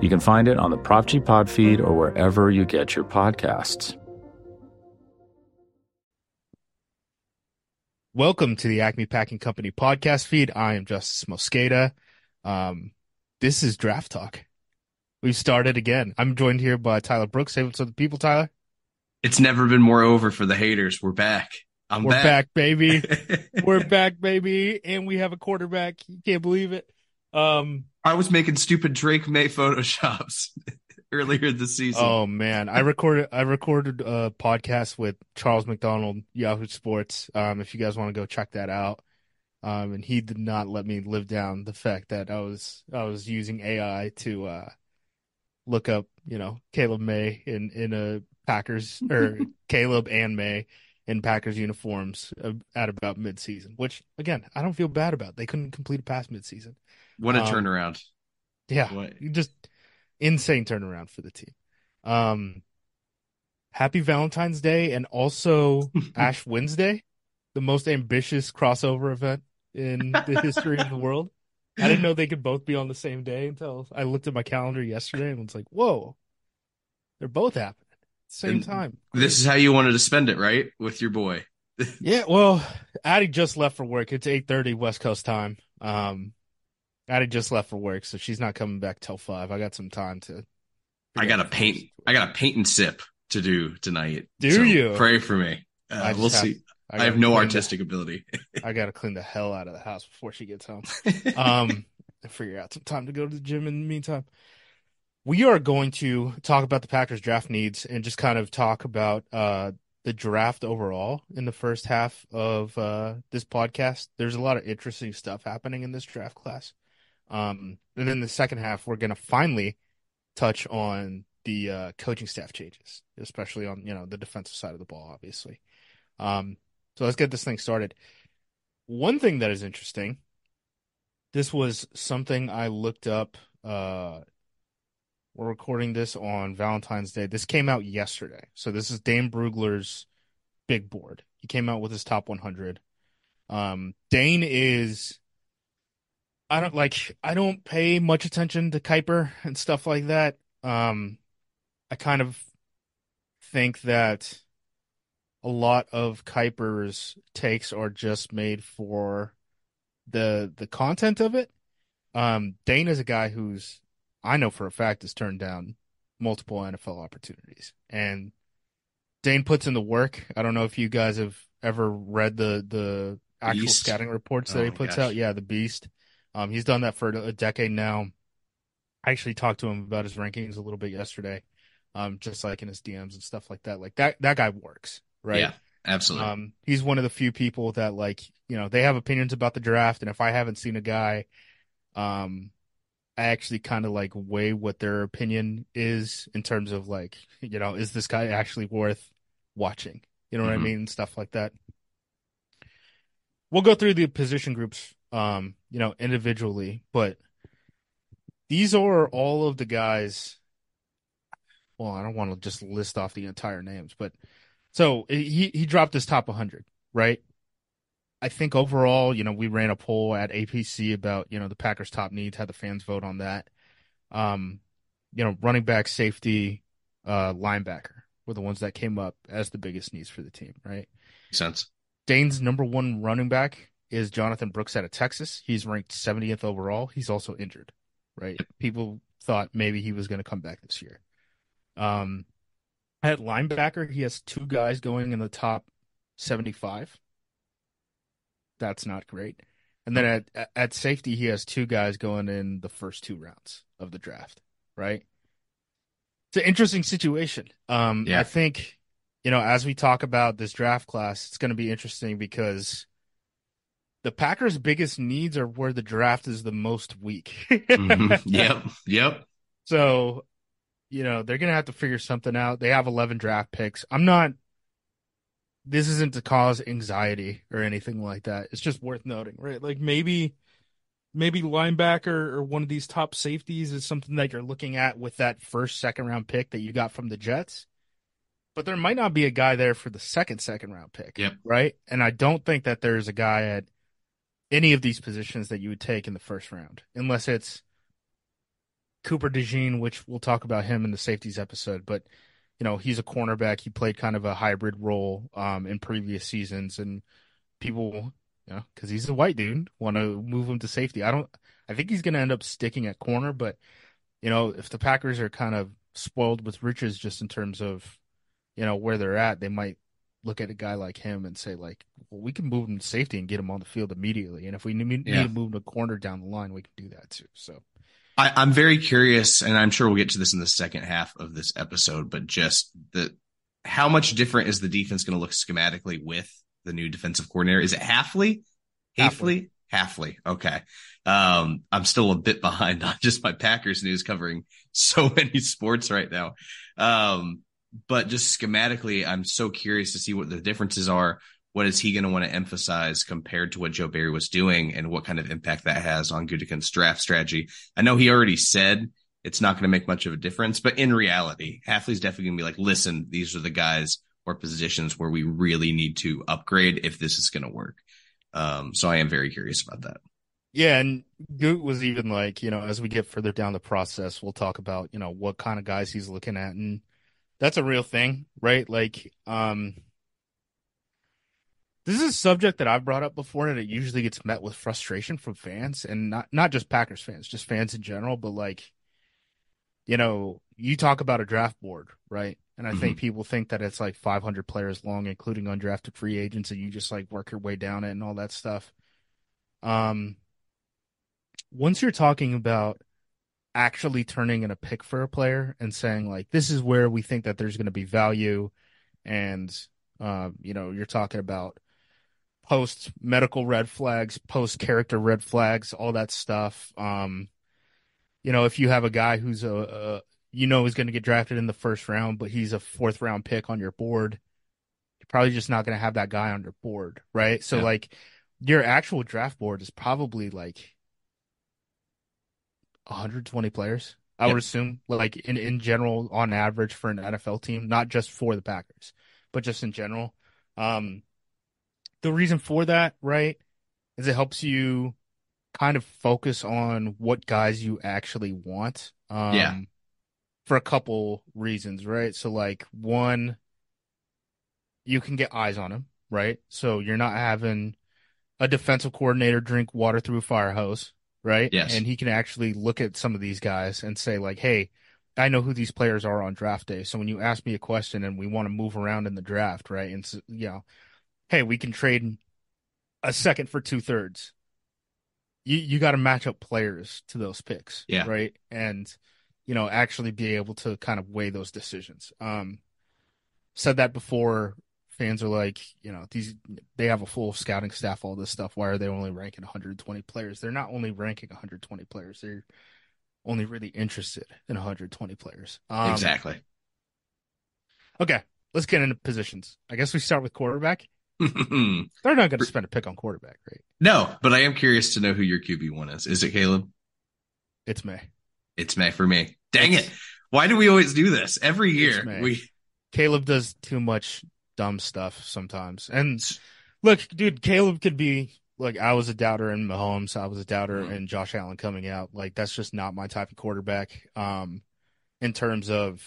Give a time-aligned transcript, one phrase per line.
[0.00, 3.04] You can find it on the Prop G Pod feed or wherever you get your
[3.04, 3.96] podcasts.
[8.14, 10.52] Welcome to the Acme Packing Company podcast feed.
[10.54, 11.92] I am Justis Mosqueda.
[12.44, 12.92] Um,
[13.40, 14.44] this is Draft Talk.
[15.20, 16.14] We've started again.
[16.16, 17.54] I'm joined here by Tyler Brooks.
[17.54, 18.50] Say what's up to the people, Tyler.
[19.24, 21.02] It's never been more over for the haters.
[21.02, 21.50] We're back.
[21.90, 23.02] I'm We're back, back baby.
[23.64, 24.80] We're back, baby.
[24.84, 25.96] And we have a quarterback.
[26.06, 26.88] You can't believe it.
[27.32, 30.50] Um, I was making stupid Drake Maye photoshops
[31.12, 32.02] earlier this season.
[32.04, 37.30] Oh man, I recorded I recorded a podcast with Charles McDonald, Yahoo Sports.
[37.34, 39.02] Um, if you guys want to go check that out.
[39.60, 43.04] Um, and he did not let me live down the fact that I was I
[43.04, 44.68] was using AI to uh
[45.66, 49.38] look up, you know, Caleb Maye in in a Packers or
[49.68, 50.66] Caleb and Maye
[51.06, 52.32] in Packers uniforms
[52.74, 55.36] at about midseason, which again, I don't feel bad about.
[55.36, 56.74] They couldn't complete a pass midseason.
[57.18, 58.02] What a Um, turnaround.
[58.68, 59.14] Yeah, What?
[59.32, 59.50] just
[60.20, 61.54] insane turnaround for the team.
[62.04, 62.62] Um,
[63.72, 67.04] happy Valentine's Day and also Ash Wednesday,
[67.54, 69.42] the most ambitious crossover event
[69.74, 71.30] in the history of the world.
[71.78, 74.34] I didn't know they could both be on the same day until I looked at
[74.34, 76.16] my calendar yesterday and was like, "Whoa,
[77.18, 80.28] they're both happening at the same And time." This is how you wanted to spend
[80.28, 80.70] it, right?
[80.78, 81.44] With your boy.
[82.00, 82.64] Yeah, well,
[83.04, 84.12] Addy just left for work.
[84.12, 85.56] It's eight thirty West Coast time.
[85.80, 86.32] Um,
[87.08, 89.50] Addie just left for work, so she's not coming back till five.
[89.50, 90.44] I got some time to.
[91.16, 91.78] I got a paint.
[92.06, 94.28] I got a paint and sip to do tonight.
[94.40, 94.94] Do So you?
[94.96, 95.66] Pray for me.
[95.90, 96.56] Uh, I we'll have- see.
[96.90, 98.24] I, gotta have no clean the- artistic ability.
[98.64, 100.84] I gotta clean the hell out of the house before she gets home.
[101.36, 101.84] Um,
[102.22, 104.24] and figure out some time to go to the gym in the meantime.
[105.24, 108.84] We are going to talk about the Packers draft needs and just kind of talk
[108.84, 109.72] about uh
[110.04, 114.08] the draft overall in the first half of uh this podcast.
[114.16, 116.72] There's a lot of interesting stuff happening in this draft class.
[117.30, 119.76] Um, and then the second half, we're gonna finally
[120.36, 124.78] touch on the uh, coaching staff changes, especially on you know the defensive side of
[124.78, 125.60] the ball, obviously.
[126.18, 126.56] Um,
[126.96, 127.94] so let's get this thing started.
[128.86, 130.18] One thing that is interesting,
[131.32, 133.36] this was something I looked up.
[133.62, 134.20] Uh,
[135.34, 137.26] we're recording this on Valentine's Day.
[137.26, 138.42] This came out yesterday.
[138.54, 140.06] So this is Dane Brugler's
[140.66, 141.22] big board.
[141.36, 142.80] He came out with his top 100.
[143.48, 145.18] Um, Dane is,
[146.50, 150.38] I don't like, I don't pay much attention to Kiper and stuff like that.
[150.62, 151.18] Um,
[151.90, 152.38] I kind of
[153.42, 154.40] think that
[155.42, 159.34] a lot of Kiper's takes are just made for
[160.10, 161.50] the the content of it.
[162.14, 163.80] Um, Dane is a guy who's
[164.24, 165.76] I know for a fact has turned down
[166.18, 168.32] multiple NFL opportunities, and
[169.22, 170.26] Dane puts in the work.
[170.36, 173.80] I don't know if you guys have ever read the the actual Beast?
[173.80, 175.14] scouting reports that Oh he puts out.
[175.14, 175.88] Yeah, the Beast.
[176.38, 178.06] Um, he's done that for a decade now.
[179.04, 181.42] I actually talked to him about his rankings a little bit yesterday,
[181.96, 183.80] um, just like in his DMs and stuff like that.
[183.80, 185.40] Like that that guy works, right?
[185.40, 185.52] Yeah,
[185.84, 186.28] absolutely.
[186.28, 189.54] Um, he's one of the few people that like, you know, they have opinions about
[189.54, 191.24] the draft, and if I haven't seen a guy,
[191.96, 192.50] um,
[193.16, 197.58] I actually kind of like weigh what their opinion is in terms of like, you
[197.58, 199.10] know, is this guy actually worth
[199.56, 200.02] watching?
[200.30, 200.64] You know what I Mhm.
[200.64, 200.86] mean?
[200.86, 201.52] Stuff like that.
[203.50, 207.18] We'll go through the position groups, um, you know, individually, but
[208.48, 210.36] these are all of the guys.
[211.76, 214.12] Well, I don't want to just list off the entire names, but
[214.72, 217.20] so he he dropped his top 100, right?
[218.20, 221.54] I think overall, you know, we ran a poll at APC about, you know, the
[221.54, 223.48] Packers' top needs, had the fans vote on that.
[224.10, 224.60] Um,
[225.14, 226.64] you know, running back, safety,
[227.06, 230.54] uh, linebacker were the ones that came up as the biggest needs for the team,
[230.64, 230.88] right?
[231.28, 231.66] Makes sense.
[232.06, 235.42] Dane's number one running back is Jonathan Brooks out of Texas.
[235.46, 236.86] He's ranked 70th overall.
[236.86, 237.72] He's also injured,
[238.20, 238.38] right?
[238.58, 241.00] People thought maybe he was going to come back this year.
[241.76, 242.24] Um,
[243.02, 245.64] at linebacker, he has two guys going in the top
[246.16, 246.98] 75.
[248.58, 249.40] That's not great.
[249.86, 250.04] And then
[250.34, 253.98] at at safety, he has two guys going in the first two rounds of the
[253.98, 254.42] draft,
[254.76, 255.02] right?
[256.30, 257.46] It's an interesting situation.
[257.70, 258.20] Um, Yeah.
[258.20, 258.78] I think,
[259.24, 262.86] you know, as we talk about this draft class, it's going to be interesting because
[264.04, 267.34] the Packers' biggest needs are where the draft is the most weak.
[267.50, 268.22] Mhm.
[268.26, 268.64] Yep.
[268.86, 269.24] Yep.
[269.64, 270.24] So
[270.90, 272.60] you know, they're going to have to figure something out.
[272.60, 273.84] They have 11 draft picks.
[273.90, 274.32] I'm not,
[275.66, 278.48] this isn't to cause anxiety or anything like that.
[278.52, 279.62] It's just worth noting, right?
[279.62, 280.34] Like maybe,
[281.12, 285.18] maybe linebacker or one of these top safeties is something that you're looking at with
[285.18, 287.66] that first, second round pick that you got from the Jets.
[288.54, 291.18] But there might not be a guy there for the second, second round pick.
[291.18, 291.34] Yep.
[291.44, 291.76] Right.
[291.86, 293.64] And I don't think that there's a guy at
[294.50, 297.62] any of these positions that you would take in the first round, unless it's
[299.04, 301.84] Cooper DeJean, which we'll talk about him in the safeties episode.
[301.86, 302.02] But
[302.58, 303.60] you know, he's a cornerback.
[303.60, 307.02] He played kind of a hybrid role um, in previous seasons, and
[307.60, 308.12] people,
[308.46, 311.02] you know, because he's a white dude, want to move him to safety.
[311.02, 311.28] I don't.
[311.68, 313.56] I think he's going to end up sticking at corner, but
[314.22, 317.98] you know, if the Packers are kind of spoiled with riches, just in terms of
[318.56, 319.78] you know where they're at, they might
[320.24, 322.86] look at a guy like him and say like, well, we can move him to
[322.86, 324.46] safety and get him on the field immediately.
[324.46, 325.22] And if we need, Yeah.
[325.22, 327.26] need to move him to corner down the line, we can do that too.
[327.34, 327.62] So
[328.16, 331.12] I, I'm very curious, and I'm sure we'll get to this in the second half
[331.18, 333.14] of this episode, but just the
[333.64, 336.28] how much different is the defense going to look schematically with
[336.64, 337.60] the new defensive coordinator?
[337.60, 338.42] Is it Hafley?
[338.98, 339.50] Hafley?
[339.72, 340.16] Hafley.
[340.26, 340.62] Okay.
[341.06, 345.90] Um, I'm still a bit behind on just my Packers news covering so many sports
[345.90, 346.34] right now.
[346.76, 347.40] Um,
[347.88, 351.20] but just schematically, I'm so curious to see what the differences are.
[351.52, 354.74] What is he going to want to emphasize compared to what Joe Barry was doing
[354.74, 357.48] and what kind of impact that has on Gutekunst's draft strategy?
[357.76, 358.90] I know he already said
[359.24, 362.38] it's not going to make much of a difference, but in reality, Hafley's definitely going
[362.38, 366.22] to be like, listen, these are the guys or positions where we really need to
[366.28, 367.76] upgrade if this is going to work.
[368.34, 369.98] Um, so I am very curious about that.
[370.52, 371.04] Yeah, and
[371.36, 374.58] Gute was even like, you know, as we get further down the process, we'll talk
[374.58, 376.54] about, you know, what kind of guys he's looking at.
[376.54, 376.80] And
[377.40, 378.68] that's a real thing, right?
[378.68, 379.74] Like, um,
[381.84, 384.54] this is a subject that I've brought up before and it usually gets met with
[384.54, 388.72] frustration from fans and not not just Packers fans, just fans in general, but like,
[389.86, 392.36] you know, you talk about a draft board, right?
[392.58, 396.50] And I think people think that it's like 500 players long, including undrafted free agents,
[396.50, 398.72] and you just like work your way down it and all that stuff.
[399.62, 400.16] Um,
[401.52, 402.82] once you're talking about
[403.58, 407.02] actually turning in a pick for a player and saying like this is where we
[407.02, 408.50] think that there's going to be value.
[409.04, 409.54] And
[410.00, 411.58] um, you know you're talking about
[412.46, 416.72] post medical red flags post character red flags all that stuff.
[416.78, 417.28] Um,
[418.22, 420.02] you know if you have a guy who's a, a
[420.32, 423.00] you know is going to get drafted in the first round but he's a fourth
[423.02, 424.20] round pick on your board
[425.00, 427.42] you're probably just not going to have that guy on your board right?
[427.42, 427.62] So Yeah.
[427.64, 427.94] like
[428.40, 430.76] your actual draft board is probably like
[432.88, 433.96] 120 players.
[434.18, 434.28] I Yep.
[434.28, 438.34] would assume, like in in general, on average for an NFL team, not just for
[438.36, 438.92] the Packers,
[439.32, 440.14] but just in general.
[440.56, 441.02] Um,
[442.02, 443.36] the reason for that, right,
[443.98, 444.94] is it helps you
[445.58, 448.92] kind of focus on what guys you actually want.
[449.10, 449.54] Um, Yeah.
[450.46, 452.14] For a couple reasons, right?
[452.14, 453.36] So, like one,
[454.84, 456.38] you can get eyes on him, right?
[456.48, 457.76] So you're not having
[458.40, 460.94] a defensive coordinator drink water through a fire hose,
[461.28, 461.52] right?
[461.52, 461.76] Yes.
[461.76, 464.70] And he can actually look at some of these guys and say, like, hey,
[465.16, 466.84] I know who these players are on draft day.
[466.84, 469.20] So when you ask me a question and we want to move around in the
[469.22, 469.92] draft, right?
[469.92, 470.64] And, so, you know,
[471.28, 472.16] hey, we can trade
[473.02, 474.32] a second for two thirds.
[475.44, 478.06] You, you got to match up players to those picks, Yeah.
[478.06, 478.34] right?
[478.50, 478.90] And,
[479.46, 482.10] you know, actually be able to kind of weigh those decisions.
[482.20, 482.60] Um,
[483.54, 484.54] said that before
[484.98, 486.34] fans are like, you know, these
[486.76, 488.52] they have a full scouting staff, all this stuff.
[488.54, 490.40] Why are they only ranking 120 players?
[490.40, 492.44] They're not only ranking 120 players; they're
[493.24, 495.60] only really interested in 120 players.
[495.70, 496.40] Um, exactly.
[498.00, 498.22] Okay,
[498.54, 499.56] let's get into positions.
[499.70, 500.86] I guess we start with quarterback.
[501.18, 501.28] They're
[502.14, 503.60] not going to spend a pick on quarterback, right?
[503.80, 506.06] No, but I am curious to know who your QB one is.
[506.06, 506.68] Is it Caleb?
[507.66, 508.02] It's Maye.
[508.56, 509.36] It's Maye for me.
[509.50, 509.92] Dang It's- it.
[510.30, 511.38] Why do we always do this?
[511.40, 512.42] Every year we
[512.92, 514.22] Caleb does too much
[514.58, 515.88] dumb stuff sometimes.
[515.88, 516.20] And
[516.82, 520.44] look, dude, Caleb could be like I was a doubter in Mahomes, I was a
[520.44, 520.96] doubter Mhm.
[520.96, 522.10] in Josh Allen coming out.
[522.12, 524.08] Like that's just not my type of quarterback.
[524.16, 524.62] Um,
[525.20, 526.02] in terms of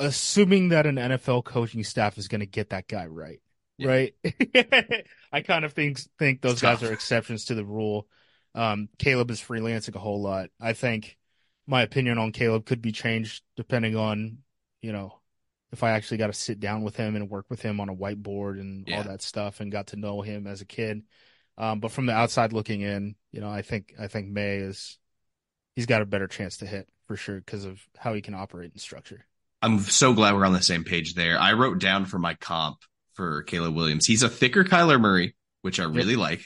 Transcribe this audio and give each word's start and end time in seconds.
assuming 0.00 0.70
that 0.70 0.86
an 0.86 0.96
NFL 0.96 1.44
coaching 1.44 1.84
staff 1.84 2.18
is 2.18 2.28
going 2.28 2.40
to 2.40 2.46
get 2.46 2.70
that 2.70 2.88
guy 2.88 3.06
right, 3.06 3.40
Yeah. 3.78 3.88
right? 3.88 4.14
I 5.32 5.42
kind 5.42 5.64
of 5.64 5.72
think 5.72 6.00
think 6.18 6.42
those 6.42 6.60
guys 6.60 6.82
are 6.82 6.92
exceptions 6.92 7.46
to 7.46 7.54
the 7.54 7.64
rule. 7.64 8.08
Um, 8.56 8.88
Caleb 8.98 9.30
is 9.30 9.40
freelancing 9.40 9.94
a 9.94 10.00
whole 10.00 10.20
lot. 10.20 10.50
I 10.60 10.72
think 10.72 11.16
my 11.66 11.82
opinion 11.82 12.18
on 12.18 12.32
Caleb 12.32 12.66
could 12.66 12.82
be 12.82 12.92
changed 12.92 13.44
depending 13.56 13.96
on, 13.96 14.38
you 14.82 14.92
know, 14.92 15.20
if 15.72 15.82
I 15.82 15.90
actually 15.90 16.18
got 16.18 16.28
to 16.28 16.32
sit 16.32 16.60
down 16.60 16.82
with 16.82 16.96
him 16.96 17.16
and 17.16 17.28
work 17.28 17.46
with 17.50 17.60
him 17.62 17.80
on 17.80 17.88
a 17.88 17.94
whiteboard 17.94 18.60
and 18.60 18.86
Yeah. 18.86 18.98
all 18.98 19.04
that 19.04 19.22
stuff 19.22 19.60
and 19.60 19.72
got 19.72 19.88
to 19.88 19.96
know 19.96 20.22
him 20.22 20.46
as 20.46 20.60
a 20.60 20.64
kid. 20.66 21.02
Um, 21.58 21.80
but 21.80 21.90
from 21.90 22.06
the 22.06 22.12
outside 22.12 22.52
looking 22.52 22.82
in, 22.82 23.16
you 23.32 23.40
know, 23.40 23.48
I 23.48 23.62
think 23.62 23.94
I 23.98 24.08
think 24.08 24.28
Maye 24.28 24.58
is 24.58 24.98
he's 25.74 25.86
got 25.86 26.02
a 26.02 26.06
better 26.06 26.28
chance 26.28 26.58
to 26.58 26.66
hit 26.66 26.88
for 27.06 27.16
sure 27.16 27.36
because 27.36 27.64
of 27.64 27.80
how 27.96 28.14
he 28.14 28.20
can 28.22 28.34
operate 28.34 28.72
and 28.72 28.80
structure. 28.80 29.24
I'm 29.62 29.78
so 29.80 30.12
glad 30.12 30.34
we're 30.34 30.44
on 30.46 30.52
the 30.52 30.62
same 30.62 30.84
page 30.84 31.14
there. 31.14 31.38
I 31.38 31.54
wrote 31.54 31.78
down 31.78 32.04
for 32.04 32.18
my 32.18 32.34
comp 32.34 32.78
for 33.14 33.42
Caleb 33.42 33.74
Williams. 33.74 34.04
He's 34.06 34.22
a 34.22 34.28
thicker 34.28 34.64
Kyler 34.64 35.00
Murray, 35.00 35.34
which 35.62 35.80
I 35.80 35.84
really 35.84 36.16
like, 36.16 36.44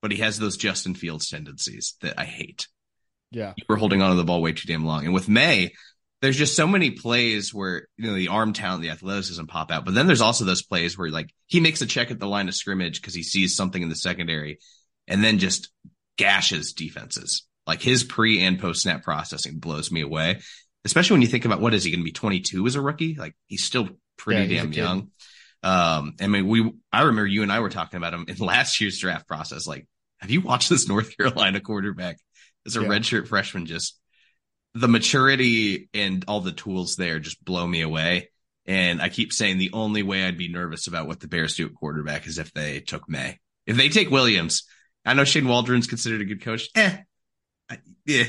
but 0.00 0.12
he 0.12 0.18
has 0.18 0.38
those 0.38 0.56
Justin 0.56 0.94
Fields 0.94 1.28
tendencies 1.28 1.96
that 2.00 2.14
I 2.18 2.24
hate. 2.24 2.68
Yeah. 3.32 3.54
You 3.56 3.64
were 3.68 3.76
holding 3.76 4.00
on 4.00 4.10
to 4.10 4.16
the 4.16 4.24
ball 4.24 4.40
way 4.40 4.52
too 4.52 4.68
damn 4.68 4.84
long. 4.86 5.04
And 5.04 5.12
with 5.12 5.28
Maye, 5.28 5.72
there's 6.22 6.36
just 6.36 6.56
so 6.56 6.66
many 6.66 6.90
plays 6.92 7.52
where 7.52 7.88
you 7.96 8.06
know 8.08 8.14
the 8.14 8.28
arm 8.28 8.52
talent, 8.52 8.82
the 8.82 8.90
athleticism 8.90 9.44
pop 9.44 9.70
out. 9.70 9.84
But 9.84 9.94
then 9.94 10.06
there's 10.06 10.20
also 10.20 10.44
those 10.44 10.62
plays 10.62 10.96
where 10.96 11.10
like 11.10 11.30
he 11.46 11.60
makes 11.60 11.82
a 11.82 11.86
check 11.86 12.10
at 12.10 12.18
the 12.18 12.28
line 12.28 12.48
of 12.48 12.54
scrimmage 12.54 13.00
because 13.00 13.14
he 13.14 13.22
sees 13.22 13.56
something 13.56 13.82
in 13.82 13.88
the 13.88 13.94
secondary, 13.96 14.58
and 15.06 15.22
then 15.22 15.38
just 15.38 15.70
gashes 16.16 16.72
defenses. 16.72 17.46
Like 17.66 17.82
his 17.82 18.04
pre 18.04 18.40
and 18.42 18.58
post 18.58 18.82
snap 18.82 19.02
processing 19.02 19.58
blows 19.58 19.90
me 19.90 20.00
away, 20.02 20.40
especially 20.84 21.14
when 21.14 21.22
you 21.22 21.28
think 21.28 21.44
about 21.44 21.60
what 21.60 21.74
is 21.74 21.84
he 21.84 21.90
going 21.90 22.00
to 22.00 22.04
be 22.04 22.12
22 22.12 22.66
as 22.66 22.74
a 22.76 22.80
rookie? 22.80 23.14
Like 23.14 23.34
he's 23.46 23.64
still 23.64 23.88
pretty 24.16 24.42
Yeah, 24.54 24.62
damn 24.62 24.72
young. 24.72 25.10
Um, 25.62 26.14
I 26.20 26.26
mean, 26.26 26.46
we 26.46 26.72
I 26.92 27.02
remember 27.02 27.26
you 27.26 27.42
and 27.42 27.50
I 27.50 27.60
were 27.60 27.70
talking 27.70 27.96
about 27.96 28.12
him 28.14 28.26
in 28.28 28.36
last 28.38 28.80
year's 28.80 28.98
draft 28.98 29.26
process. 29.26 29.66
Like, 29.66 29.86
have 30.18 30.30
you 30.30 30.40
watched 30.42 30.68
this 30.68 30.88
North 30.88 31.16
Carolina 31.16 31.60
quarterback 31.60 32.18
as 32.66 32.76
a 32.76 32.82
Yeah. 32.82 32.88
redshirt 32.88 33.28
freshman? 33.28 33.66
Just 33.66 33.98
the 34.74 34.88
maturity 34.88 35.88
and 35.94 36.24
all 36.26 36.40
the 36.40 36.52
tools 36.52 36.96
there 36.96 37.20
just 37.20 37.44
blow 37.44 37.66
me 37.66 37.82
away. 37.82 38.30
And 38.66 39.00
I 39.00 39.08
keep 39.08 39.32
saying 39.32 39.58
the 39.58 39.72
only 39.72 40.02
way 40.02 40.24
I'd 40.24 40.38
be 40.38 40.48
nervous 40.48 40.86
about 40.86 41.06
what 41.06 41.20
the 41.20 41.28
Bears 41.28 41.54
do 41.56 41.66
at 41.66 41.74
quarterback 41.74 42.26
is 42.26 42.38
if 42.38 42.52
they 42.52 42.80
took 42.80 43.08
Maye. 43.08 43.38
If 43.66 43.76
they 43.76 43.88
take 43.88 44.10
Williams, 44.10 44.64
I 45.04 45.14
know 45.14 45.24
Shane 45.24 45.46
Waldron's 45.46 45.86
considered 45.86 46.22
a 46.22 46.24
good 46.24 46.42
coach. 46.42 46.68
Eh, 46.74 46.96
I, 47.70 47.78
yeah. 48.06 48.24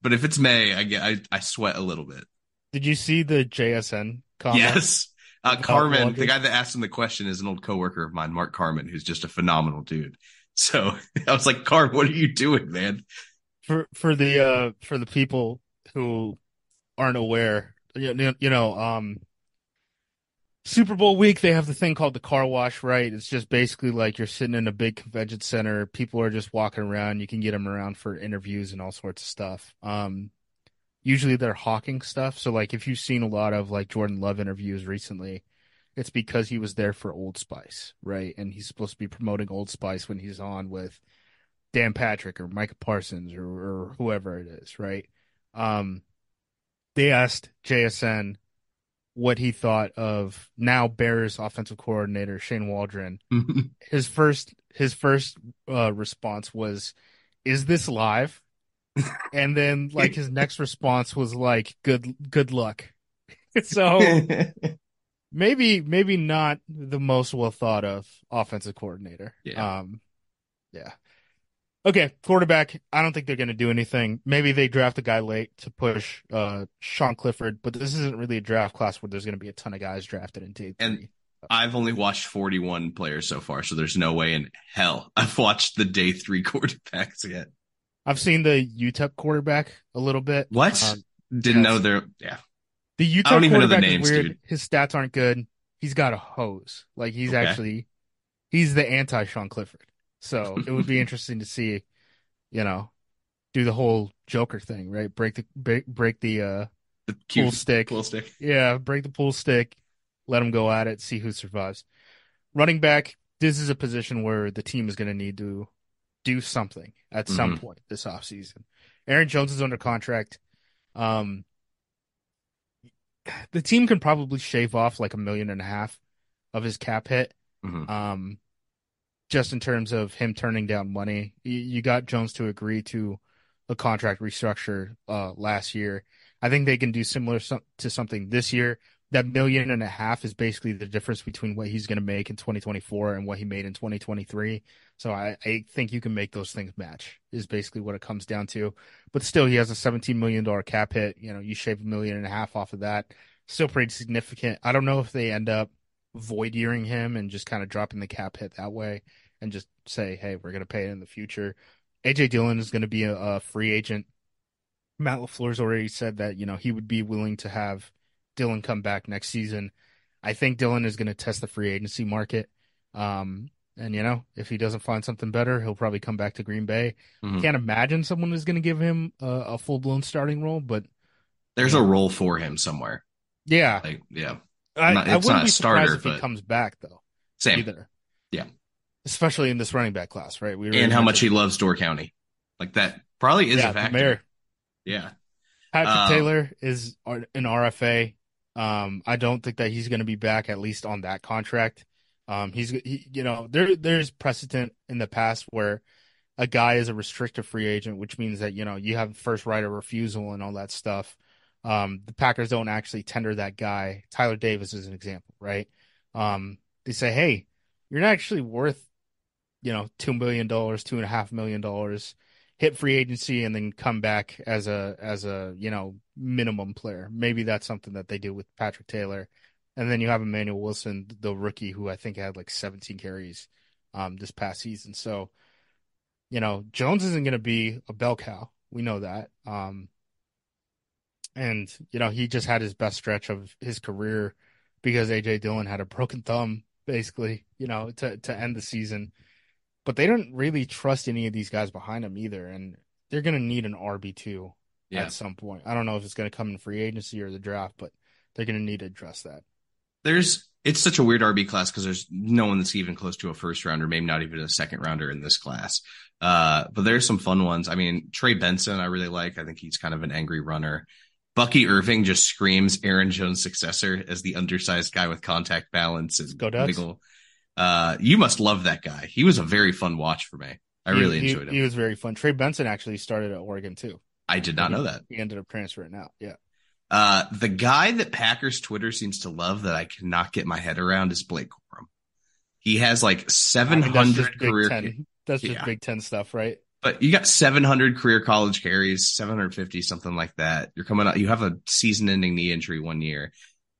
But 0.00 0.12
if 0.12 0.24
it's 0.24 0.38
Maye, 0.38 0.74
I 0.74 0.84
get 0.84 1.02
I, 1.02 1.16
I 1.30 1.40
sweat 1.40 1.76
a 1.76 1.80
little 1.80 2.04
bit. 2.06 2.24
Did 2.72 2.86
you 2.86 2.94
see 2.94 3.22
the 3.22 3.44
JSN 3.44 4.22
comment? 4.38 4.62
Yes. 4.62 5.08
Uh, 5.42 5.56
Carmen, 5.56 6.14
the 6.14 6.26
guy 6.26 6.38
that 6.38 6.50
asked 6.50 6.74
him 6.74 6.80
the 6.80 6.88
question 6.88 7.26
is 7.26 7.40
an 7.40 7.46
old 7.46 7.62
coworker 7.62 8.02
of 8.02 8.14
mine, 8.14 8.32
Mark 8.32 8.54
Carmen, 8.54 8.88
who's 8.88 9.04
just 9.04 9.24
a 9.24 9.28
phenomenal 9.28 9.82
dude. 9.82 10.16
So 10.54 10.92
I 11.28 11.32
was 11.32 11.46
like, 11.46 11.64
Carm, 11.64 11.94
what 11.94 12.06
are 12.06 12.12
you 12.12 12.32
doing, 12.32 12.70
man? 12.70 13.04
For 13.62 13.88
for 13.94 14.14
the 14.14 14.44
uh 14.44 14.70
for 14.82 14.98
the 14.98 15.06
people 15.06 15.60
who 15.94 16.38
aren't 16.98 17.16
aware, 17.16 17.74
you 17.94 18.14
know, 18.14 18.34
you 18.40 18.50
know, 18.50 18.78
um 18.78 19.20
Super 20.66 20.94
Bowl 20.94 21.16
week, 21.16 21.40
they 21.40 21.52
have 21.52 21.66
the 21.66 21.74
thing 21.74 21.94
called 21.94 22.14
the 22.14 22.20
car 22.20 22.46
wash, 22.46 22.82
right? 22.82 23.12
It's 23.12 23.28
just 23.28 23.50
basically 23.50 23.90
like 23.90 24.16
you're 24.16 24.26
sitting 24.26 24.54
in 24.54 24.66
a 24.66 24.72
big 24.72 24.96
convention 24.96 25.40
center. 25.40 25.84
People 25.84 26.20
are 26.22 26.30
just 26.30 26.54
walking 26.54 26.84
around. 26.84 27.20
You 27.20 27.26
can 27.26 27.40
get 27.40 27.50
them 27.50 27.68
around 27.68 27.98
for 27.98 28.18
interviews 28.18 28.72
and 28.72 28.80
all 28.80 28.92
sorts 28.92 29.22
of 29.22 29.28
stuff. 29.28 29.74
Um, 29.82 30.30
usually 31.02 31.36
they're 31.36 31.54
hawking 31.54 32.00
stuff. 32.02 32.38
So 32.38 32.50
like 32.50 32.74
if 32.74 32.88
you've 32.88 32.98
seen 32.98 33.22
a 33.22 33.28
lot 33.28 33.52
of 33.52 33.70
like 33.70 33.88
Jordan 33.88 34.20
Love 34.20 34.40
interviews 34.40 34.86
recently, 34.86 35.44
it's 35.96 36.10
because 36.10 36.48
he 36.48 36.58
was 36.58 36.74
there 36.74 36.94
for 36.94 37.12
Old 37.12 37.38
Spice, 37.38 37.92
right? 38.02 38.34
And 38.38 38.52
he's 38.52 38.66
supposed 38.66 38.92
to 38.92 38.98
be 38.98 39.08
promoting 39.08 39.48
Old 39.50 39.70
Spice 39.70 40.08
when 40.08 40.18
he's 40.18 40.40
on 40.40 40.70
with 40.70 40.98
Dan 41.74 41.92
Patrick 41.92 42.40
or 42.40 42.48
Micah 42.48 42.74
Parsons 42.76 43.34
or, 43.34 43.44
or 43.46 43.94
whoever 43.98 44.38
it 44.38 44.46
is, 44.46 44.78
right? 44.78 45.06
Um, 45.54 46.02
they 46.94 47.10
asked 47.10 47.50
JSN 47.64 48.36
what 49.14 49.38
he 49.38 49.52
thought 49.52 49.92
of 49.92 50.50
now 50.56 50.88
Bears 50.88 51.38
offensive 51.38 51.76
coordinator 51.76 52.38
Shane 52.38 52.68
Waldron. 52.68 53.20
His 53.90 54.08
first 54.08 54.54
his 54.74 54.92
first 54.92 55.38
uh, 55.70 55.92
response 55.92 56.52
was, 56.52 56.94
"Is 57.44 57.66
this 57.66 57.88
live?" 57.88 58.42
and 59.32 59.56
then 59.56 59.90
like 59.92 60.14
his 60.14 60.30
next 60.30 60.58
response 60.58 61.14
was 61.14 61.34
like, 61.34 61.76
"Good 61.82 62.16
good 62.28 62.52
luck." 62.52 62.92
so 63.62 64.00
maybe 65.32 65.80
maybe 65.80 66.16
not 66.16 66.58
the 66.68 67.00
most 67.00 67.34
well 67.34 67.50
thought 67.50 67.84
of 67.84 68.08
offensive 68.30 68.74
coordinator. 68.74 69.34
Yeah. 69.44 69.78
Um 69.78 70.00
yeah. 70.72 70.92
Okay, 71.86 72.12
quarterback. 72.24 72.80
I 72.92 73.02
don't 73.02 73.12
think 73.12 73.26
they're 73.26 73.36
going 73.36 73.48
to 73.48 73.54
do 73.54 73.70
anything. 73.70 74.20
Maybe 74.24 74.52
they 74.52 74.68
draft 74.68 74.96
a 74.98 75.02
guy 75.02 75.20
late 75.20 75.50
to 75.58 75.70
push 75.70 76.22
uh 76.32 76.66
Sean 76.80 77.14
Clifford, 77.14 77.60
but 77.62 77.74
this 77.74 77.94
isn't 77.94 78.16
really 78.16 78.38
a 78.38 78.40
draft 78.40 78.74
class 78.74 79.02
where 79.02 79.10
there's 79.10 79.24
going 79.24 79.34
to 79.34 79.38
be 79.38 79.48
a 79.50 79.52
ton 79.52 79.74
of 79.74 79.80
guys 79.80 80.06
drafted 80.06 80.42
in 80.42 80.52
day 80.52 80.74
And- 80.78 80.98
three. 80.98 81.08
I've 81.50 81.74
only 81.74 81.92
watched 81.92 82.26
41 82.28 82.92
players 82.92 83.28
so 83.28 83.38
far, 83.38 83.62
so 83.62 83.74
there's 83.74 83.98
no 83.98 84.14
way 84.14 84.32
in 84.32 84.50
hell 84.72 85.12
I've 85.16 85.36
watched 85.36 85.76
the 85.76 85.84
day 85.84 86.12
three 86.12 86.42
quarterbacks 86.42 87.28
yet. 87.28 87.48
I've 88.06 88.18
seen 88.18 88.42
the 88.44 88.66
UTEP 88.66 89.14
quarterback 89.16 89.72
a 89.94 90.00
little 90.00 90.22
bit. 90.22 90.46
What? 90.50 90.82
Um, 90.82 91.04
Didn't 91.38 91.64
yes. 91.64 91.70
know 91.70 91.78
there. 91.78 92.02
Yeah. 92.18 92.38
The 92.96 93.12
UTEP 93.12 93.22
I 93.26 93.30
don't 93.30 93.44
even 93.44 93.60
know 93.60 93.66
the 93.66 93.74
quarterback 93.74 93.90
names, 93.90 94.06
is 94.06 94.10
weird. 94.12 94.26
dude. 94.28 94.38
His 94.44 94.66
stats 94.66 94.94
aren't 94.94 95.12
good. 95.12 95.46
He's 95.80 95.92
got 95.92 96.14
a 96.14 96.16
hose. 96.16 96.86
Like 96.96 97.12
he's 97.12 97.28
Okay. 97.34 97.44
actually 97.44 97.86
he's 98.50 98.72
the 98.74 98.90
anti 98.90 99.24
Sean 99.24 99.50
Clifford. 99.50 99.84
So 100.24 100.62
it 100.66 100.70
would 100.72 100.86
be 100.86 101.00
interesting 101.00 101.40
to 101.40 101.44
see, 101.44 101.82
you 102.50 102.64
know, 102.64 102.90
do 103.54 103.64
the 103.64 103.72
whole 103.72 104.12
Joker 104.26 104.60
thing, 104.60 104.90
right? 104.90 105.14
Break 105.14 105.36
the 105.36 105.46
break, 105.56 105.86
break 105.86 106.20
the 106.20 106.42
uh 106.42 106.66
The 107.06 107.16
pool 107.28 107.50
stick. 107.52 107.88
pool 107.88 108.02
stick. 108.02 108.32
Yeah, 108.40 108.78
break 108.78 109.02
the 109.04 109.10
pool 109.10 109.32
stick, 109.32 109.76
let 110.26 110.40
them 110.40 110.50
go 110.50 110.70
at 110.70 110.86
it, 110.86 111.00
see 111.00 111.18
who 111.18 111.32
survives. 111.32 111.84
Running 112.54 112.80
back, 112.80 113.16
this 113.40 113.58
is 113.58 113.70
a 113.70 113.74
position 113.74 114.22
where 114.22 114.50
the 114.50 114.62
team 114.62 114.88
is 114.88 114.96
going 114.96 115.08
to 115.08 115.14
need 115.14 115.38
to 115.38 115.68
do 116.24 116.40
something 116.40 116.92
at 117.12 117.28
some 117.28 117.52
Mhm. 117.52 117.60
point 117.60 117.80
this 117.88 118.04
offseason. 118.04 118.64
Aaron 119.08 119.28
Jones 119.28 119.52
is 119.52 119.62
under 119.62 119.76
contract. 119.78 120.38
Um, 120.94 121.44
the 123.52 123.62
team 123.62 123.86
can 123.86 124.00
probably 124.00 124.38
shave 124.38 124.74
off 124.74 125.00
like 125.00 125.14
a 125.14 125.18
million 125.18 125.50
and 125.50 125.60
a 125.60 125.64
half 125.64 125.98
of 126.52 126.62
his 126.62 126.76
cap 126.76 127.08
hit. 127.08 127.34
Mhm. 127.62 127.88
Um, 127.88 128.38
just 129.28 129.52
in 129.52 129.60
terms 129.60 129.92
of 129.92 130.14
him 130.14 130.34
turning 130.34 130.66
down 130.66 130.92
money, 130.92 131.34
you, 131.42 131.82
got 131.82 132.06
Jones 132.06 132.32
to 132.34 132.48
agree 132.48 132.82
to 132.82 133.18
a 133.68 133.74
contract 133.74 134.20
restructure 134.20 134.96
uh, 135.08 135.32
last 135.36 135.74
year. 135.74 136.04
I 136.42 136.50
think 136.50 136.66
they 136.66 136.76
can 136.76 136.92
do 136.92 137.04
similar 137.04 137.40
to 137.78 137.90
something 137.90 138.28
this 138.28 138.52
year. 138.52 138.78
That 139.12 139.26
million 139.26 139.70
and 139.70 139.82
a 139.82 139.86
half 139.86 140.24
is 140.24 140.34
basically 140.34 140.72
the 140.72 140.86
difference 140.86 141.22
between 141.22 141.54
what 141.54 141.68
he's 141.68 141.86
going 141.86 141.98
to 141.98 142.04
make 142.04 142.30
in 142.30 142.36
2024 142.36 143.14
and 143.14 143.26
what 143.26 143.38
he 143.38 143.44
made 143.44 143.64
in 143.64 143.72
2023. 143.72 144.62
So 144.98 145.12
I, 145.12 145.36
I 145.44 145.64
think 145.70 145.92
you 145.92 146.00
can 146.00 146.14
make 146.14 146.32
those 146.32 146.52
things 146.52 146.72
match. 146.76 147.20
Is 147.30 147.46
basically 147.46 147.80
what 147.80 147.94
it 147.94 148.00
comes 148.00 148.26
down 148.26 148.46
to. 148.48 148.74
But 149.12 149.22
still, 149.22 149.46
he 149.46 149.54
has 149.54 149.70
a 149.70 149.74
17 149.74 150.18
million 150.18 150.44
dollar 150.44 150.62
cap 150.62 150.92
hit. 150.92 151.16
You 151.18 151.32
know, 151.32 151.40
you 151.40 151.54
shave 151.54 151.80
a 151.80 151.84
million 151.84 152.16
and 152.16 152.26
a 152.26 152.30
half 152.30 152.56
off 152.56 152.72
of 152.72 152.80
that. 152.80 153.14
Still 153.46 153.68
pretty 153.68 153.92
significant. 153.92 154.58
I 154.62 154.72
don't 154.72 154.84
know 154.84 155.00
if 155.00 155.12
they 155.12 155.30
end 155.30 155.48
up 155.48 155.70
void 156.14 156.54
yearing 156.54 156.84
him 156.84 157.16
and 157.16 157.30
just 157.30 157.46
kind 157.46 157.62
of 157.62 157.68
dropping 157.68 158.00
the 158.00 158.06
cap 158.06 158.36
hit 158.36 158.54
that 158.56 158.72
way 158.72 159.02
and 159.40 159.52
just 159.52 159.66
say, 159.86 160.16
hey, 160.16 160.36
we're 160.36 160.52
going 160.52 160.62
to 160.62 160.66
pay 160.66 160.84
it 160.86 160.90
in 160.90 161.00
the 161.00 161.06
future. 161.06 161.54
AJ 162.04 162.30
Dillon 162.30 162.58
is 162.58 162.70
going 162.70 162.82
to 162.82 162.88
be 162.88 163.04
a, 163.04 163.16
a 163.16 163.40
free 163.40 163.72
agent. 163.72 164.06
Matt 164.98 165.18
LaFleur's 165.18 165.60
already 165.60 165.88
said 165.88 166.18
that, 166.18 166.36
you 166.36 166.46
know, 166.46 166.56
he 166.56 166.70
would 166.70 166.86
be 166.86 167.02
willing 167.02 167.36
to 167.38 167.48
have 167.48 167.90
Dillon 168.36 168.62
come 168.62 168.80
back 168.82 169.08
next 169.08 169.28
season. 169.30 169.72
I 170.22 170.32
think 170.34 170.58
Dillon 170.58 170.84
is 170.84 170.96
going 170.96 171.08
to 171.08 171.14
test 171.14 171.40
the 171.40 171.46
free 171.46 171.70
agency 171.70 172.04
market. 172.04 172.48
Um, 172.94 173.50
and, 173.76 173.94
you 173.94 174.02
know, 174.04 174.24
if 174.36 174.48
he 174.48 174.56
doesn't 174.56 174.80
find 174.80 175.04
something 175.04 175.32
better, 175.32 175.60
he'll 175.60 175.74
probably 175.74 175.98
come 175.98 176.16
back 176.16 176.34
to 176.34 176.44
Green 176.44 176.64
Bay. 176.64 176.94
Mhm. 177.24 177.42
Can't 177.42 177.56
imagine 177.56 178.04
someone 178.04 178.32
is 178.32 178.44
going 178.44 178.54
to 178.54 178.60
give 178.60 178.78
him 178.78 179.12
a, 179.20 179.26
a 179.26 179.58
full 179.58 179.80
blown 179.80 180.02
starting 180.02 180.42
role, 180.42 180.60
but 180.60 180.84
There's 181.56 181.74
a 181.74 181.82
role 181.82 182.08
for 182.08 182.38
him 182.38 182.56
somewhere. 182.56 183.04
yeah, 183.46 183.80
Like, 183.82 184.02
yeah. 184.10 184.36
I, 184.76 184.92
not- 184.92 185.08
I 185.08 185.16
wouldn't 185.16 185.26
not 185.34 185.42
a 185.42 185.44
be 185.44 185.50
surprised 185.50 185.90
starter, 185.92 186.08
if 186.08 186.14
he 186.14 186.20
comes 186.20 186.40
back 186.40 186.76
though 186.80 187.00
Same. 187.38 187.58
either. 187.60 187.88
Yeah. 188.30 188.44
especially 189.06 189.50
in 189.50 189.58
this 189.58 189.72
running 189.74 189.92
back 189.92 190.08
class, 190.08 190.40
right? 190.42 190.58
We 190.58 190.80
And 190.80 190.92
how 190.92 191.02
much 191.02 191.20
he 191.20 191.28
loves 191.28 191.56
Door 191.58 191.76
County. 191.76 192.14
Like 192.58 192.72
that 192.74 193.00
probably 193.20 193.50
is 193.50 193.58
yeah, 193.58 193.70
a 193.70 193.72
factor. 193.72 193.96
mayor. 193.96 194.22
Yeah. 194.84 195.10
Patrick 195.72 195.96
Um, 195.96 196.08
Taylor 196.08 196.50
is 196.60 196.96
an 197.06 197.26
RFA. 197.34 198.14
Um, 198.56 199.02
I 199.06 199.16
don't 199.16 199.42
think 199.42 199.56
that 199.56 199.70
he's 199.72 199.88
going 199.88 199.98
to 200.00 200.04
be 200.04 200.14
back 200.16 200.48
at 200.48 200.58
least 200.58 200.86
on 200.86 201.00
that 201.02 201.22
contract. 201.22 201.84
Um, 202.28 202.52
he's 202.52 202.70
he, 202.70 203.06
you 203.12 203.22
know 203.24 203.48
there 203.50 203.76
there's 203.76 204.10
precedent 204.10 204.72
in 204.88 204.98
the 204.98 205.06
past 205.06 205.44
where 205.50 205.82
a 206.38 206.46
guy 206.46 206.76
is 206.76 206.88
a 206.88 206.94
restricted 206.94 207.44
free 207.44 207.66
agent, 207.66 207.98
which 207.98 208.18
means 208.18 208.38
that 208.40 208.54
you 208.54 208.64
know 208.64 208.76
you 208.76 208.96
have 208.96 209.16
first 209.16 209.44
right 209.46 209.62
of 209.64 209.70
refusal 209.72 210.32
and 210.32 210.42
all 210.42 210.52
that 210.54 210.70
stuff. 210.70 211.16
Um, 211.64 212.02
the 212.04 212.14
Packers 212.14 212.50
don't 212.50 212.68
actually 212.68 213.02
tender 213.02 213.34
that 213.36 213.56
guy. 213.56 214.04
Tyler 214.10 214.36
Davis 214.36 214.74
is 214.74 214.86
an 214.86 214.92
example, 214.92 215.34
right? 215.40 215.68
Um, 216.14 216.58
they 216.84 216.92
say, 216.92 217.12
hey, 217.12 217.46
you're 217.90 218.00
not 218.00 218.08
actually 218.08 218.42
worth 218.42 218.86
you 219.62 219.72
know 219.72 219.88
two 219.98 220.12
million 220.12 220.46
dollars, 220.46 220.84
two 220.84 220.96
and 220.96 221.04
a 221.04 221.08
half 221.08 221.32
million 221.32 221.60
dollars 221.60 222.14
hit 222.58 222.76
free 222.76 222.94
agency 222.94 223.44
and 223.44 223.54
then 223.54 223.72
come 223.72 224.00
back 224.00 224.40
as 224.46 224.66
a 224.66 224.96
as 225.00 225.24
a 225.24 225.54
you 225.58 225.70
know 225.70 225.96
minimum 226.16 226.74
player. 226.74 227.08
Maybe 227.12 227.42
that's 227.42 227.66
something 227.66 227.94
that 227.94 228.08
they 228.08 228.18
do 228.18 228.32
with 228.32 228.46
Patrick 228.56 228.86
Taylor, 228.86 229.28
and 229.76 229.90
then 229.90 230.00
you 230.00 230.08
have 230.08 230.22
Emanuel 230.22 230.60
Wilson, 230.60 231.06
the 231.20 231.34
rookie, 231.34 231.72
who 231.72 231.88
I 231.88 231.96
think 231.96 232.16
had 232.16 232.36
like 232.36 232.50
17 232.50 232.98
carries 232.98 233.48
um, 233.92 234.16
this 234.16 234.30
past 234.30 234.60
season. 234.60 234.94
So, 234.94 235.30
you 236.30 236.40
know, 236.40 236.64
Jones 236.72 237.04
isn't 237.04 237.24
going 237.24 237.32
to 237.32 237.38
be 237.38 237.80
a 237.88 237.92
bell 237.92 238.16
cow. 238.16 238.50
We 238.70 238.82
know 238.82 239.00
that. 239.00 239.30
Um, 239.46 239.88
and 241.36 241.68
you 241.90 241.98
know, 241.98 242.10
he 242.10 242.28
just 242.28 242.46
had 242.46 242.62
his 242.62 242.74
best 242.74 242.96
stretch 242.96 243.30
of 243.30 243.54
his 243.60 243.78
career 243.78 244.34
because 244.82 245.10
AJ 245.10 245.40
Dillon 245.40 245.66
had 245.66 245.80
a 245.80 245.86
broken 245.86 246.22
thumb, 246.22 246.64
basically. 246.86 247.44
You 247.58 247.66
know, 247.66 247.90
to 247.96 248.16
to 248.18 248.38
end 248.38 248.56
the 248.56 248.62
season 248.62 249.12
but 249.84 249.96
they 249.96 250.06
don't 250.06 250.34
really 250.34 250.64
trust 250.64 251.08
any 251.08 251.26
of 251.26 251.32
these 251.32 251.50
guys 251.50 251.70
behind 251.70 252.04
him 252.04 252.16
either. 252.16 252.46
And 252.46 252.76
they're 253.10 253.22
gonna 253.22 253.38
need 253.38 253.66
an 253.66 253.74
RB 253.74 254.14
two 254.16 254.54
Yeah. 254.90 255.02
at 255.02 255.12
some 255.12 255.34
point. 255.34 255.62
I 255.66 255.74
don't 255.74 255.86
know 255.86 255.96
if 255.96 256.04
it's 256.04 256.14
gonna 256.14 256.30
come 256.30 256.48
in 256.50 256.58
free 256.58 256.80
agency 256.80 257.20
or 257.20 257.30
the 257.30 257.38
draft, 257.38 257.74
but 257.76 257.92
they're 258.34 258.46
gonna 258.46 258.60
need 258.60 258.80
to 258.80 258.86
address 258.86 259.22
that. 259.22 259.42
There's 260.02 260.48
it's 260.64 260.80
such 260.80 260.98
a 260.98 261.04
weird 261.04 261.20
RB 261.20 261.46
class 261.46 261.70
because 261.70 261.84
there's 261.84 262.06
no 262.10 262.46
one 262.46 262.58
that's 262.58 262.74
even 262.74 262.94
close 262.94 263.18
to 263.18 263.28
a 263.28 263.34
first 263.34 263.66
rounder, 263.66 263.86
maybe 263.86 264.06
not 264.06 264.22
even 264.22 264.38
a 264.38 264.48
second 264.48 264.80
rounder 264.80 265.10
in 265.10 265.20
this 265.20 265.36
class. 265.36 265.82
Uh, 266.22 266.64
but 266.72 266.86
there's 266.86 267.06
some 267.06 267.18
fun 267.18 267.44
ones. 267.44 267.68
I 267.68 267.74
mean, 267.74 268.08
Trey 268.10 268.32
Benson, 268.32 268.80
I 268.80 268.86
really 268.86 269.08
like. 269.08 269.36
I 269.36 269.44
think 269.44 269.58
he's 269.58 269.76
kind 269.76 269.92
of 269.92 270.02
an 270.02 270.12
angry 270.12 270.40
runner. 270.40 270.86
Bucky 271.34 271.66
Irving 271.66 272.04
just 272.04 272.24
screams 272.24 272.78
Aaron 272.84 273.10
Jones' 273.10 273.42
successor 273.42 274.02
as 274.08 274.22
the 274.22 274.36
undersized 274.36 274.92
guy 274.94 275.08
with 275.08 275.20
contact 275.22 275.72
balance 275.72 276.20
and 276.20 276.36
Go 276.38 276.50
Ducks. 276.50 276.66
wiggle. 276.68 277.00
Uh, 277.56 277.96
you 278.00 278.18
must 278.18 278.40
love 278.40 278.64
that 278.64 278.82
guy. 278.82 279.06
He 279.06 279.24
was 279.24 279.38
a 279.38 279.42
very 279.42 279.72
fun 279.72 279.96
watch 279.96 280.26
for 280.26 280.36
me. 280.36 280.58
I 280.86 280.92
He- 280.94 281.00
really 281.00 281.20
he, 281.20 281.30
enjoyed 281.30 281.48
him. 281.48 281.54
He 281.54 281.60
was 281.62 281.74
very 281.74 281.94
fun. 281.96 282.14
Trey 282.14 282.32
Benson 282.32 282.66
actually 282.66 282.98
started 282.98 283.32
at 283.32 283.38
Oregon 283.38 283.74
too. 283.74 284.00
I 284.28 284.40
did 284.40 284.56
not 284.56 284.70
know 284.70 284.84
that. 284.84 285.02
He 285.08 285.16
ended 285.16 285.38
up 285.38 285.48
transferring 285.48 285.94
out. 285.94 286.12
Yeah. 286.20 286.34
Uh, 286.90 287.24
the 287.32 287.48
guy 287.48 287.90
that 287.92 288.12
Packers 288.12 288.60
Twitter 288.60 288.92
seems 288.92 289.20
to 289.20 289.30
love 289.30 289.62
that 289.62 289.74
I 289.74 289.84
cannot 289.86 290.32
get 290.32 290.46
my 290.46 290.58
head 290.58 290.78
around 290.78 291.12
is 291.12 291.22
Blake 291.24 291.48
Corum. 291.50 291.86
He 292.58 292.76
has 292.78 293.02
like 293.02 293.16
I 293.18 293.20
mean, 293.20 293.24
that's 293.26 293.34
700 293.36 294.38
career. 294.38 294.68
That's 295.26 295.42
just 295.42 295.54
Yeah. 295.54 295.64
Big 295.64 295.80
Ten 295.80 296.00
stuff, 296.00 296.32
right? 296.34 296.58
But 296.84 297.02
you 297.02 297.10
got 297.10 297.26
700 297.26 297.96
career 297.96 298.20
college 298.20 298.62
carries, 298.62 299.08
750, 299.08 299.80
something 299.80 300.14
like 300.14 300.36
that. 300.36 300.70
You're 300.76 300.84
coming 300.84 301.06
out, 301.06 301.18
you 301.18 301.28
have 301.28 301.42
a 301.42 301.56
season 301.66 302.10
ending 302.10 302.34
knee 302.34 302.52
injury 302.52 302.78
one 302.78 303.00
year 303.00 303.32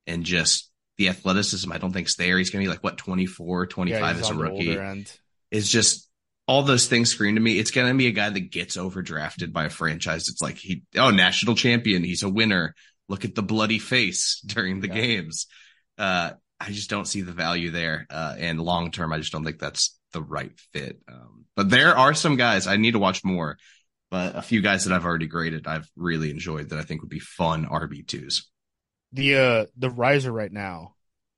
and 0.07 0.25
just 0.25 0.71
the 0.97 1.11
athleticism, 1.11 1.71
I 1.71 1.79
don't 1.79 1.93
think's 1.93 2.17
there. 2.17 2.39
He's 2.39 2.49
going 2.51 2.65
to 2.65 2.69
be 2.69 2.73
like, 2.73 2.83
what, 2.83 2.97
24, 2.97 3.67
25 3.67 4.01
yeah, 4.01 4.21
as 4.21 4.31
a 4.31 4.35
rookie. 4.35 4.79
It's 5.51 5.69
just 5.69 6.09
all 6.49 6.63
those 6.63 6.87
things 6.87 7.11
scream 7.11 7.35
to 7.35 7.41
me. 7.41 7.59
It's 7.59 7.73
going 7.73 7.89
to 7.89 7.95
be 7.99 8.07
a 8.07 8.13
guy 8.13 8.31
that 8.31 8.51
gets 8.51 8.77
overdrafted 8.77 9.53
by 9.53 9.65
a 9.65 9.71
franchise. 9.71 10.29
It's 10.29 10.41
like 10.41 10.57
he, 10.57 10.83
oh, 10.97 11.11
national 11.11 11.57
champion. 11.57 12.05
He's 12.05 12.23
a 12.23 12.29
winner. 12.29 12.75
Look 13.09 13.25
at 13.25 13.35
the 13.35 13.43
bloody 13.43 13.79
face 13.79 14.41
during 14.47 14.81
the 14.81 14.89
Yeah. 14.89 14.95
games. 14.95 15.47
Uh, 15.99 16.33
I 16.59 16.71
just 16.71 16.89
don't 16.89 17.07
see 17.07 17.21
the 17.21 17.33
value 17.33 17.71
there. 17.71 18.07
Uh, 18.09 18.37
and 18.39 18.61
long 18.61 18.91
term, 18.91 19.13
I 19.13 19.19
just 19.19 19.33
don't 19.33 19.45
think 19.45 19.59
that's 19.59 19.99
the 20.13 20.23
right 20.23 20.59
fit. 20.73 21.01
Um, 21.09 21.34
but 21.57 21.71
there 21.71 21.97
are 21.97 22.15
some 22.15 22.37
guys 22.37 22.67
I 22.67 22.77
need 22.77 22.93
to 22.93 22.99
watch 22.99 23.25
more, 23.25 23.59
but 24.11 24.37
a 24.37 24.43
few 24.43 24.61
guys 24.61 24.85
that 24.85 24.95
I've 24.95 25.05
already 25.05 25.27
graded, 25.27 25.67
I've 25.67 25.89
really 25.97 26.31
enjoyed 26.31 26.71
that 26.71 26.79
I 26.79 26.83
think 26.83 27.03
would 27.03 27.11
be 27.11 27.21
fun 27.21 27.67
RB2s. 27.67 28.47
The 29.13 29.37
uh 29.37 29.67
the 29.77 29.91
riser 29.91 30.33
right 30.33 30.53
now 30.53 30.95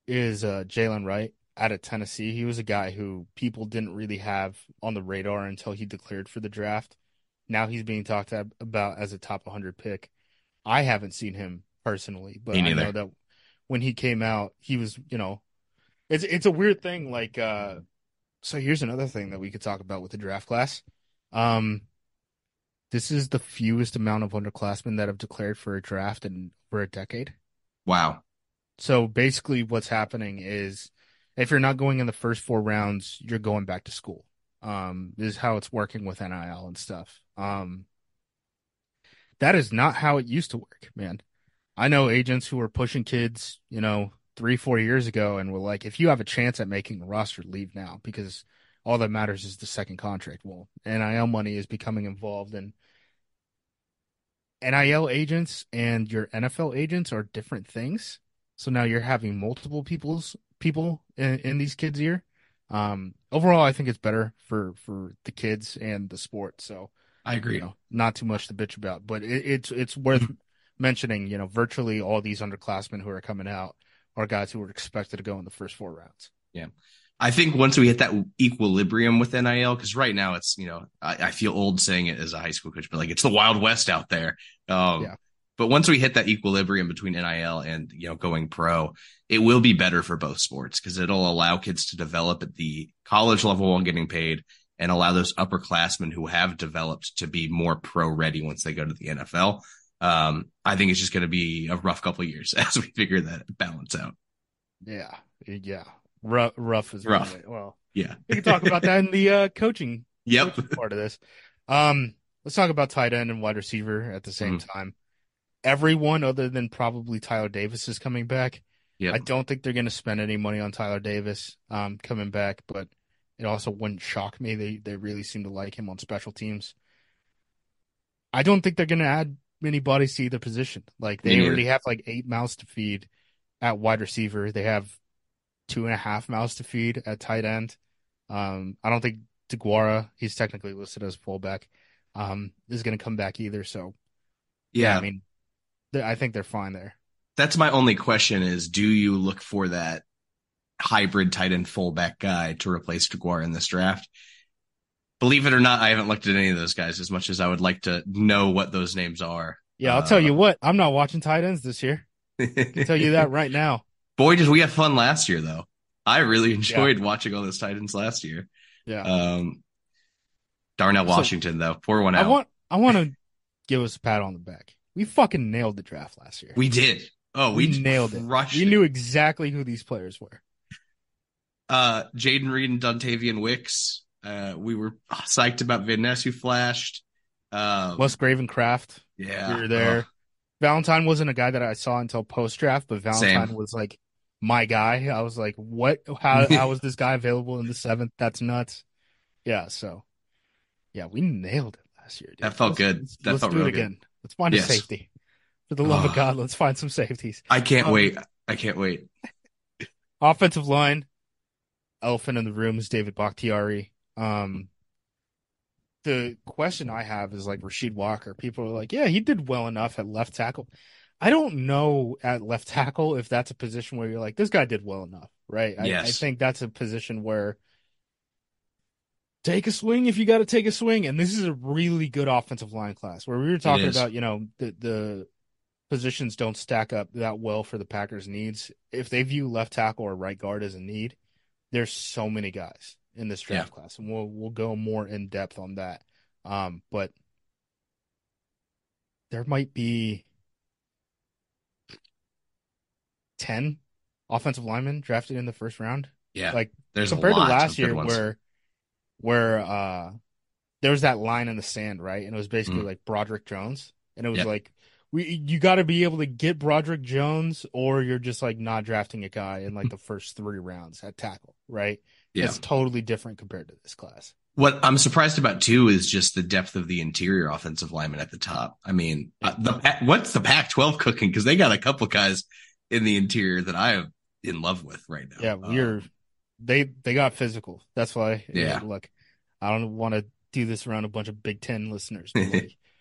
is 0.07 0.43
uh 0.43 0.63
Jaylen 0.67 1.05
Wright 1.05 1.33
out 1.55 1.71
of 1.71 1.81
Tennessee. 1.81 2.33
He 2.33 2.45
was 2.45 2.59
a 2.59 2.63
guy 2.63 2.91
who 2.91 3.27
people 3.35 3.65
didn't 3.65 3.93
really 3.93 4.17
have 4.17 4.57
on 4.81 4.93
the 4.93 5.01
radar 5.03 5.45
until 5.45 5.73
he 5.73 5.85
declared 5.85 6.29
for 6.29 6.39
the 6.39 6.49
draft. 6.49 6.95
Now 7.49 7.67
he's 7.67 7.83
being 7.83 8.03
talked 8.03 8.33
about 8.59 8.97
as 8.97 9.13
a 9.13 9.17
top 9.17 9.45
100 9.45 9.77
pick. 9.77 10.09
I 10.65 10.81
haven't 10.81 11.13
seen 11.13 11.33
him 11.33 11.63
personally, 11.83 12.39
but 12.43 12.55
I 12.57 12.73
know 12.73 12.91
that 12.91 13.09
when 13.67 13.81
he 13.81 13.93
came 13.93 14.21
out, 14.21 14.53
he 14.59 14.77
was, 14.77 14.99
you 15.09 15.17
know, 15.17 15.41
it's 16.09 16.23
it's 16.23 16.45
a 16.45 16.51
weird 16.51 16.81
thing. 16.81 17.11
Like, 17.11 17.37
uh, 17.37 17.75
so 18.41 18.59
here's 18.59 18.83
another 18.83 19.07
thing 19.07 19.31
that 19.31 19.39
we 19.39 19.51
could 19.51 19.61
talk 19.61 19.79
about 19.79 20.01
with 20.01 20.11
the 20.11 20.17
draft 20.17 20.47
class. 20.47 20.81
Um, 21.33 21.81
this 22.91 23.11
is 23.11 23.29
the 23.29 23.39
fewest 23.39 23.95
amount 23.95 24.23
of 24.23 24.31
underclassmen 24.31 24.97
that 24.97 25.09
have 25.09 25.17
declared 25.17 25.57
for 25.57 25.75
a 25.75 25.81
draft 25.81 26.25
in 26.25 26.51
over 26.71 26.83
a 26.83 26.87
decade. 26.87 27.33
Wow. 27.85 28.23
So 28.77 29.07
basically, 29.07 29.63
what's 29.63 29.87
happening 29.87 30.39
is 30.39 30.91
if 31.35 31.51
you're 31.51 31.59
not 31.59 31.77
going 31.77 31.99
in 31.99 32.07
the 32.07 32.13
first 32.13 32.41
four 32.41 32.61
rounds, 32.61 33.17
you're 33.21 33.39
going 33.39 33.65
back 33.65 33.85
to 33.85 33.91
school. 33.91 34.25
Um, 34.61 35.13
this 35.17 35.29
is 35.29 35.37
how 35.37 35.57
it's 35.57 35.71
working 35.71 36.05
with 36.05 36.21
NIL 36.21 36.67
and 36.67 36.77
stuff. 36.77 37.21
Um, 37.37 37.85
that 39.39 39.55
is 39.55 39.71
not 39.71 39.95
how 39.95 40.17
it 40.17 40.27
used 40.27 40.51
to 40.51 40.57
work, 40.57 40.91
man. 40.95 41.21
I 41.75 41.87
know 41.89 42.09
agents 42.09 42.47
who 42.47 42.57
were 42.57 42.69
pushing 42.69 43.03
kids, 43.03 43.59
you 43.69 43.81
know, 43.81 44.11
three, 44.37 44.55
four 44.55 44.79
years 44.79 45.07
ago 45.07 45.39
and 45.39 45.51
were 45.51 45.59
like, 45.59 45.83
if 45.83 45.99
you 45.99 46.07
have 46.09 46.21
a 46.21 46.25
chance 46.25 46.59
at 46.59 46.67
making 46.67 46.99
the 46.99 47.05
roster, 47.05 47.41
leave 47.43 47.75
now 47.75 47.99
because 48.03 48.45
all 48.85 48.99
that 48.99 49.09
matters 49.09 49.43
is 49.43 49.57
the 49.57 49.65
second 49.65 49.97
contract. 49.97 50.43
Well, 50.45 50.69
NIL 50.85 51.27
money 51.27 51.57
is 51.57 51.65
becoming 51.65 52.05
involved 52.05 52.53
and 52.53 52.71
NIL 54.61 55.09
agents 55.09 55.65
and 55.73 56.09
your 56.11 56.27
NFL 56.27 56.77
agents 56.77 57.11
are 57.11 57.23
different 57.23 57.67
things. 57.67 58.19
So 58.55 58.71
now 58.71 58.83
you're 58.83 59.01
having 59.01 59.39
multiple 59.39 59.83
people's 59.83 60.35
people 60.59 61.03
in, 61.17 61.39
in 61.39 61.57
these 61.57 61.75
kids' 61.75 62.01
ear. 62.01 62.23
Um, 62.69 63.15
overall, 63.31 63.61
I 63.63 63.71
think 63.71 63.89
it's 63.89 63.97
better 63.97 64.33
for 64.47 64.73
for 64.75 65.15
the 65.25 65.31
kids 65.31 65.77
and 65.77 66.09
the 66.09 66.17
sport. 66.17 66.59
So 66.61 66.89
I 67.23 67.35
agree. 67.35 67.55
you 67.55 67.61
know, 67.61 67.75
not 67.91 68.15
too 68.15 68.25
much 68.25 68.47
to 68.47 68.53
bitch 68.53 68.75
about, 68.75 69.05
but 69.05 69.23
it, 69.23 69.45
it's 69.45 69.71
it's 69.71 69.95
worth 69.95 70.29
mentioning. 70.79 71.27
You 71.27 71.37
know, 71.37 71.47
virtually 71.47 72.01
all 72.01 72.21
these 72.21 72.41
underclassmen 72.41 73.01
who 73.01 73.09
are 73.09 73.21
coming 73.21 73.47
out 73.47 73.75
are 74.17 74.27
guys 74.27 74.51
who 74.51 74.59
were 74.59 74.69
expected 74.69 75.17
to 75.17 75.23
go 75.23 75.39
in 75.39 75.45
the 75.45 75.51
first 75.51 75.75
four 75.75 75.93
rounds. 75.93 76.31
Yeah. 76.51 76.67
I 77.19 77.31
think 77.31 77.55
once 77.55 77.77
we 77.77 77.87
hit 77.87 77.99
that 77.99 78.13
equilibrium 78.39 79.19
with 79.19 79.33
NIL, 79.33 79.75
because 79.75 79.95
right 79.95 80.13
now 80.13 80.35
it's, 80.35 80.57
you 80.57 80.67
know, 80.67 80.85
I, 81.01 81.15
I 81.15 81.31
feel 81.31 81.53
old 81.53 81.79
saying 81.79 82.07
it 82.07 82.19
as 82.19 82.33
a 82.33 82.39
high 82.39 82.51
school 82.51 82.71
coach, 82.71 82.89
but 82.91 82.97
like 82.97 83.09
it's 83.09 83.23
the 83.23 83.29
Wild 83.29 83.61
West 83.61 83.89
out 83.89 84.09
there. 84.09 84.37
Um, 84.67 85.03
Yeah. 85.03 85.15
But 85.57 85.67
once 85.67 85.87
we 85.87 85.97
hit 85.97 86.13
that 86.13 86.27
equilibrium 86.27 86.87
between 86.87 87.13
NIL 87.13 87.59
and, 87.59 87.91
you 87.91 88.07
know, 88.07 88.15
going 88.15 88.47
pro, 88.47 88.93
it 89.27 89.39
will 89.39 89.59
be 89.59 89.73
better 89.73 90.03
for 90.03 90.15
both 90.15 90.37
sports 90.37 90.79
because 90.79 90.99
it'll 90.99 91.29
allow 91.29 91.57
kids 91.57 91.87
to 91.87 91.97
develop 91.97 92.43
at 92.43 92.53
the 92.53 92.89
college 93.05 93.43
level 93.43 93.71
while 93.71 93.81
getting 93.81 94.07
paid 94.07 94.43
and 94.77 94.91
allow 94.91 95.13
those 95.13 95.33
upperclassmen 95.33 96.13
who 96.13 96.27
have 96.27 96.57
developed 96.57 97.17
to 97.17 97.27
be 97.27 97.47
more 97.47 97.75
pro 97.75 98.07
ready 98.07 98.43
once 98.43 98.63
they 98.63 98.73
go 98.73 98.85
to 98.85 98.93
the 98.93 99.07
NFL. 99.07 99.61
Um, 99.99 100.45
I 100.63 100.75
think 100.75 100.91
it's 100.91 100.99
just 100.99 101.13
going 101.13 101.21
to 101.21 101.27
be 101.27 101.69
a 101.69 101.75
rough 101.75 102.01
couple 102.01 102.23
of 102.23 102.29
years 102.29 102.53
as 102.57 102.75
we 102.75 102.83
figure 102.95 103.21
that 103.21 103.57
balance 103.57 103.95
out. 103.95 104.15
Yeah, 104.85 105.11
yeah, 105.45 105.85
rough, 106.21 106.53
rough 106.55 106.93
is 106.93 107.05
Rough. 107.05 107.35
Well, 107.47 107.77
Yeah. 107.93 108.15
we 108.29 108.35
can 108.35 108.43
talk 108.43 108.63
about 108.65 108.83
that 108.83 108.99
in 108.99 109.11
the 109.11 109.29
uh, 109.29 109.49
coaching 109.49 110.05
Yep. 110.25 110.55
coaching 110.55 110.67
part 110.69 110.91
of 110.91 110.99
this. 110.99 111.17
Um, 111.67 112.13
let's 112.45 112.55
talk 112.55 112.69
about 112.69 112.89
tight 112.91 113.13
end 113.13 113.31
and 113.31 113.41
wide 113.41 113.55
receiver 113.55 114.11
at 114.11 114.23
the 114.23 114.31
same 114.31 114.59
Mm-hmm. 114.59 114.77
time. 114.77 114.95
Everyone 115.63 116.23
other 116.23 116.47
than 116.49 116.69
probably 116.69 117.19
Tyler 117.19 117.49
Davis 117.49 117.87
is 117.89 117.97
coming 117.99 118.27
back. 118.27 118.61
Yep. 118.99 119.13
I 119.15 119.17
don't 119.17 119.47
think 119.47 119.63
they're 119.63 119.73
going 119.73 119.85
to 119.85 119.91
spend 119.91 120.19
any 120.21 120.37
money 120.37 120.59
on 120.59 120.71
Tyler 120.71 120.99
Davis 120.99 121.57
um, 121.69 121.97
coming 122.01 122.29
back, 122.29 122.61
but 122.67 122.87
it 123.39 123.45
also 123.45 123.71
wouldn't 123.71 124.01
shock 124.01 124.39
me. 124.39 124.55
They 124.55 124.77
they 124.77 124.95
really 124.95 125.23
seem 125.23 125.43
to 125.43 125.49
like 125.49 125.77
him 125.77 125.89
on 125.89 125.97
special 125.97 126.31
teams. 126.31 126.73
I 128.33 128.43
don't 128.43 128.61
think 128.61 128.77
they're 128.77 128.85
going 128.85 128.99
to 128.99 129.05
add 129.05 129.37
many 129.61 129.79
bodies 129.79 130.15
to 130.15 130.23
either 130.23 130.39
position. 130.39 130.83
Like 130.99 131.21
they 131.21 131.41
already 131.41 131.65
have 131.65 131.81
like 131.85 132.03
eight 132.07 132.27
mouths 132.27 132.55
to 132.57 132.65
feed 132.65 133.07
at 133.61 133.79
wide 133.79 134.01
receiver. 134.01 134.51
They 134.51 134.63
have 134.63 134.87
two 135.67 135.85
and 135.85 135.93
a 135.93 135.97
half 135.97 136.29
mouths 136.29 136.55
to 136.55 136.63
feed 136.63 137.01
at 137.05 137.19
tight 137.19 137.45
end. 137.45 137.75
Um, 138.29 138.77
I 138.83 138.89
don't 138.89 139.01
think 139.01 139.19
Deguara, 139.49 140.09
he's 140.17 140.35
technically 140.35 140.73
listed 140.73 141.03
as 141.03 141.15
fullback, 141.15 141.67
um, 142.15 142.51
is 142.69 142.83
going 142.83 142.97
to 142.97 143.03
come 143.03 143.15
back 143.15 143.39
either. 143.39 143.63
So 143.63 143.93
Yeah. 144.73 144.97
I 144.97 145.01
mean, 145.01 145.21
I 145.93 146.15
think 146.15 146.33
they're 146.33 146.43
fine 146.43 146.73
there. 146.73 146.95
that's 147.37 147.57
my 147.57 147.69
only 147.69 147.95
question 147.95 148.43
is 148.43 148.67
do 148.69 148.85
you 148.85 149.17
look 149.17 149.41
for 149.41 149.69
that 149.69 150.03
hybrid 150.79 151.31
tight 151.31 151.51
end 151.51 151.67
fullback 151.67 152.19
guy 152.19 152.53
to 152.53 152.69
replace 152.69 153.07
Deguara 153.07 153.43
in 153.43 153.51
this 153.51 153.67
draft? 153.67 154.07
Believe 155.19 155.45
it 155.47 155.53
or 155.53 155.59
not, 155.59 155.81
I 155.81 155.89
haven't 155.89 156.07
looked 156.07 156.27
at 156.27 156.35
any 156.35 156.49
of 156.49 156.57
those 156.57 156.73
guys 156.75 156.99
as 156.99 157.09
much 157.09 157.29
as 157.29 157.39
I 157.39 157.47
would 157.47 157.61
like 157.61 157.81
to 157.83 158.03
know 158.05 158.49
what 158.49 158.71
those 158.71 158.95
names 158.95 159.21
are. 159.21 159.57
Yeah, 159.79 159.95
I'll 159.95 160.03
tell 160.03 160.17
Uh, 160.19 160.21
you 160.21 160.33
what, 160.33 160.57
I'm 160.61 160.77
not 160.77 160.93
watching 160.93 161.21
tight 161.21 161.43
ends 161.43 161.61
this 161.61 161.81
year. 161.83 162.05
I 162.39 162.45
can 162.47 162.85
tell 162.85 162.95
you 162.97 163.11
that 163.11 163.29
right 163.31 163.49
now. 163.51 163.83
Boy, 164.17 164.35
did 164.35 164.47
we 164.49 164.59
have 164.61 164.71
fun 164.71 164.95
last 164.95 165.27
year 165.29 165.41
though. 165.41 165.65
I 166.05 166.19
really 166.19 166.53
enjoyed 166.53 166.99
watching 166.99 167.33
all 167.33 167.41
those 167.43 167.57
tight 167.59 167.75
ends 167.77 167.93
last 167.93 168.23
year. 168.23 168.47
Yeah. 168.85 169.01
Um, 169.01 169.63
Darnell 170.77 171.05
So- 171.05 171.11
Washington 171.11 171.57
though, 171.57 171.75
pour 171.75 172.01
one 172.01 172.15
I 172.15 172.27
want 172.27 172.47
I 172.69 172.77
want 172.77 172.97
to 172.97 173.11
give 173.67 173.81
us 173.81 173.95
a 173.95 173.99
pat 173.99 174.21
on 174.21 174.33
the 174.33 174.39
back. 174.39 174.75
We 174.95 175.03
fucking 175.05 175.51
nailed 175.51 175.77
the 175.77 175.83
draft 175.83 176.17
last 176.19 176.41
year. 176.41 176.53
we 176.55 176.69
did. 176.69 177.03
Oh, 177.35 177.53
we, 177.53 177.67
We 177.67 177.79
nailed 177.79 178.13
it. 178.15 178.23
We 178.55 178.65
knew 178.65 178.81
exactly 178.83 179.51
who 179.51 179.63
these 179.63 179.83
players 179.83 180.19
were. 180.19 180.41
uh 181.69 182.05
Jayden 182.15 182.51
Reed 182.51 182.69
and 182.69 182.81
Dontayvion 182.81 183.41
Wicks. 183.41 184.03
Uh, 184.27 184.55
we 184.57 184.75
were 184.75 184.93
psyched 185.11 185.61
about 185.61 185.83
Van 185.85 186.01
Ness 186.01 186.23
who 186.23 186.31
flashed. 186.31 187.03
Um, 187.51 187.97
Wes 187.97 188.15
Graven 188.15 188.45
Kraft, 188.47 188.99
yeah, 189.17 189.55
we 189.55 189.61
were 189.61 189.67
there. 189.69 189.97
Ugh. 189.99 190.05
Valentine 190.59 191.05
wasn't 191.05 191.29
a 191.29 191.33
guy 191.33 191.51
that 191.51 191.61
I 191.61 191.73
saw 191.73 191.99
until 191.99 192.23
post 192.23 192.59
draft, 192.59 192.87
but 192.89 193.01
Valentine 193.01 193.47
Same. 193.47 193.55
was 193.55 193.71
like 193.73 193.97
my 194.41 194.65
guy. 194.65 195.07
I 195.07 195.21
was 195.21 195.37
like, 195.37 195.55
what? 195.55 195.99
How 196.19 196.45
how 196.49 196.67
was 196.69 196.79
this 196.81 196.95
guy 196.95 197.13
available 197.13 197.59
in 197.59 197.67
the 197.67 197.73
seventh? 197.73 198.11
That's 198.17 198.41
nuts. 198.41 198.83
Yeah. 199.45 199.67
So, 199.69 200.03
yeah, 200.93 201.05
we 201.05 201.21
nailed 201.21 201.75
it 201.75 202.01
last 202.01 202.19
year. 202.19 202.31
Dude. 202.31 202.39
That 202.39 202.55
felt 202.55 202.71
Let's- 202.71 202.77
good. 202.79 202.99
Let's, 202.99 203.17
That 203.17 203.31
let's 203.31 203.39
felt 203.41 203.51
do 203.53 203.57
it 203.59 203.61
real 203.61 203.71
good. 203.71 203.79
again. 203.79 203.97
Let's 204.23 204.33
find 204.33 204.53
Yes. 204.53 204.69
a 204.69 204.73
safety. 204.73 205.09
For 205.69 205.75
the 205.75 205.83
love 205.83 206.03
of. 206.05 206.15
God, 206.15 206.35
let's 206.35 206.55
find 206.55 206.77
some 206.77 206.89
safeties. 206.89 207.43
I 207.49 207.61
can't 207.61 207.87
Um, 207.87 207.93
wait. 207.93 208.17
I 208.47 208.55
can't 208.55 208.77
wait. 208.77 209.07
Offensive 210.21 210.67
line, 210.67 211.05
elephant 212.01 212.37
in 212.37 212.45
the 212.45 212.51
room 212.53 212.77
is 212.77 212.89
David 212.89 213.15
Bakhtiari. 213.15 213.91
Um, 214.17 214.69
the 216.03 216.37
question 216.45 216.89
I 216.89 217.03
have 217.03 217.33
is 217.33 217.47
like 217.47 217.61
Rasheed 217.61 217.93
Walker. 217.93 218.33
People 218.33 218.65
are 218.65 218.73
like, 218.73 218.93
yeah, 218.93 219.07
he 219.07 219.19
did 219.19 219.47
well 219.47 219.67
enough 219.67 219.99
at 219.99 220.07
left 220.07 220.35
tackle. 220.35 220.67
I 221.19 221.29
don't 221.29 221.65
know 221.65 222.17
at 222.21 222.41
left 222.41 222.67
tackle 222.67 223.15
if 223.15 223.29
that's 223.29 223.51
a 223.51 223.55
position 223.55 223.97
where 223.97 224.09
you're 224.09 224.19
like, 224.19 224.35
this 224.35 224.49
guy 224.49 224.65
did 224.65 224.85
well 224.85 225.03
enough, 225.03 225.29
right? 225.47 225.75
Yes. 225.83 226.05
I, 226.05 226.07
I 226.07 226.11
think 226.11 226.39
that's 226.39 226.61
a 226.61 226.67
position 226.67 227.23
where 227.23 227.57
take 229.43 229.65
a 229.67 229.71
swing 229.71 230.07
if 230.07 230.17
you 230.17 230.25
got 230.25 230.39
to 230.39 230.45
take 230.45 230.65
a 230.65 230.71
swing. 230.71 231.07
And 231.07 231.19
this 231.19 231.37
is 231.37 231.45
a 231.45 231.53
really 231.53 232.09
good 232.09 232.27
offensive 232.27 232.73
line 232.73 232.93
class 232.95 233.25
where 233.25 233.39
we 233.39 233.49
were 233.49 233.57
talking 233.57 233.87
about, 233.87 234.11
you 234.11 234.21
know, 234.21 234.45
the, 234.59 234.75
the 234.77 235.27
positions 235.89 236.35
don't 236.35 236.57
stack 236.57 236.93
up 236.93 237.09
that 237.13 237.39
well 237.39 237.63
for 237.63 237.77
the 237.77 237.85
Packers' 237.85 238.27
needs. 238.27 238.71
If 238.91 239.09
they 239.09 239.23
view 239.23 239.47
left 239.47 239.73
tackle 239.73 240.05
or 240.05 240.15
right 240.15 240.37
guard 240.37 240.63
as 240.63 240.75
a 240.75 240.81
need, 240.81 241.15
there's 241.71 241.91
so 241.91 242.29
many 242.29 242.51
guys 242.51 242.96
in 243.17 243.27
this 243.27 243.41
draft 243.41 243.71
class, 243.71 243.97
and 243.99 244.09
we'll 244.11 244.27
we'll 244.29 244.49
go 244.51 244.75
more 244.75 245.07
in 245.07 245.27
depth 245.29 245.59
on 245.59 245.75
that. 245.75 246.03
Um, 246.45 246.81
but 246.91 247.11
there 249.31 249.43
might 249.45 249.73
be 249.73 250.25
ten 253.37 253.77
offensive 254.29 254.63
linemen 254.63 255.01
drafted 255.01 255.37
in 255.37 255.45
the 255.45 255.53
first 255.53 255.79
round. 255.79 256.09
Yeah, 256.33 256.51
Like 256.51 256.71
there's 256.93 257.11
compared 257.11 257.37
a 257.37 257.39
lot 257.39 257.59
to 257.59 257.73
last 257.73 257.77
year, 257.77 257.95
ones. 257.95 258.23
where 258.27 258.37
where 259.21 259.59
uh 259.61 260.11
there 260.81 260.91
was 260.91 261.01
that 261.01 261.19
line 261.19 261.47
in 261.49 261.57
the 261.57 261.63
sand, 261.63 262.03
right? 262.03 262.25
And 262.25 262.33
it 262.35 262.37
was 262.37 262.47
basically 262.49 262.81
Mm. 262.81 262.83
like 262.83 263.05
Broderick 263.05 263.45
Jones, 263.45 263.93
and 264.17 264.27
it 264.27 264.29
was 264.31 264.43
Yep. 264.43 264.45
like 264.45 264.71
we 265.11 265.25
you 265.27 265.59
got 265.59 265.75
to 265.75 265.85
be 265.85 266.03
able 266.03 266.19
to 266.19 266.25
get 266.27 266.59
Broderick 266.59 267.01
Jones, 267.03 267.65
or 267.73 268.03
you're 268.03 268.19
just 268.19 268.41
like 268.41 268.59
not 268.59 268.85
drafting 268.85 269.25
a 269.25 269.29
guy 269.29 269.59
in 269.59 269.73
like 269.75 269.89
the 269.89 269.97
first 269.99 270.37
three 270.37 270.59
rounds 270.59 271.03
at 271.03 271.17
tackle, 271.17 271.55
right? 271.69 272.01
Yeah. 272.37 272.45
It's 272.45 272.59
totally 272.59 273.01
different 273.01 273.37
compared 273.37 273.67
to 273.69 273.75
this 273.83 273.95
class. 273.95 274.33
What 274.55 274.79
I'm 274.83 274.97
surprised 274.97 275.37
about 275.37 275.61
too 275.61 275.87
is 275.87 276.09
just 276.09 276.33
the 276.35 276.41
depth 276.43 276.75
of 276.75 276.87
the 276.87 277.01
interior 277.01 277.49
offensive 277.49 277.91
lineman 277.91 278.19
at 278.19 278.31
the 278.31 278.37
top. 278.37 278.77
I 278.83 278.91
mean, 278.91 279.31
uh, 279.43 279.53
the 279.59 279.97
what's 280.01 280.33
the 280.33 280.39
Pac-12 280.41 280.97
cooking? 280.99 281.29
Because 281.29 281.43
they 281.43 281.55
got 281.55 281.71
a 281.71 281.77
couple 281.77 282.07
guys 282.07 282.43
in 282.89 283.03
the 283.03 283.17
interior 283.17 283.61
that 283.61 283.75
I 283.75 283.93
am 283.93 284.13
in 284.43 284.61
love 284.61 284.83
with 284.83 285.03
right 285.09 285.27
now. 285.29 285.37
Yeah, 285.41 285.53
Um, 285.53 285.75
we're 285.75 286.01
they 286.59 286.83
they 287.03 287.13
got 287.13 287.33
physical. 287.35 287.83
That's 287.95 288.15
why. 288.15 288.45
Yeah. 288.51 288.79
Look, 288.83 289.09
I 289.61 289.69
don't 289.69 289.95
want 289.95 290.15
to 290.15 290.25
do 290.53 290.65
this 290.65 290.87
around 290.87 291.05
a 291.05 291.09
bunch 291.09 291.27
of 291.27 291.43
Big 291.43 291.61
Ten 291.61 291.91
listeners. 291.91 292.31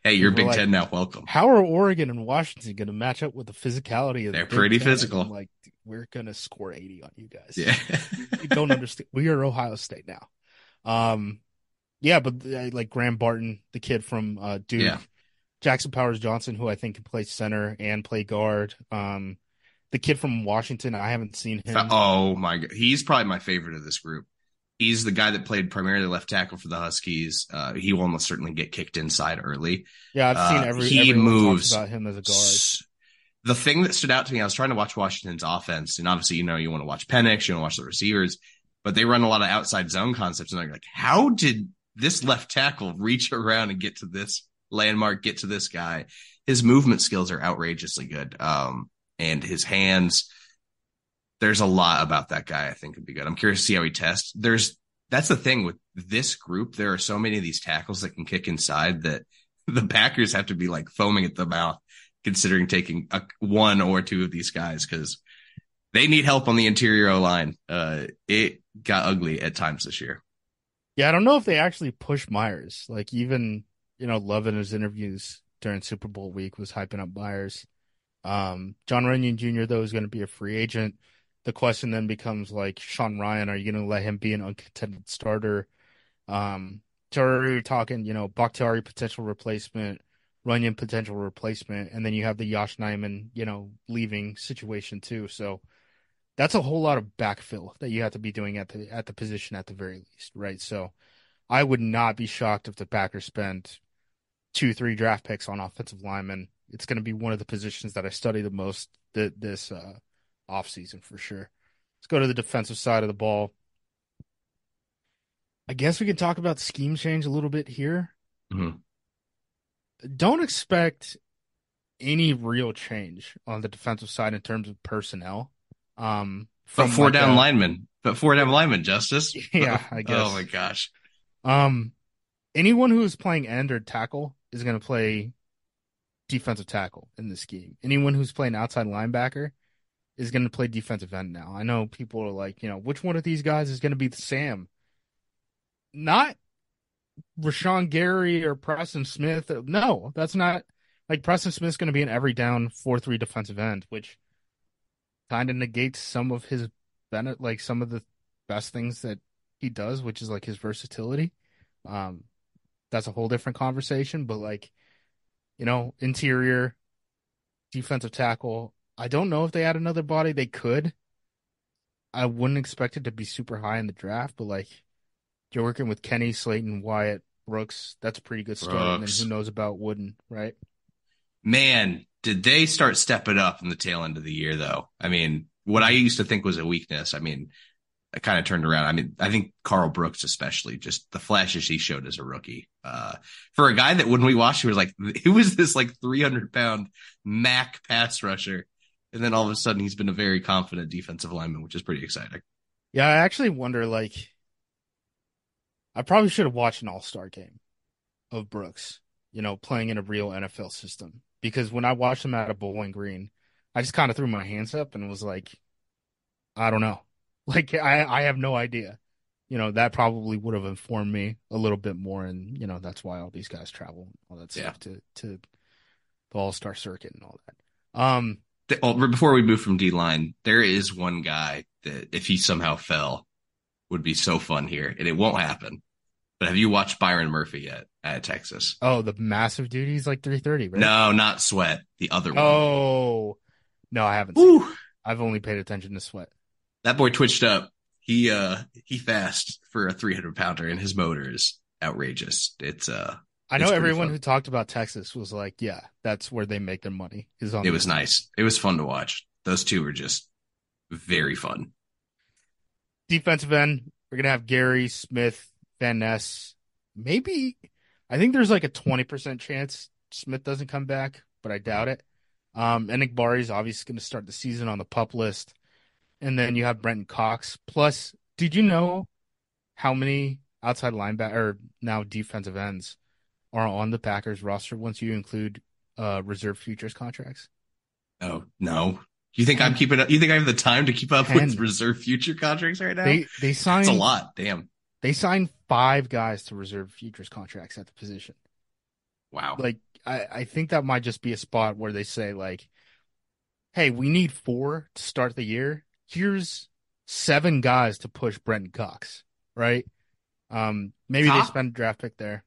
Like, 0.07 0.13
hey, 0.13 0.15
you're 0.15 0.31
Big 0.33 0.47
like- 0.47 0.57
Ten 0.57 0.71
now. 0.71 0.89
Welcome. 0.93 1.25
how 1.27 1.49
are 1.49 1.65
Oregon 1.65 2.11
and 2.11 2.27
Washington 2.27 2.77
going 2.77 2.87
to 2.89 2.93
match 2.93 3.23
up 3.23 3.35
with 3.35 3.47
the 3.47 3.53
physicality 3.53 4.27
of? 4.27 4.33
the 4.33 4.39
They're 4.39 4.47
Big 4.47 4.51
pretty 4.59 4.79
Ten? 4.79 4.87
physical. 4.89 5.25
Like 5.25 5.49
we're 5.87 6.09
going 6.13 6.27
to 6.27 6.35
score 6.35 6.73
eighty 6.73 7.03
on 7.03 7.11
you 7.17 7.29
guys. 7.29 7.55
Yeah. 7.57 7.75
you 8.43 8.49
don't 8.49 8.71
understand. 8.71 9.09
We 9.13 9.29
are 9.29 9.45
Ohio 9.45 9.77
State 9.77 10.07
now. 10.07 10.29
Um, 10.85 11.41
yeah, 12.01 12.21
but 12.21 12.35
uh, 12.45 12.71
like 12.73 12.91
Graham 12.91 13.17
Barton, 13.17 13.61
the 13.73 13.81
kid 13.81 14.05
from 14.05 14.39
uh, 14.39 14.59
Duke, 14.67 14.83
Yeah. 14.83 14.99
Jackson 15.63 15.91
Powers 15.91 16.19
Johnson, 16.19 16.55
who 16.55 16.69
I 16.69 16.75
think 16.75 16.97
can 16.97 17.05
play 17.05 17.25
center 17.25 17.75
and 17.81 18.05
play 18.05 18.23
guard. 18.25 18.75
Um, 18.93 19.39
the 19.93 19.99
kid 19.99 20.19
from 20.19 20.45
Washington, 20.45 20.95
I 20.95 21.11
haven't 21.11 21.37
seen 21.37 21.63
him. 21.65 21.77
oh 21.91 22.35
my 22.37 22.59
god, 22.59 22.73
he's 22.73 23.03
probably 23.03 23.25
my 23.25 23.39
favorite 23.39 23.77
of 23.77 23.85
this 23.85 23.99
group. 23.99 24.27
He's 24.79 25.05
the 25.05 25.11
guy 25.11 25.31
that 25.31 25.47
played 25.47 25.71
primarily 25.71 26.07
left 26.07 26.29
tackle 26.29 26.59
for 26.59 26.69
the 26.69 26.77
Huskies. 26.77 27.47
Uh, 27.51 27.73
he 27.73 27.95
will 27.95 28.03
almost 28.03 28.27
certainly 28.27 28.53
get 28.53 28.73
kicked 28.73 28.99
inside 28.99 29.41
early. 29.43 29.87
yeah, 30.13 30.29
I've 30.29 30.49
seen 30.51 30.59
uh, 30.65 30.67
every. 30.67 30.89
he 30.89 31.15
moves 31.15 31.73
about 31.73 31.89
him 31.89 32.07
as 32.07 32.19
a 32.19 32.21
guard. 32.21 32.87
The 33.47 33.55
thing 33.55 33.85
that 33.85 33.95
stood 33.95 34.11
out 34.11 34.27
to 34.27 34.35
me, 34.35 34.41
I 34.41 34.45
was 34.45 34.55
trying 34.55 34.71
to 34.71 34.75
watch 34.75 34.97
Washington's 34.97 35.45
offense, 35.47 36.01
and 36.01 36.09
obviously, 36.09 36.37
you 36.37 36.43
know, 36.43 36.57
you 36.57 36.69
want 36.69 36.81
to 36.81 36.87
watch 36.87 37.07
Penix, 37.07 37.47
you 37.47 37.55
want 37.55 37.61
to 37.61 37.63
watch 37.63 37.77
the 37.77 37.85
receivers, 37.85 38.39
but 38.83 38.97
they 38.97 39.05
run 39.05 39.23
a 39.23 39.29
lot 39.29 39.41
of 39.41 39.47
outside 39.47 39.89
zone 39.89 40.15
concepts, 40.15 40.53
and 40.53 40.61
they're 40.61 40.69
like, 40.69 40.83
how 40.93 41.29
did 41.29 41.69
this 41.95 42.25
left 42.25 42.51
tackle 42.51 42.95
reach 42.95 43.33
around 43.33 43.71
and 43.71 43.79
get 43.79 43.99
to 43.99 44.07
this 44.07 44.49
landmark, 44.73 45.23
get 45.23 45.39
to 45.39 45.47
this 45.47 45.69
guy? 45.69 46.07
His 46.49 46.65
movement 46.65 47.03
skills 47.03 47.31
are 47.31 47.41
outrageously 47.41 48.07
good, 48.07 48.35
um, 48.41 48.91
and 49.21 49.45
his 49.45 49.63
hands. 49.63 50.29
There's 51.39 51.61
a 51.61 51.67
lot 51.67 52.03
about 52.03 52.31
that 52.31 52.47
guy 52.47 52.67
I 52.67 52.73
think 52.73 52.97
would 52.97 53.07
be 53.07 53.15
good. 53.15 53.29
I'm 53.29 53.37
curious 53.37 53.61
to 53.61 53.67
see 53.67 53.75
how 53.75 53.85
he 53.85 53.91
tests. 53.91 54.33
There's 54.35 54.77
that's 55.11 55.29
the 55.29 55.37
thing 55.37 55.65
with 55.65 55.77
this 55.95 56.35
group. 56.35 56.75
There 56.75 56.93
are 56.93 56.99
so 56.99 57.17
many 57.17 57.37
of 57.37 57.45
these 57.45 57.61
tackles 57.61 58.01
that 58.01 58.15
can 58.15 58.25
kick 58.25 58.49
inside 58.49 59.03
that 59.03 59.23
the 59.69 59.87
Packers 59.87 60.33
have 60.33 60.47
to 60.47 60.57
be 60.57 60.67
like 60.67 60.89
foaming 60.89 61.25
at 61.25 61.37
the 61.37 61.47
mouth 61.47 61.79
considering 62.27 62.67
taking 62.67 63.07
a, 63.13 63.23
one 63.39 63.81
or 63.81 64.03
two 64.03 64.25
of 64.25 64.33
these 64.33 64.51
guys 64.51 64.85
because 64.85 65.23
they 65.93 66.09
need 66.09 66.25
help 66.25 66.49
on 66.49 66.57
the 66.57 66.67
interior 66.67 67.15
line. 67.15 67.57
Uh, 67.69 68.07
it 68.27 68.63
got 68.83 69.07
ugly 69.07 69.41
at 69.41 69.55
times 69.55 69.85
this 69.85 70.01
year. 70.01 70.25
Yeah, 70.97 71.09
I 71.09 71.13
don't 71.13 71.23
know 71.23 71.37
if 71.37 71.45
they 71.45 71.57
actually 71.57 71.93
push 71.93 72.29
Myers. 72.29 72.85
Like 72.89 73.15
even 73.15 73.63
you 73.99 74.09
know, 74.09 74.19
Love 74.19 74.49
in 74.49 74.57
his 74.57 74.73
interviews 74.73 75.41
during 75.61 75.83
Super 75.83 76.09
Bowl 76.09 76.33
week 76.33 76.59
was 76.59 76.73
hyping 76.73 77.01
up 77.01 77.11
Myers. 77.15 77.65
Um, 78.25 78.75
Jon 78.89 79.05
Runyan 79.05 79.37
Jr. 79.37 79.67
though 79.67 79.83
is 79.83 79.93
going 79.93 80.05
to 80.05 80.09
be 80.09 80.23
a 80.23 80.27
free 80.27 80.57
agent. 80.57 80.97
The 81.45 81.53
question 81.53 81.93
then 81.93 82.09
becomes 82.09 82.51
like 82.51 82.81
Sean 82.81 83.19
Rhyan, 83.19 83.49
are 83.49 83.57
you 83.57 83.71
going 83.71 83.83
to 83.83 83.89
let 83.89 84.03
him 84.03 84.17
be 84.17 84.35
an 84.35 84.43
uncontended 84.43 85.09
starter? 85.09 85.69
Um, 86.27 86.81
talking, 87.13 88.05
you 88.05 88.13
know, 88.13 88.27
Bakhtiari 88.27 88.83
potential 88.83 89.25
replacement, 89.25 90.01
Runyan 90.47 90.77
potential 90.77 91.17
replacement, 91.17 91.93
and 91.93 92.07
then 92.07 92.15
you 92.15 92.25
have 92.25 92.37
the 92.37 92.45
Yosh 92.45 92.77
Nijman, 92.77 93.31
you 93.35 93.45
know, 93.45 93.71
leaving 93.89 94.37
situation 94.37 95.01
too. 95.01 95.29
So 95.29 95.61
that's 96.37 96.55
a 96.55 96.63
whole 96.63 96.81
lot 96.83 96.99
of 96.99 97.17
backfill 97.19 97.77
that 97.81 97.91
you 97.91 98.03
have 98.03 98.13
to 98.13 98.19
be 98.19 98.33
doing 98.33 98.59
at 98.59 98.69
the 98.69 98.89
at 98.91 99.07
the 99.07 99.13
position 99.13 99.57
at 99.57 99.67
the 99.67 99.75
very 99.75 99.97
least, 99.97 100.33
right? 100.35 100.61
So 100.61 100.93
I 101.49 101.65
would 101.65 101.81
not 101.81 102.17
be 102.17 102.27
shocked 102.27 102.69
if 102.69 102.77
the 102.77 102.87
Packers 102.87 103.25
spend 103.25 103.79
two, 104.55 104.73
three 104.73 104.95
draft 104.95 105.25
picks 105.25 105.49
on 105.49 105.61
offensive 105.61 106.03
linemen. 106.03 106.49
It's 106.71 106.87
going 106.87 106.97
to 106.97 107.03
be 107.03 107.13
one 107.13 107.33
of 107.33 107.39
the 107.39 107.45
positions 107.45 107.93
that 107.93 108.07
I 108.07 108.11
study 108.11 108.41
the 108.41 108.51
most 108.51 108.89
th- 109.15 109.35
this 109.37 109.71
uh, 109.71 109.95
offseason 110.51 111.03
for 111.03 111.19
sure. 111.19 111.51
Let's 111.99 112.07
go 112.09 112.19
to 112.19 112.27
the 112.27 112.35
defensive 112.35 112.79
side 112.79 113.03
of 113.03 113.09
the 113.09 113.15
ball. 113.15 113.53
I 115.69 115.75
guess 115.75 116.01
we 116.01 116.07
can 116.07 116.17
talk 116.17 116.39
about 116.39 116.61
scheme 116.61 116.97
change 116.97 117.27
a 117.27 117.31
little 117.31 117.51
bit 117.51 117.69
here. 117.69 118.15
Mhm. 118.53 118.81
Don't 120.17 120.43
expect 120.43 121.17
any 122.01 122.33
real 122.33 122.73
change 122.73 123.37
on 123.47 123.61
the 123.63 123.69
defensive 123.69 124.11
side 124.11 124.35
in 124.35 124.41
terms 124.41 124.69
of 124.69 124.83
personnel. 124.83 125.51
Um, 125.97 126.49
But 126.77 126.89
four 126.89 127.07
like 127.07 127.15
down 127.15 127.31
a- 127.31 127.35
linemen, 127.37 127.89
but 128.03 128.17
four 128.19 128.35
down 128.35 128.49
linemen, 128.51 128.85
Justice. 128.85 129.35
Yeah, 129.55 129.83
I 129.91 130.03
guess. 130.03 130.17
Oh 130.19 130.33
my 130.33 130.43
gosh. 130.43 130.91
Um, 131.45 131.93
anyone 132.55 132.91
who 132.91 133.03
is 133.03 133.17
playing 133.17 133.49
end 133.49 133.73
or 133.73 133.81
tackle 133.81 134.37
is 134.53 134.63
going 134.65 134.79
to 134.79 134.85
play 134.85 135.33
defensive 136.29 136.67
tackle 136.67 137.09
in 137.17 137.29
this 137.29 137.41
scheme. 137.41 137.77
Anyone 137.83 138.15
who's 138.15 138.33
playing 138.33 138.55
outside 138.55 138.87
linebacker 138.87 139.51
is 140.19 140.31
going 140.31 140.43
to 140.43 140.51
play 140.51 140.67
defensive 140.67 141.15
end 141.15 141.33
now. 141.33 141.55
I 141.55 141.63
know 141.63 141.87
people 141.87 142.21
are 142.23 142.31
like, 142.31 142.63
you 142.63 142.69
know, 142.69 142.79
which 142.79 143.05
one 143.05 143.17
of 143.17 143.23
these 143.23 143.43
guys 143.43 143.71
is 143.71 143.81
going 143.81 143.93
to 143.93 143.97
be 143.97 144.09
the 144.09 144.17
Sam? 144.17 144.69
Not 145.95 146.37
Rashan 147.41 147.91
Gary 147.91 148.45
or 148.45 148.55
Preston 148.55 149.05
Smith. 149.05 149.51
No, 149.51 150.13
that's 150.15 150.35
not 150.35 150.63
like 151.09 151.23
Preston 151.23 151.53
Smith's 151.53 151.77
going 151.77 151.87
to 151.87 151.93
be 151.93 152.03
an 152.03 152.09
every 152.09 152.33
down 152.33 152.69
4 152.69 152.99
3 152.99 153.19
defensive 153.19 153.59
end, 153.59 153.87
which 153.89 154.19
kind 155.31 155.51
of 155.51 155.57
negates 155.57 155.99
some 155.99 156.31
of 156.31 156.47
his 156.47 156.69
benefit, 157.11 157.41
like 157.41 157.61
some 157.61 157.83
of 157.83 157.91
the 157.91 158.03
best 158.49 158.73
things 158.73 159.03
that 159.03 159.19
he 159.59 159.69
does, 159.69 160.03
which 160.03 160.23
is 160.23 160.31
like 160.31 160.45
his 160.45 160.57
versatility. 160.57 161.33
Um, 161.87 162.25
that's 162.91 163.07
a 163.07 163.13
whole 163.13 163.29
different 163.29 163.57
conversation, 163.57 164.25
but 164.25 164.37
like, 164.39 164.71
you 165.59 165.67
know, 165.67 165.95
interior 165.99 166.75
defensive 167.73 168.13
tackle. 168.13 168.75
I 168.99 169.09
don't 169.09 169.29
know 169.29 169.45
if 169.45 169.53
they 169.53 169.65
add 169.65 169.77
another 169.77 170.03
body. 170.03 170.33
They 170.33 170.47
could. 170.47 170.93
I 172.15 172.27
wouldn't 172.27 172.59
expect 172.59 172.97
it 172.97 173.05
to 173.05 173.13
be 173.13 173.25
super 173.25 173.59
high 173.59 173.79
in 173.79 173.87
the 173.87 173.93
draft, 173.93 174.37
but 174.37 174.45
like 174.45 174.69
you're 175.53 175.65
working 175.65 175.89
with 175.89 176.03
Kenny, 176.03 176.33
Slaton, 176.33 176.83
Wyatt, 176.83 177.23
Brooks. 177.47 177.97
That's 178.01 178.19
a 178.19 178.23
pretty 178.23 178.43
good 178.43 178.59
start. 178.59 179.01
And 179.01 179.09
then 179.09 179.25
who 179.25 179.29
knows 179.29 179.49
about 179.49 179.79
Wooden, 179.79 180.17
right? 180.29 180.55
Man, 181.45 182.05
did 182.23 182.43
they 182.43 182.67
start 182.67 182.97
stepping 182.97 183.39
up 183.39 183.63
in 183.63 183.69
the 183.69 183.77
tail 183.77 184.03
end 184.03 184.17
of 184.17 184.25
the 184.25 184.33
year 184.33 184.57
though? 184.57 184.89
I 185.01 185.09
mean, 185.09 185.47
what 185.65 185.83
I 185.83 185.91
used 185.91 186.19
to 186.19 186.25
think 186.25 186.45
was 186.45 186.59
a 186.59 186.67
weakness, 186.67 187.15
I 187.15 187.21
mean, 187.21 187.51
I 188.15 188.19
kind 188.19 188.39
of 188.39 188.45
turned 188.45 188.65
around. 188.65 188.87
I 188.87 188.93
mean, 188.93 189.15
I 189.21 189.31
think 189.31 189.53
Karl 189.63 189.91
Brooks, 189.91 190.25
especially, 190.25 190.79
just 190.79 191.11
the 191.13 191.19
flashes 191.19 191.69
he 191.69 191.77
showed 191.77 192.07
as 192.07 192.19
a 192.19 192.25
rookie. 192.25 192.69
Uh, 192.83 193.15
for 193.55 193.69
a 193.69 193.75
guy 193.75 193.95
that 193.95 194.09
when 194.09 194.25
we 194.25 194.35
watched, 194.35 194.63
he 194.63 194.69
was 194.69 194.77
like, 194.77 194.95
who 195.25 195.39
is 195.39 195.55
this 195.55 195.77
like 195.77 195.99
300 196.01 196.53
pound 196.53 196.89
Mac 197.25 197.83
pass 197.87 198.23
rusher? 198.23 198.67
And 199.13 199.23
then 199.23 199.35
all 199.35 199.45
of 199.45 199.51
a 199.51 199.57
sudden 199.57 199.83
he's 199.83 199.95
been 199.95 200.09
a 200.09 200.15
very 200.15 200.41
confident 200.41 200.91
defensive 200.91 201.33
lineman, 201.33 201.63
which 201.63 201.75
is 201.75 201.83
pretty 201.83 202.05
exciting. 202.05 202.41
Yeah, 202.93 203.07
I 203.07 203.17
actually 203.17 203.51
wonder 203.51 203.87
like 203.87 204.15
I 205.97 206.03
probably 206.03 206.29
should 206.31 206.47
have 206.47 206.55
watched 206.55 206.83
an 206.83 206.89
all-star 206.89 207.29
game 207.31 207.59
of 208.31 208.51
Brooks, 208.51 209.01
you 209.33 209.43
know, 209.43 209.57
playing 209.57 209.89
in 209.89 209.99
a 209.99 210.03
real 210.03 210.31
NFL 210.31 210.71
system. 210.71 211.23
Because 211.41 211.73
when 211.73 211.85
I 211.85 211.93
watched 211.95 212.25
him 212.25 212.35
out 212.35 212.51
of 212.51 212.59
Bowling 212.59 212.93
Green, 212.93 213.31
I 213.75 213.83
just 213.83 213.95
kind 213.95 214.11
of 214.11 214.17
threw 214.17 214.27
my 214.27 214.45
hands 214.45 214.75
up 214.75 214.95
and 214.95 215.09
was 215.09 215.23
like, 215.23 215.59
I 216.57 216.71
don't 216.71 216.81
know. 216.81 217.01
Like 217.49 217.75
I 217.75 218.05
I 218.05 218.23
have 218.23 218.37
no 218.39 218.57
idea. 218.57 218.99
you 219.49 219.59
know, 219.59 219.71
that 219.71 219.93
probably 219.93 220.37
would 220.37 220.55
have 220.55 220.65
informed 220.65 221.13
me 221.13 221.37
a 221.51 221.57
little 221.57 221.77
bit 221.79 221.97
more. 221.97 222.25
And, 222.25 222.59
you 222.59 222.67
know, 222.67 222.79
that's 222.79 223.05
why 223.05 223.21
all 223.21 223.31
these 223.31 223.49
guys 223.49 223.71
travel, 223.71 224.09
all 224.29 224.39
that 224.39 224.53
stuff 224.53 224.79
yeah. 224.85 224.93
to, 224.93 225.03
to 225.17 225.39
the 226.33 226.39
all 226.39 226.53
star 226.53 226.75
circuit 226.75 227.13
and 227.15 227.23
all 227.23 227.39
that. 227.47 228.01
Um, 228.01 228.39
oh, 228.83 228.95
before 228.95 229.33
we 229.33 229.43
move 229.43 229.61
from 229.61 229.77
D 229.77 229.91
line, 229.91 230.35
there 230.45 230.63
is 230.63 230.95
one 230.95 231.23
guy 231.23 231.65
that 231.85 232.15
if 232.15 232.27
he 232.27 232.37
somehow 232.37 232.77
fell 232.77 233.27
would 233.91 234.03
be 234.03 234.15
so 234.15 234.39
fun 234.41 234.67
here 234.67 234.95
and 234.99 235.07
it 235.07 235.17
won't 235.17 235.41
happen. 235.41 235.83
But 236.39 236.49
have 236.49 236.57
you 236.57 236.69
watched 236.69 236.99
Byron 236.99 237.31
Murphy 237.31 237.61
yet 237.61 237.87
at 238.05 238.23
Texas? 238.23 238.77
Oh, 238.83 239.03
the 239.03 239.15
massive 239.17 239.69
dude. 239.71 239.89
He's 239.89 240.07
like 240.07 240.23
330, 240.23 240.69
right? 240.69 240.81
No, 240.81 241.13
not 241.13 241.41
Sweat. 241.41 241.81
The 241.99 242.11
other 242.11 242.33
one. 242.33 242.45
Oh, 242.45 243.39
no, 243.91 244.05
I 244.05 244.17
haven't. 244.17 244.39
I've 245.05 245.21
only 245.21 245.41
paid 245.41 245.59
attention 245.59 245.95
to 245.95 246.01
Sweat. 246.01 246.29
That 246.85 246.99
boy 246.99 247.11
twitched 247.11 247.43
up. 247.43 247.71
He 248.01 248.31
uh 248.31 248.59
he 248.85 248.99
fast 248.99 249.59
for 249.73 249.89
a 249.89 249.93
300 249.93 250.37
pounder, 250.37 250.69
and 250.69 250.79
his 250.79 250.95
motor 250.95 251.29
is 251.29 251.59
outrageous. 251.83 252.55
It's 252.61 252.89
uh. 252.89 253.17
I 253.51 253.59
know 253.59 253.73
everyone 253.73 254.09
fun. 254.09 254.11
who 254.11 254.19
talked 254.19 254.49
about 254.49 254.69
Texas 254.69 255.15
was 255.15 255.33
like, 255.33 255.61
"Yeah, 255.61 255.81
that's 256.05 256.31
where 256.31 256.47
they 256.47 256.59
make 256.59 256.83
their 256.83 256.93
money." 256.93 257.29
Is 257.41 257.55
on. 257.55 257.67
It 257.67 257.71
was 257.71 257.87
nice. 257.87 258.29
It 258.37 258.45
was 258.45 258.59
fun 258.59 258.79
to 258.79 258.85
watch. 258.85 259.27
Those 259.45 259.65
two 259.65 259.83
were 259.83 259.93
just 259.93 260.29
very 260.91 261.35
fun. 261.35 261.73
Defensive 263.09 263.53
end, 263.53 263.91
we're 264.11 264.19
gonna 264.19 264.31
have 264.31 264.47
Gary 264.47 264.89
Smith, 264.89 265.45
Van 265.81 265.99
Ness. 265.99 266.55
Maybe 266.95 267.57
I 268.09 268.19
think 268.19 268.33
there's 268.33 268.51
like 268.51 268.65
a 268.65 268.69
20% 268.69 269.41
chance 269.41 269.91
Smith 270.11 270.45
doesn't 270.45 270.69
come 270.69 270.85
back, 270.87 271.23
but 271.43 271.53
I 271.53 271.59
doubt 271.59 271.89
it. 271.89 272.03
Um, 272.55 272.89
Enagbare 272.89 273.39
is 273.41 273.51
obviously 273.51 273.93
going 273.93 273.99
to 273.99 274.05
start 274.05 274.27
the 274.27 274.33
season 274.33 274.69
on 274.69 274.79
the 274.79 274.85
pup 274.85 275.15
list. 275.15 275.53
And 276.21 276.39
then 276.39 276.57
you 276.57 276.65
have 276.65 276.81
Brenton 276.81 277.05
Cox. 277.05 277.59
Plus, 277.67 278.15
did 278.39 278.55
you 278.55 278.63
know 278.63 279.07
how 279.75 279.93
many 279.93 280.39
outside 280.63 280.95
linebacker 280.95 281.35
or 281.35 281.59
now 281.83 282.03
defensive 282.03 282.57
ends 282.57 282.97
are 283.53 283.67
on 283.67 283.91
the 283.91 283.99
Packers 283.99 284.43
roster 284.43 284.77
once 284.77 285.03
you 285.03 285.13
include 285.13 285.61
uh, 285.99 286.23
reserve 286.25 286.59
futures 286.59 286.95
contracts? 286.95 287.49
Oh, 288.23 288.45
no. 288.59 289.01
You 289.35 289.45
think 289.45 289.61
I'm 289.61 289.75
keeping 289.75 290.01
up? 290.01 290.09
You 290.09 290.19
think 290.19 290.33
I 290.33 290.37
have 290.37 290.47
the 290.47 290.55
time 290.55 290.87
to 290.87 290.95
keep 290.95 291.13
up 291.13 291.29
with 291.33 291.59
reserve 291.59 291.99
future 291.99 292.35
contracts 292.35 292.81
right 292.81 292.97
now? 292.97 293.05
They 293.05 293.27
they 293.43 293.53
signed 293.53 293.87
It's 293.87 293.95
a 293.95 293.99
lot. 293.99 294.35
Damn. 294.35 294.71
They 295.03 295.13
signed 295.13 295.51
five 295.69 296.09
guys 296.09 296.45
to 296.45 296.55
reserve 296.55 296.91
futures 296.91 297.29
contracts 297.29 297.79
at 297.79 297.87
the 297.87 297.93
position. 297.93 298.35
Wow. 299.31 299.57
Like 299.59 299.79
I, 300.05 300.27
I 300.33 300.45
think 300.45 300.71
that 300.71 300.85
might 300.85 301.03
just 301.03 301.23
be 301.23 301.33
a 301.33 301.37
spot 301.37 301.77
where 301.77 301.93
they 301.93 302.05
say 302.05 302.33
like, 302.33 302.69
hey, 303.73 303.91
we 303.91 304.09
need 304.09 304.33
four 304.33 304.89
to 304.95 305.03
start 305.03 305.37
the 305.37 305.45
year. 305.45 305.85
Here's 306.07 306.69
seven 307.07 307.61
guys 307.61 307.99
to 307.99 308.09
push 308.09 308.39
Brenton 308.39 308.71
Cox, 308.71 309.25
right? 309.55 309.85
Um, 310.51 310.93
maybe 311.09 311.29
Cox, 311.29 311.47
they 311.47 311.53
spend 311.53 311.69
a 311.69 311.73
draft 311.73 312.01
pick 312.01 312.17
there. 312.17 312.45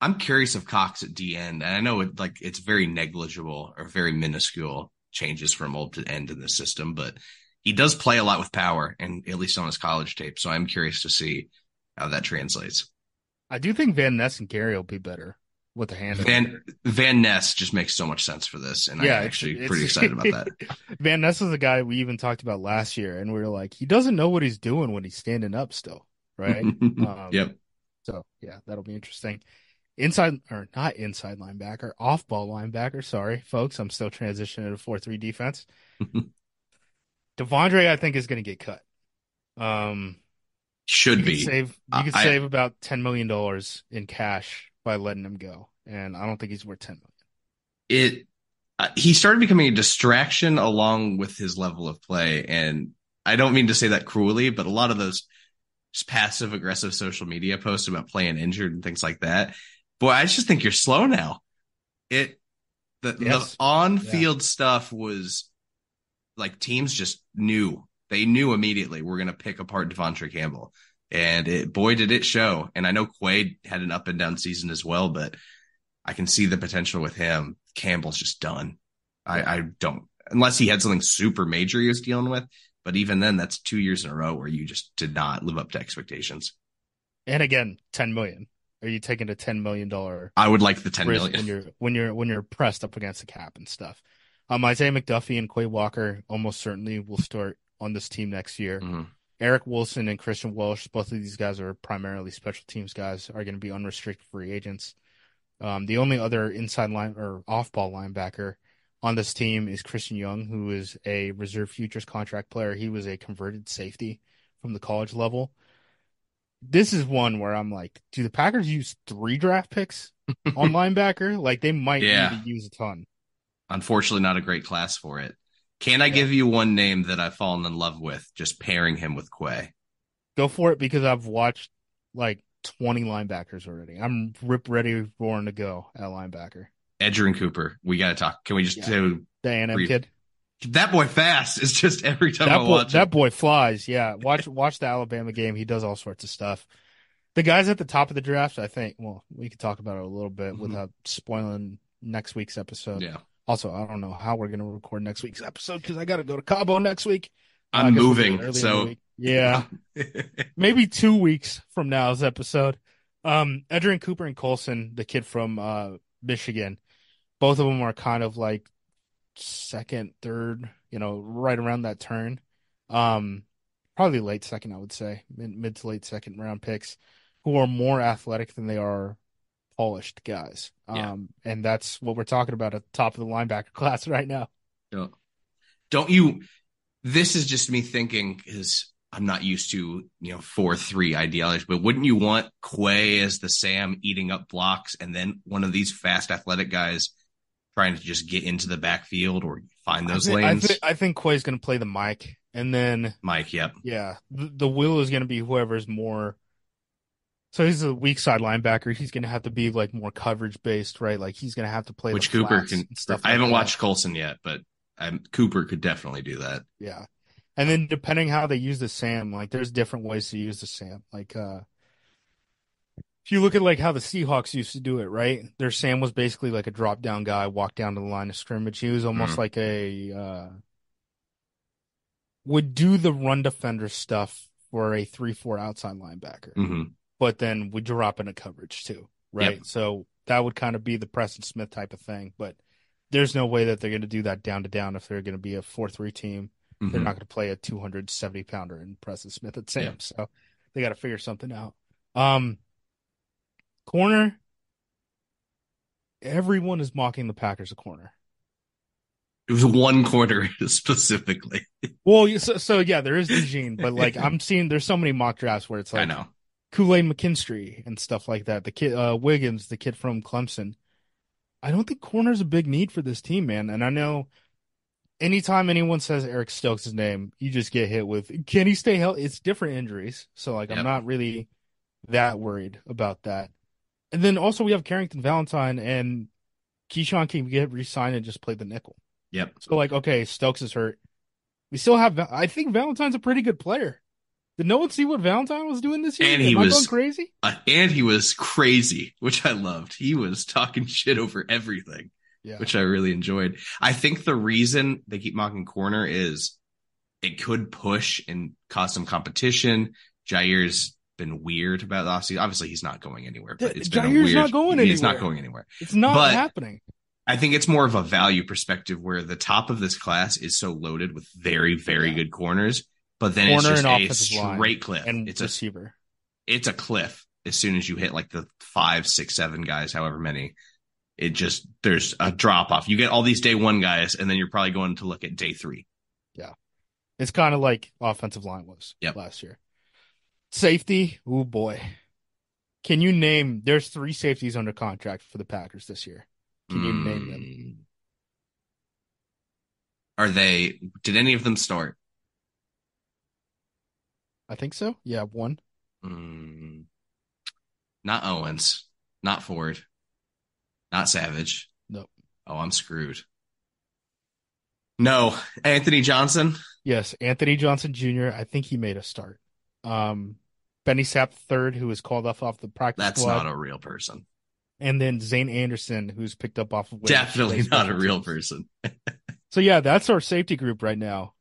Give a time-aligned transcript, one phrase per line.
[0.00, 3.74] I'm curious of Cox at D end, and I know it like it's very negligible
[3.76, 7.18] or very minuscule changes from old to end in the system, but
[7.62, 10.38] he does play a lot with power, and at least on his college tape.
[10.38, 11.48] So I'm curious to see
[11.96, 12.90] how that translates.
[13.50, 15.36] I do think Van Ness and Gary will be better
[15.74, 16.18] with the hand.
[16.18, 19.68] Van Van Ness just makes so much sense for this, and yeah, I'm actually it's,
[19.68, 20.76] pretty excited about that.
[21.00, 23.74] Van Ness is a guy we even talked about last year, and we were like,
[23.74, 26.64] he doesn't know what he's doing when he's standing up still, right?
[26.82, 27.56] um, yep.
[28.04, 29.42] So yeah, that'll be interesting.
[29.98, 33.04] Inside or not inside linebacker, off ball linebacker.
[33.04, 35.66] Sorry, folks, I'm still transitioning to four three defense.
[37.38, 38.82] De'Vondre, I think, is going to get cut.
[39.56, 40.16] Um,
[40.92, 41.76] should you be save.
[41.94, 46.16] You could I, save about ten million dollars in cash by letting him go, and
[46.16, 47.08] I don't think he's worth ten million.
[47.88, 48.26] It.
[48.78, 52.92] Uh, he started becoming a distraction along with his level of play, and
[53.24, 55.26] I don't mean to say that cruelly, but a lot of those
[56.06, 59.54] passive aggressive social media posts about playing injured and things like that.
[60.00, 61.40] Boy, I just think you're slow now.
[62.10, 62.40] It
[63.02, 63.52] the, yes.
[63.52, 64.42] the on field yeah.
[64.42, 65.48] stuff was
[66.36, 70.74] like teams just knew they knew immediately we're going to pick apart De'Vondre Campbell.
[71.10, 72.68] And it, boy, did it show.
[72.74, 75.34] And I know Quay had an up and down season as well, but
[76.04, 77.56] I can see the potential with him.
[77.74, 78.76] Campbell's just done.
[79.24, 82.44] I, I don't, unless he had something super major he was dealing with.
[82.84, 85.56] But even then, that's two years in a row where you just did not live
[85.56, 86.52] up to expectations.
[87.26, 88.46] And again, 10 million.
[88.82, 89.90] Are you taking a $10 million?
[90.36, 91.32] I would like the 10 million.
[91.32, 94.02] When you're, when you're, when you're pressed up against the cap and stuff.
[94.50, 98.80] Um, Isaiah McDuffie and Quay Walker almost certainly will start on this team next year.
[98.80, 99.02] Mm-hmm.
[99.40, 103.42] Eric Wilson and Kristian Welch, both of these guys are primarily special teams guys, are
[103.42, 104.94] going to be unrestricted free agents.
[105.60, 108.54] Um, the only other inside line or off ball linebacker
[109.02, 112.74] on this team is Christian Young, who is a reserve futures contract player.
[112.74, 114.20] He was a converted safety
[114.60, 115.52] from the college level.
[116.62, 120.12] This is one where I'm like, do the Packers use three draft picks
[120.56, 121.36] on linebacker?
[121.36, 122.30] Like they might yeah.
[122.30, 123.04] need to use a ton.
[123.68, 125.34] Unfortunately, not a great class for it.
[125.82, 128.30] Can I give you one name that I've fallen in love with?
[128.36, 129.72] Just pairing him with Quay.
[130.36, 131.70] Go for it because I've watched
[132.14, 132.38] like
[132.78, 133.98] 20 linebackers already.
[134.00, 136.66] I'm rip ready, roaring to go at linebacker.
[137.00, 137.80] Edgerrin Cooper.
[137.82, 138.44] We got to talk.
[138.44, 138.86] Can we just yeah.
[138.86, 140.08] do the A&M kid?
[140.68, 143.88] That boy fast is just every time that I boy, watch that boy flies.
[143.88, 145.56] Yeah, watch watch the Alabama game.
[145.56, 146.64] He does all sorts of stuff.
[147.34, 148.94] The guys at the top of the draft, I think.
[149.00, 150.62] Well, we could talk about it a little bit mm-hmm.
[150.62, 153.02] without spoiling next week's episode.
[153.02, 153.16] Yeah.
[153.46, 156.18] Also, I don't know how we're going to record next week's episode because I got
[156.18, 157.30] to go to Cabo next week.
[157.72, 159.64] I'm uh, moving, so yeah,
[160.56, 162.78] maybe two weeks from now's episode.
[163.24, 166.78] Um, Edgerrin Cooper and Colson, the kid from uh, Michigan,
[167.40, 168.68] both of them are kind of like
[169.36, 172.40] second, third, you know, right around that turn.
[172.90, 173.44] Um,
[173.96, 176.96] probably late second, I would say, mid, mid to late second round picks,
[177.44, 179.16] who are more athletic than they are
[179.76, 180.70] polished guys.
[180.92, 181.12] Yeah.
[181.12, 184.26] Um, and that's what we're talking about at the top of the linebacker class right
[184.26, 184.48] now.
[184.90, 185.08] Yeah.
[185.90, 186.42] Don't you?
[187.04, 191.64] This is just me thinking because I'm not used to you know four three ideology,
[191.68, 195.72] but wouldn't you want Quay as the Sam eating up blocks, and then one of
[195.72, 197.08] these fast athletic guys
[197.76, 200.64] trying to just get into the backfield or find those I lanes?
[200.64, 203.72] I, th- I think Quay's going to play the Mike and then Mike, yep.
[203.82, 206.36] yeah, the, the will is going to be whoever's more.
[207.52, 208.96] So he's a weak side linebacker.
[208.96, 211.20] He's going to have to be like more coverage based, right?
[211.20, 212.88] Like he's going to have to play Which Cooper can.
[212.96, 213.20] stuff.
[213.24, 213.52] I like haven't that.
[213.52, 214.62] watched Colson yet, but
[214.98, 216.62] um, Cooper could definitely do that.
[216.80, 217.04] Yeah.
[217.56, 220.66] And then depending how they use the Sam, like there's different ways to use the
[220.66, 221.02] Sam.
[221.12, 221.60] Like uh
[223.24, 225.42] if you look at like how the Seahawks used to do it, right?
[225.58, 228.36] Their Sam was basically like a drop down guy, walk down to the line of
[228.36, 228.78] scrimmage.
[228.80, 229.38] He was almost Mhm.
[229.38, 230.48] like a uh
[232.44, 236.82] would do the run defender stuff for a three four outside linebacker, hmm
[237.22, 239.60] but then would drop into coverage too, right?
[239.60, 239.64] Yep.
[239.64, 242.56] So that would kind of be the Preston Smith type of thing, but
[243.12, 245.36] there's no way that they're going to do that down to down if they're going
[245.36, 246.50] to be a four three team
[246.90, 249.84] they're hmm not going to play a 270 pounder in Preston Smith at Sam.
[249.84, 249.92] Yeah.
[250.00, 250.28] So
[250.74, 251.74] they got to figure something out.
[252.16, 252.58] Um,
[253.86, 254.38] corner.
[256.22, 258.14] Everyone is mocking the Packers a corner.
[259.48, 261.66] It was one corner specifically.
[262.04, 265.38] Well, so, so yeah, there is Eugene, but like I'm seeing, there's so many mock
[265.38, 266.26] drafts where it's like I know.
[266.72, 268.64] Kool Aid McKinstry and stuff like that.
[268.64, 270.74] The kid, uh, Wiggins, the kid from Clemson.
[271.62, 273.70] I don't think corner's a big need for this team, man.
[273.70, 274.28] And I know
[275.20, 279.22] anytime anyone says Eric Stokes' name, you just get hit with, can he stay healthy?
[279.22, 280.26] It's different injuries.
[280.34, 280.78] So, like, Yep.
[280.78, 281.48] I'm not really
[282.08, 283.50] that worried about that.
[284.10, 286.28] And then also we have Carrington Valentine and
[286.90, 288.96] Keisean can get re signed and just play the nickel.
[289.30, 289.54] Yep.
[289.60, 290.98] So, like, okay, Stokes is hurt.
[291.70, 294.01] We still have, I think Valentine's a pretty good player.
[294.58, 296.28] Did no one see what Valentine was doing this year?
[296.32, 297.32] And he I was- going crazy?
[297.42, 299.94] Uh, and he was crazy, which I loved.
[299.96, 302.10] He was talking shit over everything.
[302.44, 302.58] Yeah.
[302.58, 303.58] which I really enjoyed.
[303.80, 306.58] I think the reason they keep mocking corner is
[307.22, 309.92] it could push and cause some competition.
[310.28, 312.40] Jaire's been weird about the offseason.
[312.42, 314.34] Obviously, he's not going anywhere, but it's been Jaire's weird.
[314.34, 314.86] not going anywhere.
[314.86, 315.66] He's not going anywhere.
[315.80, 316.80] It's not But- happening.
[317.28, 320.58] I think it's more of a value perspective where the top of this class is
[320.58, 322.14] so loaded with very, very Yeah.
[322.16, 322.82] good corners,
[323.22, 324.14] but then Corner it's just a
[324.54, 325.06] straight cliff.
[325.06, 325.94] and It's a receiver.
[326.46, 330.18] it's a cliff as soon as you hit like the five, six, seven guys, however
[330.18, 330.54] many.
[331.16, 332.88] It just there's a drop off.
[332.88, 335.36] You get all these day one guys, and then you're probably going to look at
[335.36, 335.86] day three.
[336.34, 336.54] Yeah.
[337.20, 339.14] It's kind of like offensive line was Yep.
[339.14, 339.58] last year.
[340.50, 341.80] Safety, oh boy.
[342.82, 346.26] Can you name there's three safeties under contract for the Packers this year.
[346.70, 347.40] Can you name them?
[347.40, 347.76] Mm.
[350.18, 350.80] Are they?
[351.02, 351.96] Did any of them start?
[354.48, 354.96] I think so.
[355.04, 355.58] Yeah, one.
[356.04, 356.84] Mm.
[358.04, 358.86] Not Owens.
[359.22, 359.78] Not Ford.
[360.90, 361.70] Not Savage.
[361.88, 362.10] Nope.
[362.46, 363.18] Oh, I'm screwed.
[364.98, 366.54] No, Anthony Johnson.
[366.84, 368.28] Yes, Anthony Johnson Jr.
[368.28, 369.40] I think he made a start.
[369.84, 370.36] Um
[370.84, 373.78] Benny Sapp third, who was called off off the practice That's squad, not a real
[373.78, 374.26] person.
[374.80, 378.68] and then Zayne Anderson, who's picked up off of Definitely not a real person.
[379.52, 381.34] So yeah, that's our safety group right now.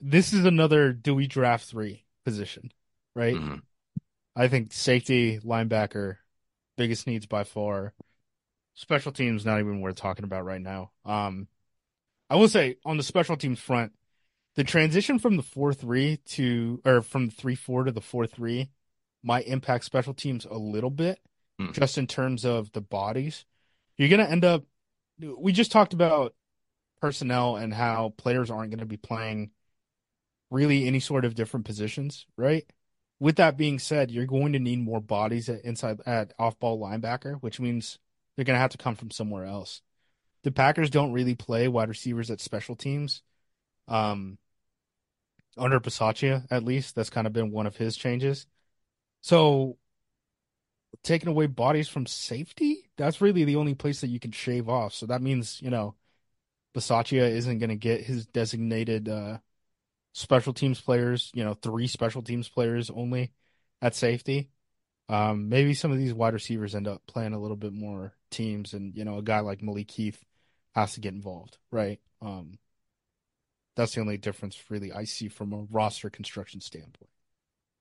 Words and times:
This 0.00 0.32
is 0.32 0.44
another 0.44 0.92
do 0.92 1.14
we 1.14 1.26
draft 1.26 1.66
three 1.66 2.04
position, 2.24 2.72
right? 3.14 3.34
Mhm. 3.36 3.62
I 4.34 4.48
think 4.48 4.72
safety, 4.72 5.38
linebacker, 5.40 6.16
biggest 6.76 7.06
needs 7.06 7.26
by 7.26 7.44
far. 7.44 7.94
Special 8.74 9.12
teams 9.12 9.44
not 9.44 9.60
even 9.60 9.80
worth 9.80 9.96
talking 9.96 10.24
about 10.24 10.44
right 10.44 10.60
now. 10.60 10.92
Um, 11.04 11.48
I 12.30 12.36
will 12.36 12.48
say 12.48 12.76
on 12.84 12.96
the 12.96 13.02
special 13.02 13.36
teams 13.36 13.58
front, 13.60 13.92
the 14.54 14.64
transition 14.64 15.18
from 15.18 15.36
the 15.36 15.42
four 15.42 15.74
three 15.74 16.16
to 16.28 16.80
or 16.84 17.02
from 17.02 17.26
the 17.26 17.32
three 17.32 17.54
four 17.54 17.84
to 17.84 17.92
the 17.92 18.00
four 18.00 18.26
three 18.26 18.70
might 19.22 19.46
impact 19.46 19.84
special 19.84 20.14
teams 20.14 20.46
a 20.46 20.54
little 20.54 20.90
bit, 20.90 21.20
Hmm. 21.58 21.72
just 21.72 21.98
in 21.98 22.06
terms 22.06 22.44
of 22.44 22.72
the 22.72 22.80
bodies. 22.80 23.44
You're 23.96 24.08
gonna 24.08 24.24
end 24.24 24.44
up. 24.44 24.64
We 25.18 25.52
just 25.52 25.70
talked 25.72 25.92
about 25.92 26.34
personnel 27.02 27.56
and 27.56 27.74
how 27.74 28.10
players 28.16 28.50
aren't 28.50 28.70
going 28.70 28.78
to 28.78 28.86
be 28.86 28.96
playing 28.96 29.50
really 30.50 30.86
any 30.86 31.00
sort 31.00 31.24
of 31.24 31.34
different 31.34 31.66
positions, 31.66 32.26
right? 32.36 32.64
With 33.18 33.36
that 33.36 33.56
being 33.56 33.78
said, 33.78 34.10
you're 34.10 34.26
going 34.26 34.54
to 34.54 34.58
need 34.58 34.80
more 34.80 35.00
bodies 35.00 35.48
at 35.48 35.64
inside 35.64 36.00
at 36.06 36.32
off 36.38 36.58
ball 36.58 36.80
linebacker, 36.80 37.40
which 37.40 37.60
means 37.60 37.98
they're 38.36 38.44
going 38.44 38.56
to 38.56 38.60
have 38.60 38.70
to 38.72 38.78
come 38.78 38.96
from 38.96 39.10
somewhere 39.10 39.44
else. 39.44 39.82
The 40.42 40.50
Packers 40.50 40.90
don't 40.90 41.12
really 41.12 41.34
play 41.34 41.68
wide 41.68 41.88
receivers 41.88 42.30
at 42.30 42.40
special 42.40 42.76
teams. 42.76 43.22
Um, 43.88 44.38
under 45.58 45.80
Bisaccia, 45.80 46.46
at 46.50 46.64
least, 46.64 46.94
that's 46.94 47.10
kind 47.10 47.26
of 47.26 47.32
been 47.32 47.50
one 47.50 47.66
of 47.66 47.76
his 47.76 47.96
changes. 47.96 48.46
So, 49.20 49.76
taking 51.02 51.28
away 51.28 51.46
bodies 51.46 51.88
from 51.88 52.06
safety, 52.06 52.88
that's 52.96 53.20
really 53.20 53.44
the 53.44 53.56
only 53.56 53.74
place 53.74 54.00
that 54.00 54.08
you 54.08 54.20
can 54.20 54.32
shave 54.32 54.68
off. 54.68 54.94
So 54.94 55.06
that 55.06 55.22
means, 55.22 55.60
you 55.62 55.70
know, 55.70 55.94
Bisaccia 56.74 57.30
isn't 57.30 57.58
going 57.58 57.70
to 57.70 57.76
get 57.76 58.02
his 58.02 58.26
designated 58.26 59.08
uh, 59.08 59.38
special 60.12 60.52
teams 60.52 60.80
players, 60.80 61.30
you 61.34 61.44
know, 61.44 61.54
three 61.54 61.86
special 61.86 62.22
teams 62.22 62.48
players 62.48 62.90
only 62.90 63.32
at 63.80 63.94
safety. 63.94 64.50
Um, 65.08 65.48
maybe 65.48 65.74
some 65.74 65.90
of 65.90 65.98
these 65.98 66.14
wide 66.14 66.34
receivers 66.34 66.74
end 66.74 66.86
up 66.86 67.02
playing 67.06 67.32
a 67.32 67.40
little 67.40 67.56
bit 67.56 67.72
more 67.72 68.14
teams, 68.30 68.74
and 68.74 68.96
you 68.96 69.04
know, 69.04 69.18
a 69.18 69.22
guy 69.22 69.40
like 69.40 69.62
Malik 69.62 69.90
Heath 69.90 70.22
has 70.74 70.94
to 70.94 71.00
get 71.00 71.14
involved, 71.14 71.58
right? 71.72 71.98
Um, 72.22 72.58
that's 73.76 73.94
the 73.94 74.00
only 74.00 74.18
difference, 74.18 74.62
really, 74.68 74.92
I 74.92 75.04
see 75.04 75.28
from 75.28 75.52
a 75.52 75.66
roster 75.70 76.10
construction 76.10 76.60
standpoint. 76.60 77.10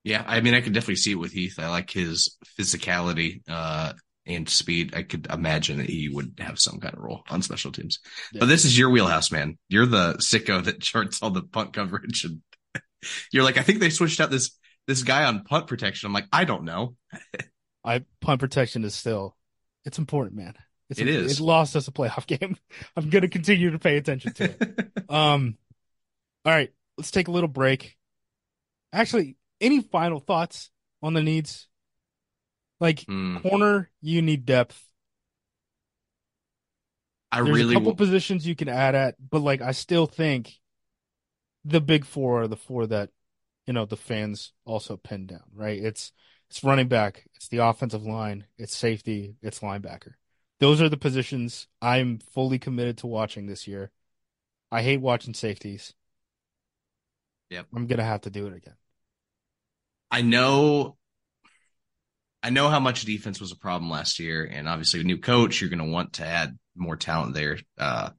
Yeah, 0.03 0.23
I 0.25 0.39
mean, 0.41 0.53
I 0.53 0.61
could 0.61 0.73
definitely 0.73 0.95
see 0.95 1.11
it 1.11 1.15
with 1.15 1.33
Heath. 1.33 1.59
I 1.59 1.69
like 1.69 1.91
his 1.91 2.37
physicality 2.57 3.41
uh, 3.47 3.93
and 4.29 4.47
speed. 4.49 4.93
I 4.95 5.03
could 5.03 5.27
imagine 5.31 5.77
that 5.77 5.89
he 5.89 6.09
would 6.09 6.35
have 6.39 6.59
some 6.59 6.79
kind 6.79 6.93
of 6.93 6.99
role 7.01 7.23
on 7.29 7.41
special 7.41 7.71
teams. 7.71 7.99
Yeah. 8.33 8.39
But 8.41 8.45
this 8.47 8.65
is 8.65 8.77
your 8.77 8.89
wheelhouse, 8.89 9.31
man. 9.31 9.57
You're 9.67 9.85
the 9.85 10.13
sicko 10.15 10.63
that 10.63 10.81
charts 10.81 11.21
all 11.21 11.31
the 11.31 11.43
punt 11.43 11.73
coverage, 11.73 12.23
and 12.25 12.41
you're 13.31 13.43
like, 13.43 13.57
I 13.57 13.63
think 13.63 13.79
they 13.79 13.89
switched 13.89 14.19
out 14.19 14.29
this 14.31 14.57
this 14.87 15.03
guy 15.03 15.25
on 15.25 15.43
punt 15.43 15.67
protection. 15.67 16.07
I'm 16.07 16.13
like, 16.13 16.27
I 16.31 16.45
don't 16.45 16.63
know. 16.63 16.95
I 17.85 18.03
punt 18.21 18.39
protection 18.39 18.83
is 18.83 18.93
still, 18.95 19.37
it's 19.85 19.99
important, 19.99 20.35
man. 20.35 20.55
It's 20.89 20.99
It 20.99 21.07
a- 21.07 21.11
is. 21.11 21.39
It 21.39 21.43
lost 21.43 21.75
us 21.75 21.87
a 21.87 21.91
playoff 21.91 22.25
game. 22.27 22.57
I'm 22.97 23.09
going 23.09 23.21
to 23.21 23.27
continue 23.29 23.71
to 23.71 23.79
pay 23.79 23.97
attention 23.97 24.33
to 24.33 24.43
it. 24.45 24.91
Um, 25.09 25.57
all 26.43 26.51
right, 26.51 26.71
let's 26.97 27.11
take 27.11 27.27
a 27.27 27.31
little 27.31 27.47
break. 27.47 27.95
Actually, 28.91 29.37
any 29.61 29.81
final 29.81 30.19
thoughts 30.19 30.71
on 31.01 31.13
the 31.13 31.21
needs? 31.23 31.68
Like 32.79 33.07
Hmm. 33.07 33.39
corner, 33.43 33.89
you 34.01 34.21
need 34.21 34.45
depth. 34.45 34.83
I 37.31 37.39
There's 37.41 37.61
really 37.61 37.75
a 37.75 37.79
couple 37.79 37.93
w- 37.93 37.95
positions 37.95 38.45
you 38.45 38.55
can 38.55 38.69
add 38.69 38.95
at, 38.95 39.15
but 39.29 39.41
like 39.41 39.61
I 39.61 39.71
still 39.71 40.05
think 40.07 40.59
the 41.65 41.81
big 41.81 42.05
four 42.05 42.41
are 42.43 42.47
the 42.47 42.55
four 42.57 42.87
that 42.87 43.09
you 43.67 43.73
know 43.73 43.85
the 43.85 43.97
fans 43.97 44.53
also 44.65 44.97
pin 44.97 45.27
down, 45.27 45.43
right? 45.53 45.79
It's 45.81 46.11
it's 46.49 46.63
running 46.63 46.87
back, 46.87 47.25
it's 47.35 47.47
the 47.47 47.59
offensive 47.59 48.03
line, 48.03 48.45
it's 48.57 48.75
safety, 48.75 49.35
it's 49.41 49.59
linebacker. 49.59 50.13
Those 50.59 50.81
are 50.81 50.89
the 50.89 50.97
positions 50.97 51.67
I'm 51.81 52.19
fully 52.19 52.59
committed 52.59 52.97
to 52.99 53.07
watching 53.07 53.45
this 53.47 53.67
year. 53.67 53.91
I 54.71 54.83
hate 54.83 55.01
watching 55.01 55.33
safeties. 55.35 55.93
Yep. 57.49 57.67
I'm 57.73 57.87
gonna 57.87 58.03
have 58.03 58.21
to 58.21 58.29
do 58.29 58.45
it 58.47 58.53
again. 58.53 58.75
I 60.11 60.21
know 60.21 60.97
I 62.41 62.51
know 62.51 62.69
how 62.69 62.79
much 62.79 63.03
defense 63.03 63.41
was 63.41 63.51
a 63.51 63.57
problem 63.57 63.91
last 63.91 64.19
year, 64.19 64.49
and 64.49 64.67
obviously 64.67 65.01
a 65.01 65.03
new 65.03 65.17
coach, 65.17 65.59
you're 65.59 65.69
gonna 65.69 65.85
want 65.85 66.13
to 66.13 66.25
add 66.25 66.57
more 66.75 66.95
talent 66.95 67.33
there. 67.33 67.59
Uh, 67.77 68.11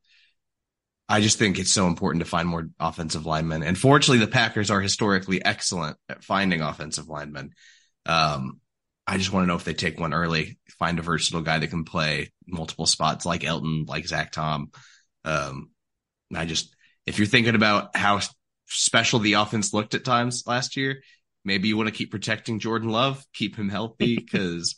I 1.08 1.20
just 1.20 1.38
think 1.38 1.58
it's 1.58 1.72
so 1.72 1.88
important 1.88 2.22
to 2.22 2.30
find 2.30 2.48
more 2.48 2.68
offensive 2.78 3.26
linemen. 3.26 3.64
And 3.64 3.76
fortunately, 3.76 4.24
the 4.24 4.30
Packers 4.30 4.70
are 4.70 4.80
historically 4.80 5.44
excellent 5.44 5.96
at 6.08 6.22
finding 6.22 6.60
offensive 6.60 7.08
linemen. 7.08 7.50
Um, 8.06 8.60
I 9.08 9.18
just 9.18 9.32
want 9.32 9.42
to 9.42 9.48
know 9.48 9.56
if 9.56 9.64
they 9.64 9.74
take 9.74 9.98
one 9.98 10.14
early, 10.14 10.60
find 10.78 11.00
a 11.00 11.02
versatile 11.02 11.42
guy 11.42 11.58
that 11.58 11.66
can 11.66 11.82
play 11.82 12.30
multiple 12.46 12.86
spots 12.86 13.26
like 13.26 13.40
Elgton, 13.40 13.88
like 13.88 14.06
Zach 14.06 14.30
Tom. 14.30 14.70
Um, 15.24 15.70
I 16.32 16.44
just, 16.44 16.76
if 17.06 17.18
you're 17.18 17.26
thinking 17.26 17.56
about 17.56 17.96
how 17.96 18.20
special 18.68 19.18
the 19.18 19.32
offense 19.32 19.74
looked 19.74 19.94
at 19.94 20.04
times 20.04 20.44
last 20.46 20.76
year, 20.76 21.02
maybe 21.44 21.68
you 21.68 21.76
want 21.76 21.88
to 21.88 21.94
keep 21.94 22.10
protecting 22.10 22.58
Jordan 22.58 22.90
Love, 22.90 23.24
keep 23.32 23.56
him 23.56 23.68
healthy 23.68 24.16
because 24.20 24.76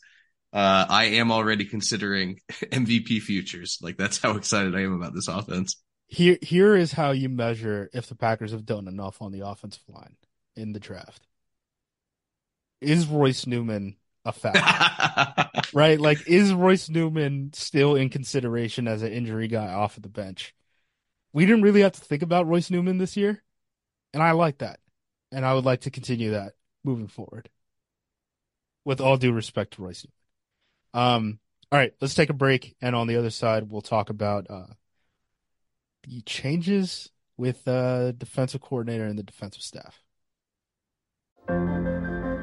uh, 0.53 0.87
I 0.89 1.05
am 1.05 1.33
already 1.33 1.65
considering 1.65 2.41
MVP 2.51 3.21
futures. 3.23 3.79
Like 3.83 3.97
that's 3.97 4.19
how 4.19 4.37
excited 4.37 4.77
I 4.77 4.83
am 4.83 4.95
about 4.95 5.15
this 5.15 5.29
offense. 5.29 5.77
Here, 6.09 6.39
here 6.43 6.77
is 6.77 6.93
how 6.93 7.13
you 7.13 7.31
measure 7.31 7.89
if 7.95 8.07
the 8.07 8.15
Packers 8.15 8.53
have 8.53 8.67
done 8.67 8.87
enough 8.87 9.23
on 9.23 9.33
the 9.33 9.47
offensive 9.47 9.83
line 9.89 10.17
in 10.57 10.73
the 10.73 10.81
draft. 10.81 11.27
Is 12.83 13.07
Royce 13.07 13.47
Newman 13.47 13.97
a 14.25 14.33
fact? 14.33 15.73
right? 15.75 15.99
Like, 15.99 16.29
is 16.29 16.53
Royce 16.53 16.91
Newman 16.91 17.53
still 17.55 17.95
in 17.95 18.11
consideration 18.11 18.89
as 18.89 19.03
an 19.03 19.13
injury 19.13 19.49
guy 19.49 19.73
off 19.73 19.97
of 19.97 20.03
the 20.03 20.11
bench? 20.11 20.55
We 21.33 21.47
didn't 21.47 21.63
really 21.63 21.81
have 21.81 21.93
to 21.93 22.01
think 22.01 22.23
about 22.23 22.47
Royce 22.47 22.71
Newman 22.71 22.99
this 22.99 23.17
year, 23.17 23.43
and 24.13 24.23
I 24.23 24.33
like 24.33 24.59
that. 24.59 24.81
And 25.33 25.45
I 25.45 25.55
would 25.55 25.65
like 25.65 25.81
to 25.83 25.91
continue 25.91 26.33
that 26.33 26.53
moving 26.85 27.09
forward. 27.09 27.49
With 28.85 29.01
all 29.01 29.17
due 29.17 29.33
respect 29.33 29.75
to 29.75 29.83
Royce 29.83 30.07
Um, 30.93 31.39
all 31.71 31.79
right, 31.79 31.95
let's 32.01 32.15
take 32.15 32.31
a 32.31 32.35
break, 32.35 32.77
and 32.83 32.95
on 32.95 33.07
the 33.07 33.17
other 33.17 33.31
side, 33.31 33.71
we'll 33.71 33.81
talk 33.81 34.11
about 34.11 34.47
uh, 34.51 34.75
the 36.03 36.21
changes 36.23 37.11
with 37.37 37.67
uh, 37.67 38.13
defensive 38.13 38.61
coordinator 38.61 39.07
and 39.07 39.19
the 39.19 39.23
defensive 39.23 39.63
staff. 39.63 40.03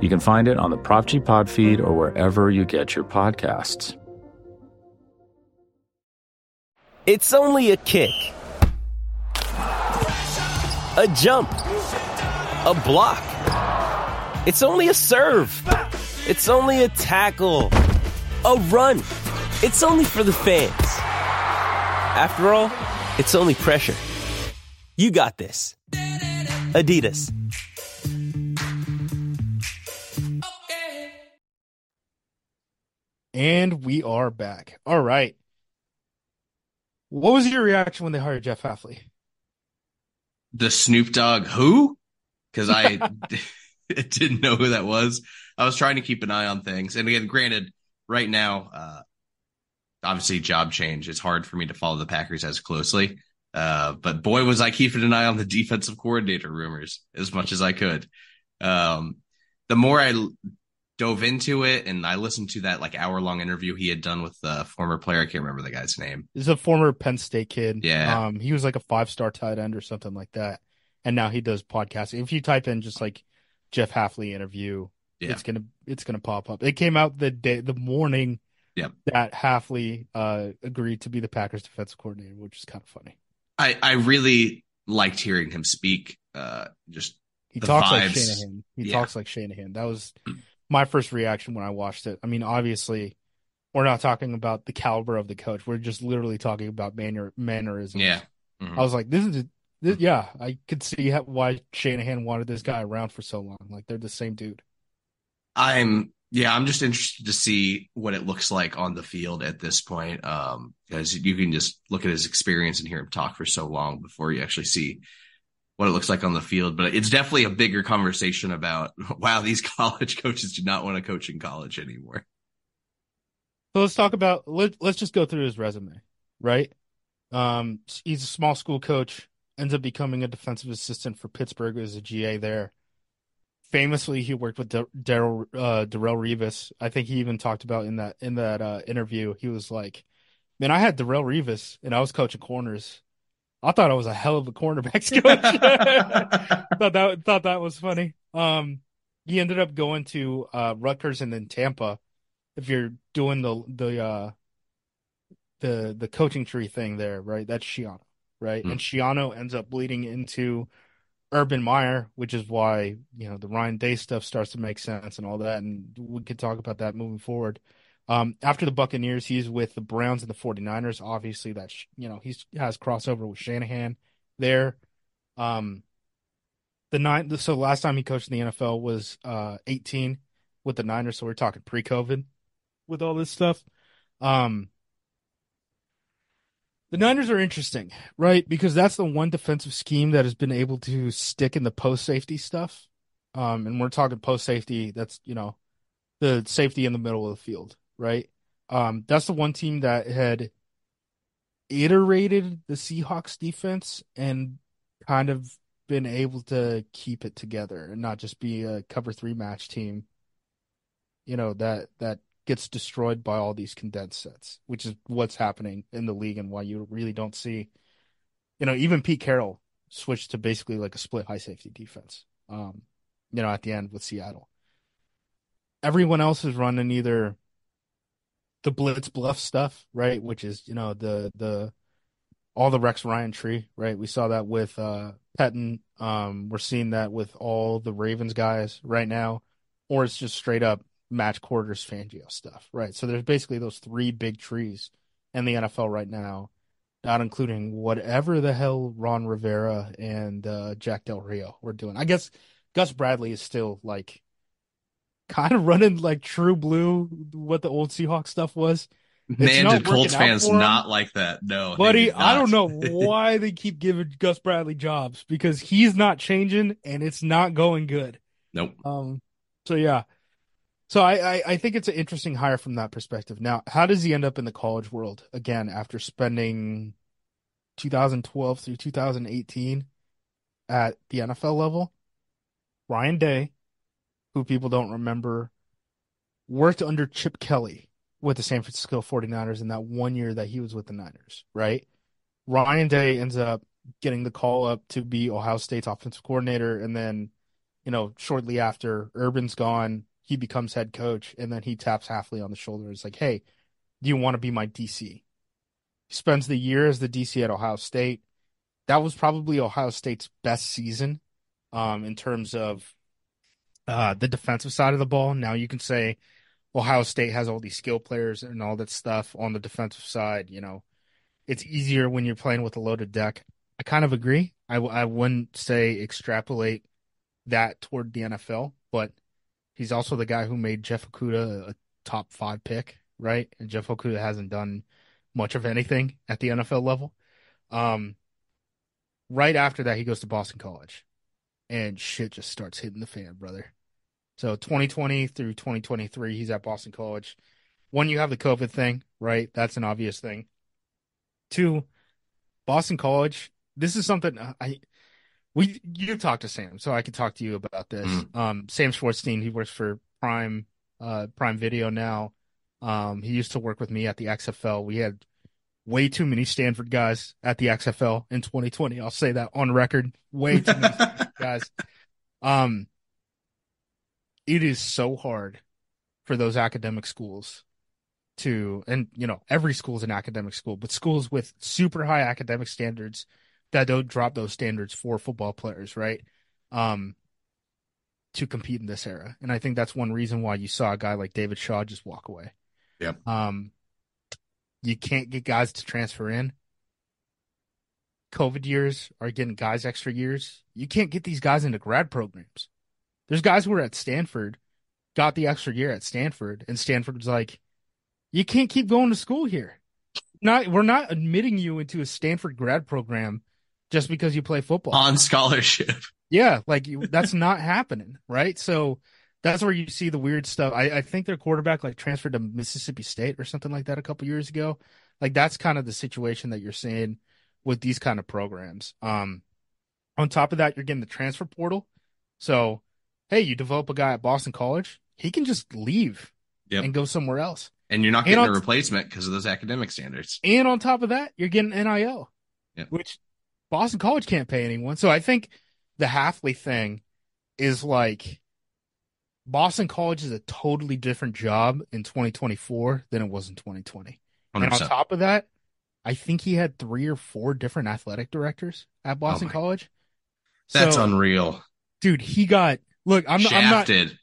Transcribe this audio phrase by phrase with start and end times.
[0.00, 3.04] You can find it on the Prop G Pod feed or wherever you get your
[3.04, 3.96] podcasts.
[7.06, 8.10] It's only a kick,
[10.96, 13.22] a jump, a block.
[14.46, 15.50] It's only a serve.
[16.28, 17.70] It's only a tackle,
[18.44, 18.98] a run.
[19.62, 20.70] It's only for the fans.
[22.14, 22.70] After all,
[23.18, 23.94] it's only pressure.
[24.96, 25.74] You got this.
[26.74, 27.32] Adidas.
[33.38, 34.80] And we are back.
[34.84, 35.36] All right.
[37.08, 38.98] What was your reaction when they hired Jeff Hafley?
[40.54, 41.96] The Snoop Dogg who?
[42.50, 42.96] Because I
[43.94, 45.22] didn't know who that was.
[45.56, 46.96] I was trying to keep an eye on things.
[46.96, 47.72] And again, granted,
[48.08, 49.02] right now, uh,
[50.02, 51.08] obviously job change.
[51.08, 53.20] It's hard for me to follow the Packers as closely.
[53.54, 57.52] Uh, but boy, was I keeping an eye on the defensive coordinator rumors as much
[57.52, 58.04] as I could.
[58.60, 59.18] Um,
[59.68, 60.12] the more I
[60.98, 64.22] dove into it and I listened to that like hour long interview he had done
[64.22, 65.20] with the former player.
[65.20, 66.28] I can't remember the guy's name.
[66.34, 67.80] He's a former Penn State kid.
[67.84, 68.26] Yeah.
[68.26, 70.60] Um, he was like a five star tight end or something like that.
[71.04, 72.22] And now he does podcasting.
[72.22, 73.22] If you type in just like
[73.70, 74.88] Jeff Hafley interview,
[75.20, 75.30] Yeah.
[75.30, 76.62] it's gonna it's gonna pop up.
[76.62, 78.40] It came out the day the morning
[79.06, 83.16] that Hafley uh agreed to be the Packers defensive coordinator, which is kind of funny.
[83.58, 86.16] I, I really liked hearing him speak.
[86.34, 87.16] Uh, just
[87.48, 88.14] He talks like vibes.
[88.36, 88.64] Shanahan.
[88.76, 88.92] He Yeah.
[88.92, 89.72] talks like Shanahan.
[89.72, 90.12] That was
[90.68, 92.18] my first reaction when I watched it.
[92.22, 93.16] I mean, obviously,
[93.74, 95.66] we're not talking about the caliber of the coach.
[95.66, 98.02] We're just literally talking about manner mannerisms.
[98.02, 98.20] yeah.
[98.60, 98.76] Mhm.
[98.76, 99.44] I was like, this is,
[99.80, 103.58] this, yeah, I could see how, why Shanahan wanted this guy around for so long.
[103.70, 104.62] Like they're the same dude.
[105.54, 109.60] I'm yeah, I'm just interested to see what it looks like on the field at
[109.60, 110.24] this point.
[110.24, 113.66] Um, because you can just look at his experience and hear him talk for so
[113.66, 115.00] long before you actually see
[115.78, 116.76] what it looks like on the field.
[116.76, 121.02] But it's definitely a bigger conversation about wow, these college coaches do not want to
[121.02, 122.26] coach in college anymore.
[123.74, 126.00] So let's talk about let, let's just go through his resume,
[126.40, 126.72] right?
[127.30, 131.94] Um, he's a small school coach, ends up becoming a defensive assistant for Pittsburgh as
[131.94, 132.72] a GA there.
[133.70, 136.72] Famously, he worked with Daryl uh, Darrelle Revis.
[136.80, 139.34] I think he even talked about in that in that uh, interview.
[139.38, 140.04] He was like,
[140.58, 143.02] "Man, I had Darrelle Revis, and I was coaching corners.
[143.62, 146.78] I thought I was a hell of a cornerbacks coach.
[146.78, 148.14] thought that thought that was funny.
[148.34, 148.80] Um,
[149.26, 151.98] he ended up going to uh, Rutgers and then Tampa.
[152.56, 154.30] If you're doing the the uh,
[155.60, 157.46] the the coaching tree thing there, right?
[157.46, 158.00] That's Schiano,
[158.40, 158.64] right?
[158.64, 158.72] Hmm.
[158.72, 160.68] And Schiano ends up bleeding into
[161.32, 165.18] Urban Meyer, which is why you know the Ryan Day stuff starts to make sense
[165.18, 165.58] and all that.
[165.58, 167.60] And we could talk about that moving forward.
[168.08, 171.02] Um, after the Buccaneers, he's with the Browns and the 49ers.
[171.02, 173.96] Obviously, that's you know he's has crossover with Shanahan
[174.38, 174.76] there.
[175.36, 175.82] Um,
[176.90, 177.36] The nine.
[177.38, 180.18] So last time he coached in the NFL was uh 18
[180.64, 181.18] with the Niners.
[181.18, 182.24] So we're talking pre-COVID
[182.86, 183.62] with all this stuff.
[184.20, 184.70] Um,
[186.90, 188.48] the Niners are interesting, right?
[188.48, 192.04] Because that's the one defensive scheme that has been able to stick in the post
[192.04, 192.86] safety stuff.
[193.34, 194.90] Um, and we're talking post safety.
[194.90, 195.56] That's you know,
[196.20, 198.28] the safety in the middle of the field, right?
[198.70, 200.50] Um, that's the one team that had
[201.68, 204.58] iterated the Seahawks defense and
[205.06, 205.50] kind of
[205.88, 210.04] been able to keep it together and not just be a cover three match team.
[211.26, 215.84] You know that that gets destroyed by all these condensed sets, which is what's happening
[215.92, 217.68] in the league and why you really don't see,
[218.58, 222.24] you know, even Pete Carroll switched to basically like a split high safety defense.
[222.48, 222.82] Um,
[223.32, 224.48] you know, at the end with Seattle.
[225.82, 227.36] Everyone else is running either
[228.68, 230.22] the blitz bluff stuff, right?
[230.22, 231.72] Which is, you know, the the
[232.54, 233.96] all the Rex Ryan tree, right?
[233.96, 235.80] We saw that with uh Pettine.
[235.98, 239.42] Um, we're seeing that with all the Ravens guys right now,
[239.88, 242.94] or it's just straight up match quarters Fangio stuff, right?
[242.94, 244.90] So there's basically those three big trees
[245.32, 246.50] in the NFL right now,
[247.02, 251.96] not including whatever the hell Ron Rivera and uh, Jack Del Rio were doing.
[251.96, 252.30] I guess
[252.74, 254.20] Gus Bradley is still like
[255.28, 258.88] kind of running like true blue, what the old Seahawks stuff was.
[259.28, 261.42] Man, did Colts fans not like that?
[261.42, 262.10] No, buddy.
[262.10, 267.02] I don't know why they keep giving Gus Bradley jobs because he's not changing and
[267.02, 268.18] it's not going good.
[268.54, 268.74] Nope.
[268.86, 269.20] Um.
[269.66, 270.04] So yeah.
[270.88, 273.42] So I, I, I think it's an interesting hire from that perspective.
[273.42, 276.94] Now, how does he end up in the college world again after spending
[277.76, 279.84] 2012 through 2018
[280.70, 281.92] at the NFL level?
[282.88, 283.52] Ryan Day,
[284.38, 285.50] who people don't remember,
[286.48, 287.88] worked under Chip Kelly
[288.20, 291.44] with the San Francisco 49ers in that one year that he was with the Niners,
[291.54, 291.86] right?
[292.46, 293.62] Ryan Day ends up
[294.00, 296.78] getting the call up to be Ohio State's offensive coordinator.
[296.78, 297.30] And then,
[297.84, 301.34] you know, shortly after Urban's gone, he becomes head coach.
[301.36, 302.90] And then he taps Hafley on the shoulder.
[302.90, 303.42] It's like, hey,
[304.02, 305.00] do you want to be my DC?
[305.00, 305.22] He
[306.14, 308.22] spends the year as the DC at Ohio State.
[308.86, 311.20] That was probably Ohio State's best season
[311.72, 312.94] um, in terms of
[313.88, 315.34] uh, the defensive side of the ball.
[315.34, 316.18] Now you can say
[316.74, 320.50] Ohio State has all these skill players and all that stuff on the defensive side.
[320.50, 320.84] You know,
[321.46, 323.44] it's easier when you're playing with a loaded deck.
[323.80, 324.52] I kind of agree.
[324.68, 326.84] I, I wouldn't say extrapolate
[327.46, 329.12] that toward the NFL, but
[329.74, 331.74] he's also the guy who made Jeff Okudah a
[332.04, 333.52] top five pick, right?
[333.58, 334.84] And Jeff Okudah hasn't done
[335.34, 337.14] much of anything at the NFL level.
[337.70, 338.16] Um,
[339.30, 341.06] right after that, he goes to Boston College,
[341.70, 343.72] and shit just starts hitting the fan, brother.
[344.38, 347.36] So 2020 through 2023, he's at Boston College.
[347.90, 349.50] One, you have the COVID thing, right?
[349.52, 350.46] That's an obvious thing.
[351.50, 351.84] Two,
[352.66, 353.52] Boston College.
[353.76, 354.80] This is something I
[355.54, 358.06] we you talked to Sam, so I could talk to you about this.
[358.06, 358.36] Mm.
[358.36, 360.66] Um, Sam Schwartzstein, he works for Prime
[361.00, 362.32] uh, Prime Video now.
[362.80, 364.84] Um, he used to work with me at the XFL.
[364.84, 365.24] We had
[365.84, 369.00] way too many Stanford guys at the XFL in 2020.
[369.00, 370.14] I'll say that on record.
[370.30, 370.94] Way too many
[371.40, 371.68] guys.
[372.42, 372.86] Um,
[374.48, 375.60] it is so hard
[376.24, 377.64] for those academic schools
[378.38, 382.22] to, and you know, every school is an academic school, but schools with super high
[382.22, 383.26] academic standards
[383.72, 386.22] that don't drop those standards for football players, right?
[386.72, 387.14] Um,
[388.34, 389.36] to compete in this era.
[389.42, 392.06] And I think that's one reason why you saw a guy like David Shaw just
[392.06, 392.52] walk away.
[392.98, 393.12] Yeah.
[393.26, 393.72] Um,
[394.82, 396.54] you can't get guys to transfer in.
[398.32, 400.62] COVID years are getting guys extra years.
[400.74, 402.68] You can't get these guys into grad programs.
[403.28, 404.58] There's guys who are at Stanford,
[405.14, 407.60] got the extra year at Stanford, and Stanford was like,
[408.32, 409.80] "You can't keep going to school here.
[410.40, 413.42] Not we're not admitting you into a Stanford grad program
[413.90, 415.90] just because you play football on scholarship."
[416.30, 418.58] Yeah, like you, that's not happening, right?
[418.58, 419.00] So
[419.42, 420.72] that's where you see the weird stuff.
[420.74, 424.02] I, I think their quarterback like transferred to Mississippi State or something like that a
[424.02, 424.78] couple years ago.
[425.20, 427.18] Like that's kind of the situation that you're seeing
[427.64, 428.94] with these kind of programs.
[429.02, 429.42] Um,
[430.16, 431.86] on top of that, you're getting the transfer portal.
[432.38, 432.82] So
[433.28, 436.32] hey, you develop a guy at Boston College, he can just leave
[436.68, 436.84] yep.
[436.84, 437.70] and go somewhere else.
[437.90, 440.40] And you're not getting a replacement because of those academic standards.
[440.44, 442.30] And on top of that, you're getting NIL,
[442.76, 442.88] yep.
[442.90, 443.18] which
[443.70, 444.96] Boston College can't pay anyone.
[444.96, 445.48] So I think
[445.96, 447.00] the Hafley thing
[447.56, 448.40] is like
[449.46, 454.20] Boston College is a totally different job in 2024 than it was in 2020.
[454.54, 454.64] 100%.
[454.64, 455.48] And on top of that,
[456.04, 459.90] I think he had three or four different athletic directors at oh, Boston oh College.
[460.72, 461.64] That's so, unreal.
[462.00, 462.78] Dude, he got
[463.08, 464.18] Look, I'm, shafted.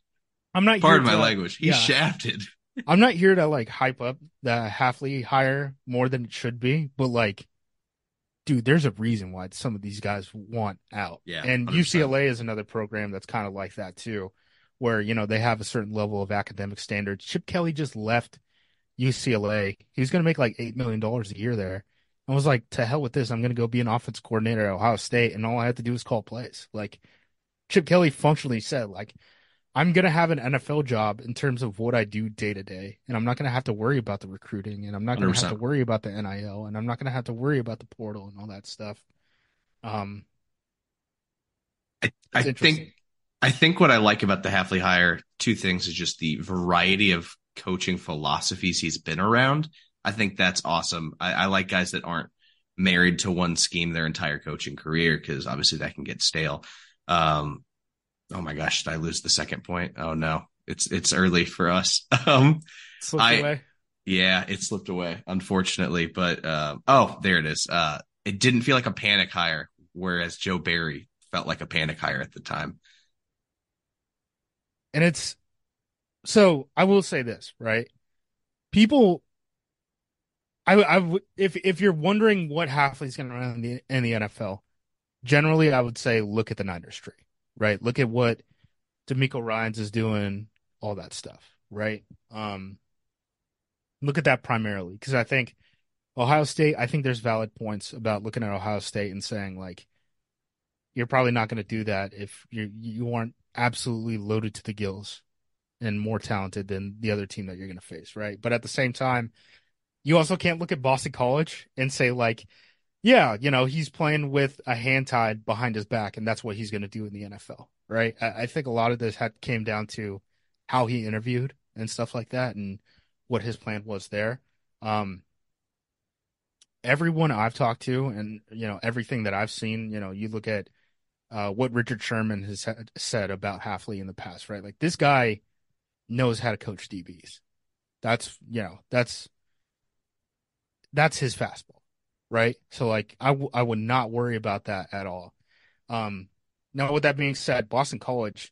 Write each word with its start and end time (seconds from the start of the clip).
I'm 0.54 0.64
not. 0.64 0.74
I'm 0.74 0.80
not. 0.80 0.82
Pardon 0.82 1.08
my 1.08 1.14
to, 1.14 1.18
language. 1.18 1.58
He's 1.58 1.70
yeah. 1.70 1.74
shafted. 1.74 2.44
I'm 2.86 3.00
not 3.00 3.14
here 3.14 3.34
to 3.34 3.48
like 3.48 3.68
hype 3.68 4.00
up 4.00 4.18
the 4.44 4.70
Hafley 4.72 5.24
hire 5.24 5.74
more 5.88 6.08
than 6.08 6.26
it 6.26 6.32
should 6.32 6.60
be, 6.60 6.92
but 6.96 7.08
like, 7.08 7.48
dude, 8.46 8.64
there's 8.64 8.86
a 8.86 8.92
reason 8.92 9.32
why 9.32 9.48
some 9.52 9.74
of 9.74 9.82
these 9.82 10.02
guys 10.02 10.30
want 10.36 10.78
out. 10.94 11.22
Yeah, 11.26 11.44
and 11.44 11.68
100%. 11.68 11.74
UCLA 11.74 12.26
is 12.28 12.42
another 12.42 12.64
program 12.64 13.10
that's 13.10 13.26
kind 13.26 13.48
of 13.48 13.54
like 13.54 13.74
that 13.76 13.96
too, 13.96 14.32
where 14.78 15.02
you 15.02 15.16
know 15.16 15.26
they 15.26 15.40
have 15.40 15.62
a 15.62 15.66
certain 15.66 15.92
level 15.92 16.22
of 16.22 16.32
academic 16.32 16.78
standards. 16.78 17.26
Chip 17.26 17.48
Kelly 17.48 17.74
just 17.74 17.96
left 17.96 18.38
UCLA. 19.00 19.78
He 19.94 20.02
was 20.02 20.12
going 20.12 20.22
to 20.22 20.28
make 20.28 20.38
like 20.38 20.58
eight 20.60 20.76
million 20.76 21.00
dollars 21.00 21.32
a 21.32 21.40
year 21.40 21.56
there. 21.56 21.86
I 22.28 22.36
was 22.36 22.46
like, 22.46 22.70
to 22.72 22.86
hell 22.86 23.02
with 23.02 23.14
this. 23.14 23.32
I'm 23.32 23.42
going 23.42 23.50
to 23.50 23.60
go 23.60 23.68
be 23.68 23.82
an 23.82 23.88
offense 23.88 24.20
coordinator 24.20 24.68
at 24.68 24.74
Ohio 24.74 24.98
State, 24.98 25.34
and 25.34 25.44
all 25.44 25.58
I 25.58 25.66
have 25.66 25.76
to 25.76 25.84
do 25.84 25.94
is 25.94 26.04
call 26.04 26.22
plays. 26.22 26.68
Like 26.72 27.00
Chip 27.70 27.86
Kelly 27.86 28.09
functionally 28.09 28.59
said, 28.59 28.89
like 28.89 29.13
I'm 29.74 29.91
going 29.91 30.05
to 30.05 30.11
have 30.11 30.32
an 30.32 30.39
NFL 30.39 30.86
job 30.86 31.20
in 31.20 31.34
terms 31.34 31.61
of 31.61 31.80
what 31.80 31.95
I 31.95 32.05
do 32.05 32.30
day 32.30 32.53
to 32.53 32.63
day, 32.63 32.99
and 33.07 33.18
I'm 33.18 33.26
not 33.26 33.38
going 33.38 33.45
to 33.45 33.51
have 33.51 33.66
to 33.66 33.74
worry 33.74 33.97
about 33.97 34.22
the 34.22 34.28
recruiting, 34.28 34.86
and 34.86 34.95
I'm 34.95 35.03
not 35.03 35.20
going 35.20 35.34
to 35.34 35.39
have 35.41 35.51
to 35.51 35.61
worry 35.61 35.82
about 35.82 36.03
the 36.03 36.11
NIL, 36.11 36.66
and 36.66 36.78
I'm 36.78 36.86
not 36.86 36.97
going 36.97 37.07
to 37.07 37.11
have 37.11 37.26
to 37.26 37.34
worry 37.34 37.59
about 37.59 37.80
the 37.80 37.88
portal 37.88 38.28
and 38.28 38.39
all 38.39 38.47
that 38.47 38.66
stuff. 38.66 39.03
Um, 39.84 40.24
I, 42.01 42.11
I 42.34 42.51
think 42.53 42.93
I 43.41 43.51
think 43.51 43.80
what 43.80 43.91
I 43.91 43.97
like 43.97 44.24
about 44.24 44.43
the 44.43 44.49
Hafley 44.49 44.80
hire, 44.80 45.20
two 45.39 45.55
things 45.55 45.88
is 45.88 45.93
just 45.93 46.20
the 46.20 46.38
variety 46.38 47.11
of 47.11 47.30
coaching 47.55 47.97
philosophies 47.97 48.80
he's 48.80 48.97
been 48.97 49.20
around. 49.20 49.70
I 50.03 50.11
think 50.11 50.38
that's 50.38 50.61
awesome. 50.66 51.13
I, 51.20 51.34
I 51.34 51.45
like 51.47 51.68
guys 51.68 51.91
that 51.91 52.05
aren't 52.05 52.30
married 52.78 53.20
to 53.20 53.32
one 53.32 53.55
scheme 53.55 53.91
their 53.91 54.05
entire 54.05 54.39
coaching 54.39 54.76
career 54.76 55.18
because 55.18 55.47
obviously 55.47 55.80
that 55.80 55.95
can 55.95 56.03
get 56.03 56.22
stale. 56.22 56.63
Um, 57.08 57.64
oh 58.34 58.41
my 58.41 58.53
gosh, 58.53 58.84
did 58.84 58.93
I 58.93 58.97
lose 58.97 59.22
the 59.22 59.30
second 59.30 59.64
point? 59.64 59.93
Oh 59.97 60.14
no, 60.14 60.43
it's 60.68 60.91
it's 60.91 61.14
early 61.14 61.45
for 61.45 61.70
us. 61.70 62.06
Um, 62.28 62.62
Slipped 63.01 63.24
I- 63.24 63.34
away. 63.36 63.62
yeah, 64.06 64.45
it 64.47 64.62
slipped 64.64 64.89
away, 64.89 65.22
unfortunately. 65.28 66.08
But 66.08 66.43
um, 66.45 66.84
oh, 66.88 67.20
there 67.22 67.38
it 67.38 67.45
is. 67.45 67.68
Uh, 67.70 67.99
it 68.24 68.39
didn't 68.39 68.62
feel 68.64 68.76
like 68.76 68.88
a 68.88 68.91
panic 68.91 69.30
hire, 69.32 69.70
whereas 69.93 70.38
Joe 70.38 70.58
Barry 70.58 71.08
felt 71.32 71.45
like 71.47 71.62
a 71.62 71.68
panic 71.68 71.99
hire 71.99 72.22
at 72.22 72.32
the 72.34 72.39
time. 72.39 72.80
And 74.93 75.03
it's 75.03 75.36
so 76.26 76.70
I 76.76 76.86
will 76.86 77.01
say 77.03 77.22
this, 77.22 77.53
right? 77.60 77.88
People 78.72 79.22
I 80.66 80.82
I 80.82 81.18
if 81.38 81.56
if 81.58 81.82
you're 81.82 81.93
wondering 81.93 82.49
what 82.49 82.70
Hafley's 82.70 83.16
going 83.18 83.30
to 83.30 83.36
run 83.36 83.56
in 83.56 83.62
the 83.62 83.82
in 83.89 84.03
the 84.03 84.14
NFL, 84.14 84.60
generally 85.26 85.74
I 85.74 85.82
would 85.82 85.98
say 85.98 86.22
look 86.22 86.52
at 86.52 86.58
the 86.58 86.64
Niners 86.64 86.96
tree, 86.96 87.14
right? 87.58 87.82
Look 87.82 88.00
at 88.00 88.10
what 88.10 88.42
DeMeco 89.08 89.44
Ryans 89.44 89.80
is 89.80 89.92
doing, 89.92 90.48
all 90.80 90.96
that 90.96 91.14
stuff, 91.14 91.58
right? 91.70 92.06
Um 92.32 92.78
look 94.02 94.18
at 94.18 94.26
that 94.26 94.44
primarily 94.44 94.94
because 94.94 95.14
I 95.14 95.24
think 95.26 95.56
Ohio 96.18 96.46
State, 96.46 96.76
I 96.78 96.88
think 96.88 97.04
there's 97.04 97.20
valid 97.20 97.54
points 97.56 97.92
about 97.92 98.24
looking 98.24 98.44
at 98.44 98.52
Ohio 98.52 98.80
State 98.80 99.12
and 99.12 99.24
saying 99.24 99.60
like 99.60 99.86
you're 100.94 101.08
probably 101.08 101.32
not 101.32 101.50
going 101.50 101.58
to 101.58 101.64
do 101.64 101.84
that 101.84 102.14
if 102.14 102.48
you 102.50 102.72
you 102.80 103.14
aren't 103.14 103.36
absolutely 103.56 104.18
loaded 104.18 104.54
to 104.56 104.64
the 104.64 104.74
gills 104.74 105.22
and 105.82 106.00
more 106.00 106.20
talented 106.20 106.68
than 106.68 106.96
the 107.00 107.12
other 107.12 107.26
team 107.26 107.48
that 107.48 107.58
you're 107.58 107.68
going 107.68 107.80
to 107.80 107.86
face, 107.86 108.16
right? 108.16 108.42
But 108.42 108.54
at 108.54 108.62
the 108.62 108.68
same 108.70 108.94
time, 108.94 109.32
you 110.04 110.18
also 110.18 110.38
can't 110.38 110.60
look 110.60 110.72
at 110.72 110.82
Boston 110.82 111.12
College 111.12 111.68
and 111.76 111.92
say 111.92 112.12
like, 112.12 112.46
yeah, 113.06 113.38
you 113.39 113.51
know, 113.51 113.66
he's 113.66 113.89
playing 113.89 114.32
with 114.32 114.60
a 114.66 114.74
hand 114.74 115.06
tied 115.06 115.45
behind 115.45 115.76
his 115.76 115.86
back, 115.86 116.18
and 116.18 116.28
that's 116.28 116.43
what 116.43 116.56
he's 116.56 116.72
going 116.72 116.82
to 116.82 116.88
do 116.88 117.06
in 117.06 117.14
the 117.14 117.22
NFL, 117.22 117.68
right? 117.88 118.16
I, 118.20 118.30
I 118.30 118.45
think 118.47 118.66
a 118.66 118.72
lot 118.72 118.91
of 118.91 118.97
this 118.97 119.16
had 119.16 119.39
came 119.41 119.64
down 119.64 119.86
to 119.89 120.24
how 120.70 120.88
he 120.88 121.06
interviewed 121.06 121.53
and 121.76 121.88
stuff 121.88 122.16
like 122.16 122.30
that, 122.30 122.56
and 122.56 122.80
what 123.28 123.43
his 123.43 123.58
plan 123.58 123.84
was 123.86 124.08
there. 124.08 124.41
Um, 124.82 125.22
everyone 126.84 127.30
I've 127.30 127.53
talked 127.53 127.84
to, 127.84 128.08
and 128.08 128.41
you 128.49 128.66
know, 128.66 128.80
everything 128.82 129.22
that 129.24 129.36
I've 129.36 129.51
seen, 129.51 129.91
you 129.91 129.99
know, 129.99 130.10
you 130.10 130.28
look 130.28 130.47
at 130.47 130.72
uh, 131.30 131.51
what 131.51 131.74
Richard 131.74 132.01
Sherman 132.01 132.41
has 132.41 132.68
said 132.97 133.30
about 133.30 133.62
Hafley 133.62 133.99
in 134.01 134.08
the 134.08 134.14
past, 134.14 134.49
right? 134.49 134.64
Like 134.64 134.80
this 134.80 134.95
guy 134.95 135.41
knows 136.10 136.39
how 136.39 136.49
to 136.49 136.58
coach 136.58 136.89
DBs. 136.89 137.39
That's 138.01 138.39
you 138.49 138.64
know 138.64 138.80
that's 138.89 139.30
that's 140.91 141.20
his 141.20 141.36
fastball, 141.36 141.75
right? 142.30 142.56
So 142.72 142.88
like 142.88 143.16
I, 143.20 143.30
w- 143.30 143.50
I 143.54 143.62
would 143.62 143.80
not 143.80 144.12
worry 144.12 144.36
about 144.36 144.66
that 144.66 144.88
at 144.92 145.08
all. 145.08 145.34
Um, 145.90 146.30
now 146.74 146.92
with 146.92 147.04
that 147.04 147.18
being 147.18 147.36
said, 147.36 147.70
Boston 147.70 148.00
College, 148.00 148.52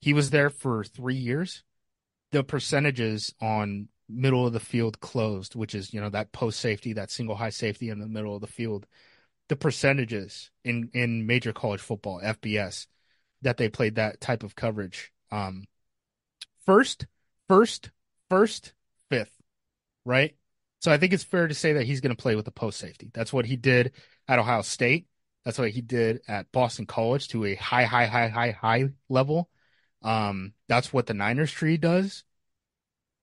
he 0.00 0.12
was 0.12 0.30
there 0.30 0.50
for 0.50 0.84
three 0.84 1.16
years. 1.16 1.62
The 2.32 2.42
percentages 2.42 3.34
on 3.40 3.88
middle 4.08 4.46
of 4.46 4.52
the 4.52 4.60
field 4.60 5.00
closed, 5.00 5.54
which 5.54 5.74
is 5.74 5.92
you 5.92 6.00
know 6.00 6.10
that 6.10 6.32
post 6.32 6.60
safety, 6.60 6.94
that 6.94 7.10
single 7.10 7.36
high 7.36 7.50
safety 7.50 7.88
in 7.88 7.98
the 7.98 8.08
middle 8.08 8.34
of 8.34 8.40
the 8.40 8.46
field, 8.46 8.86
the 9.48 9.56
percentages 9.56 10.50
in 10.64 10.90
in 10.94 11.26
major 11.26 11.52
college 11.52 11.80
football 11.80 12.20
FBS 12.22 12.86
that 13.42 13.56
they 13.56 13.68
played 13.68 13.96
that 13.96 14.20
type 14.20 14.42
of 14.42 14.54
coverage. 14.56 15.12
Um, 15.30 15.64
first, 16.64 17.06
first, 17.48 17.90
first, 18.30 18.72
fifth, 19.10 19.36
right? 20.04 20.34
So 20.82 20.90
I 20.90 20.98
think 20.98 21.12
it's 21.12 21.22
fair 21.22 21.46
to 21.46 21.54
say 21.54 21.74
that 21.74 21.84
he's 21.84 22.00
going 22.00 22.14
to 22.14 22.20
play 22.20 22.34
with 22.34 22.44
the 22.44 22.50
post 22.50 22.80
safety. 22.80 23.08
That's 23.14 23.32
what 23.32 23.46
he 23.46 23.54
did 23.56 23.92
at 24.26 24.40
Ohio 24.40 24.62
State. 24.62 25.06
That's 25.44 25.56
what 25.56 25.70
he 25.70 25.80
did 25.80 26.22
at 26.26 26.50
Boston 26.50 26.86
College 26.86 27.28
to 27.28 27.44
a 27.44 27.54
high, 27.54 27.84
high, 27.84 28.06
high, 28.06 28.28
high, 28.28 28.50
high 28.50 28.88
level. 29.08 29.48
Um, 30.02 30.54
that's 30.68 30.92
what 30.92 31.06
the 31.06 31.14
Niners 31.14 31.52
tree 31.52 31.76
does. 31.76 32.24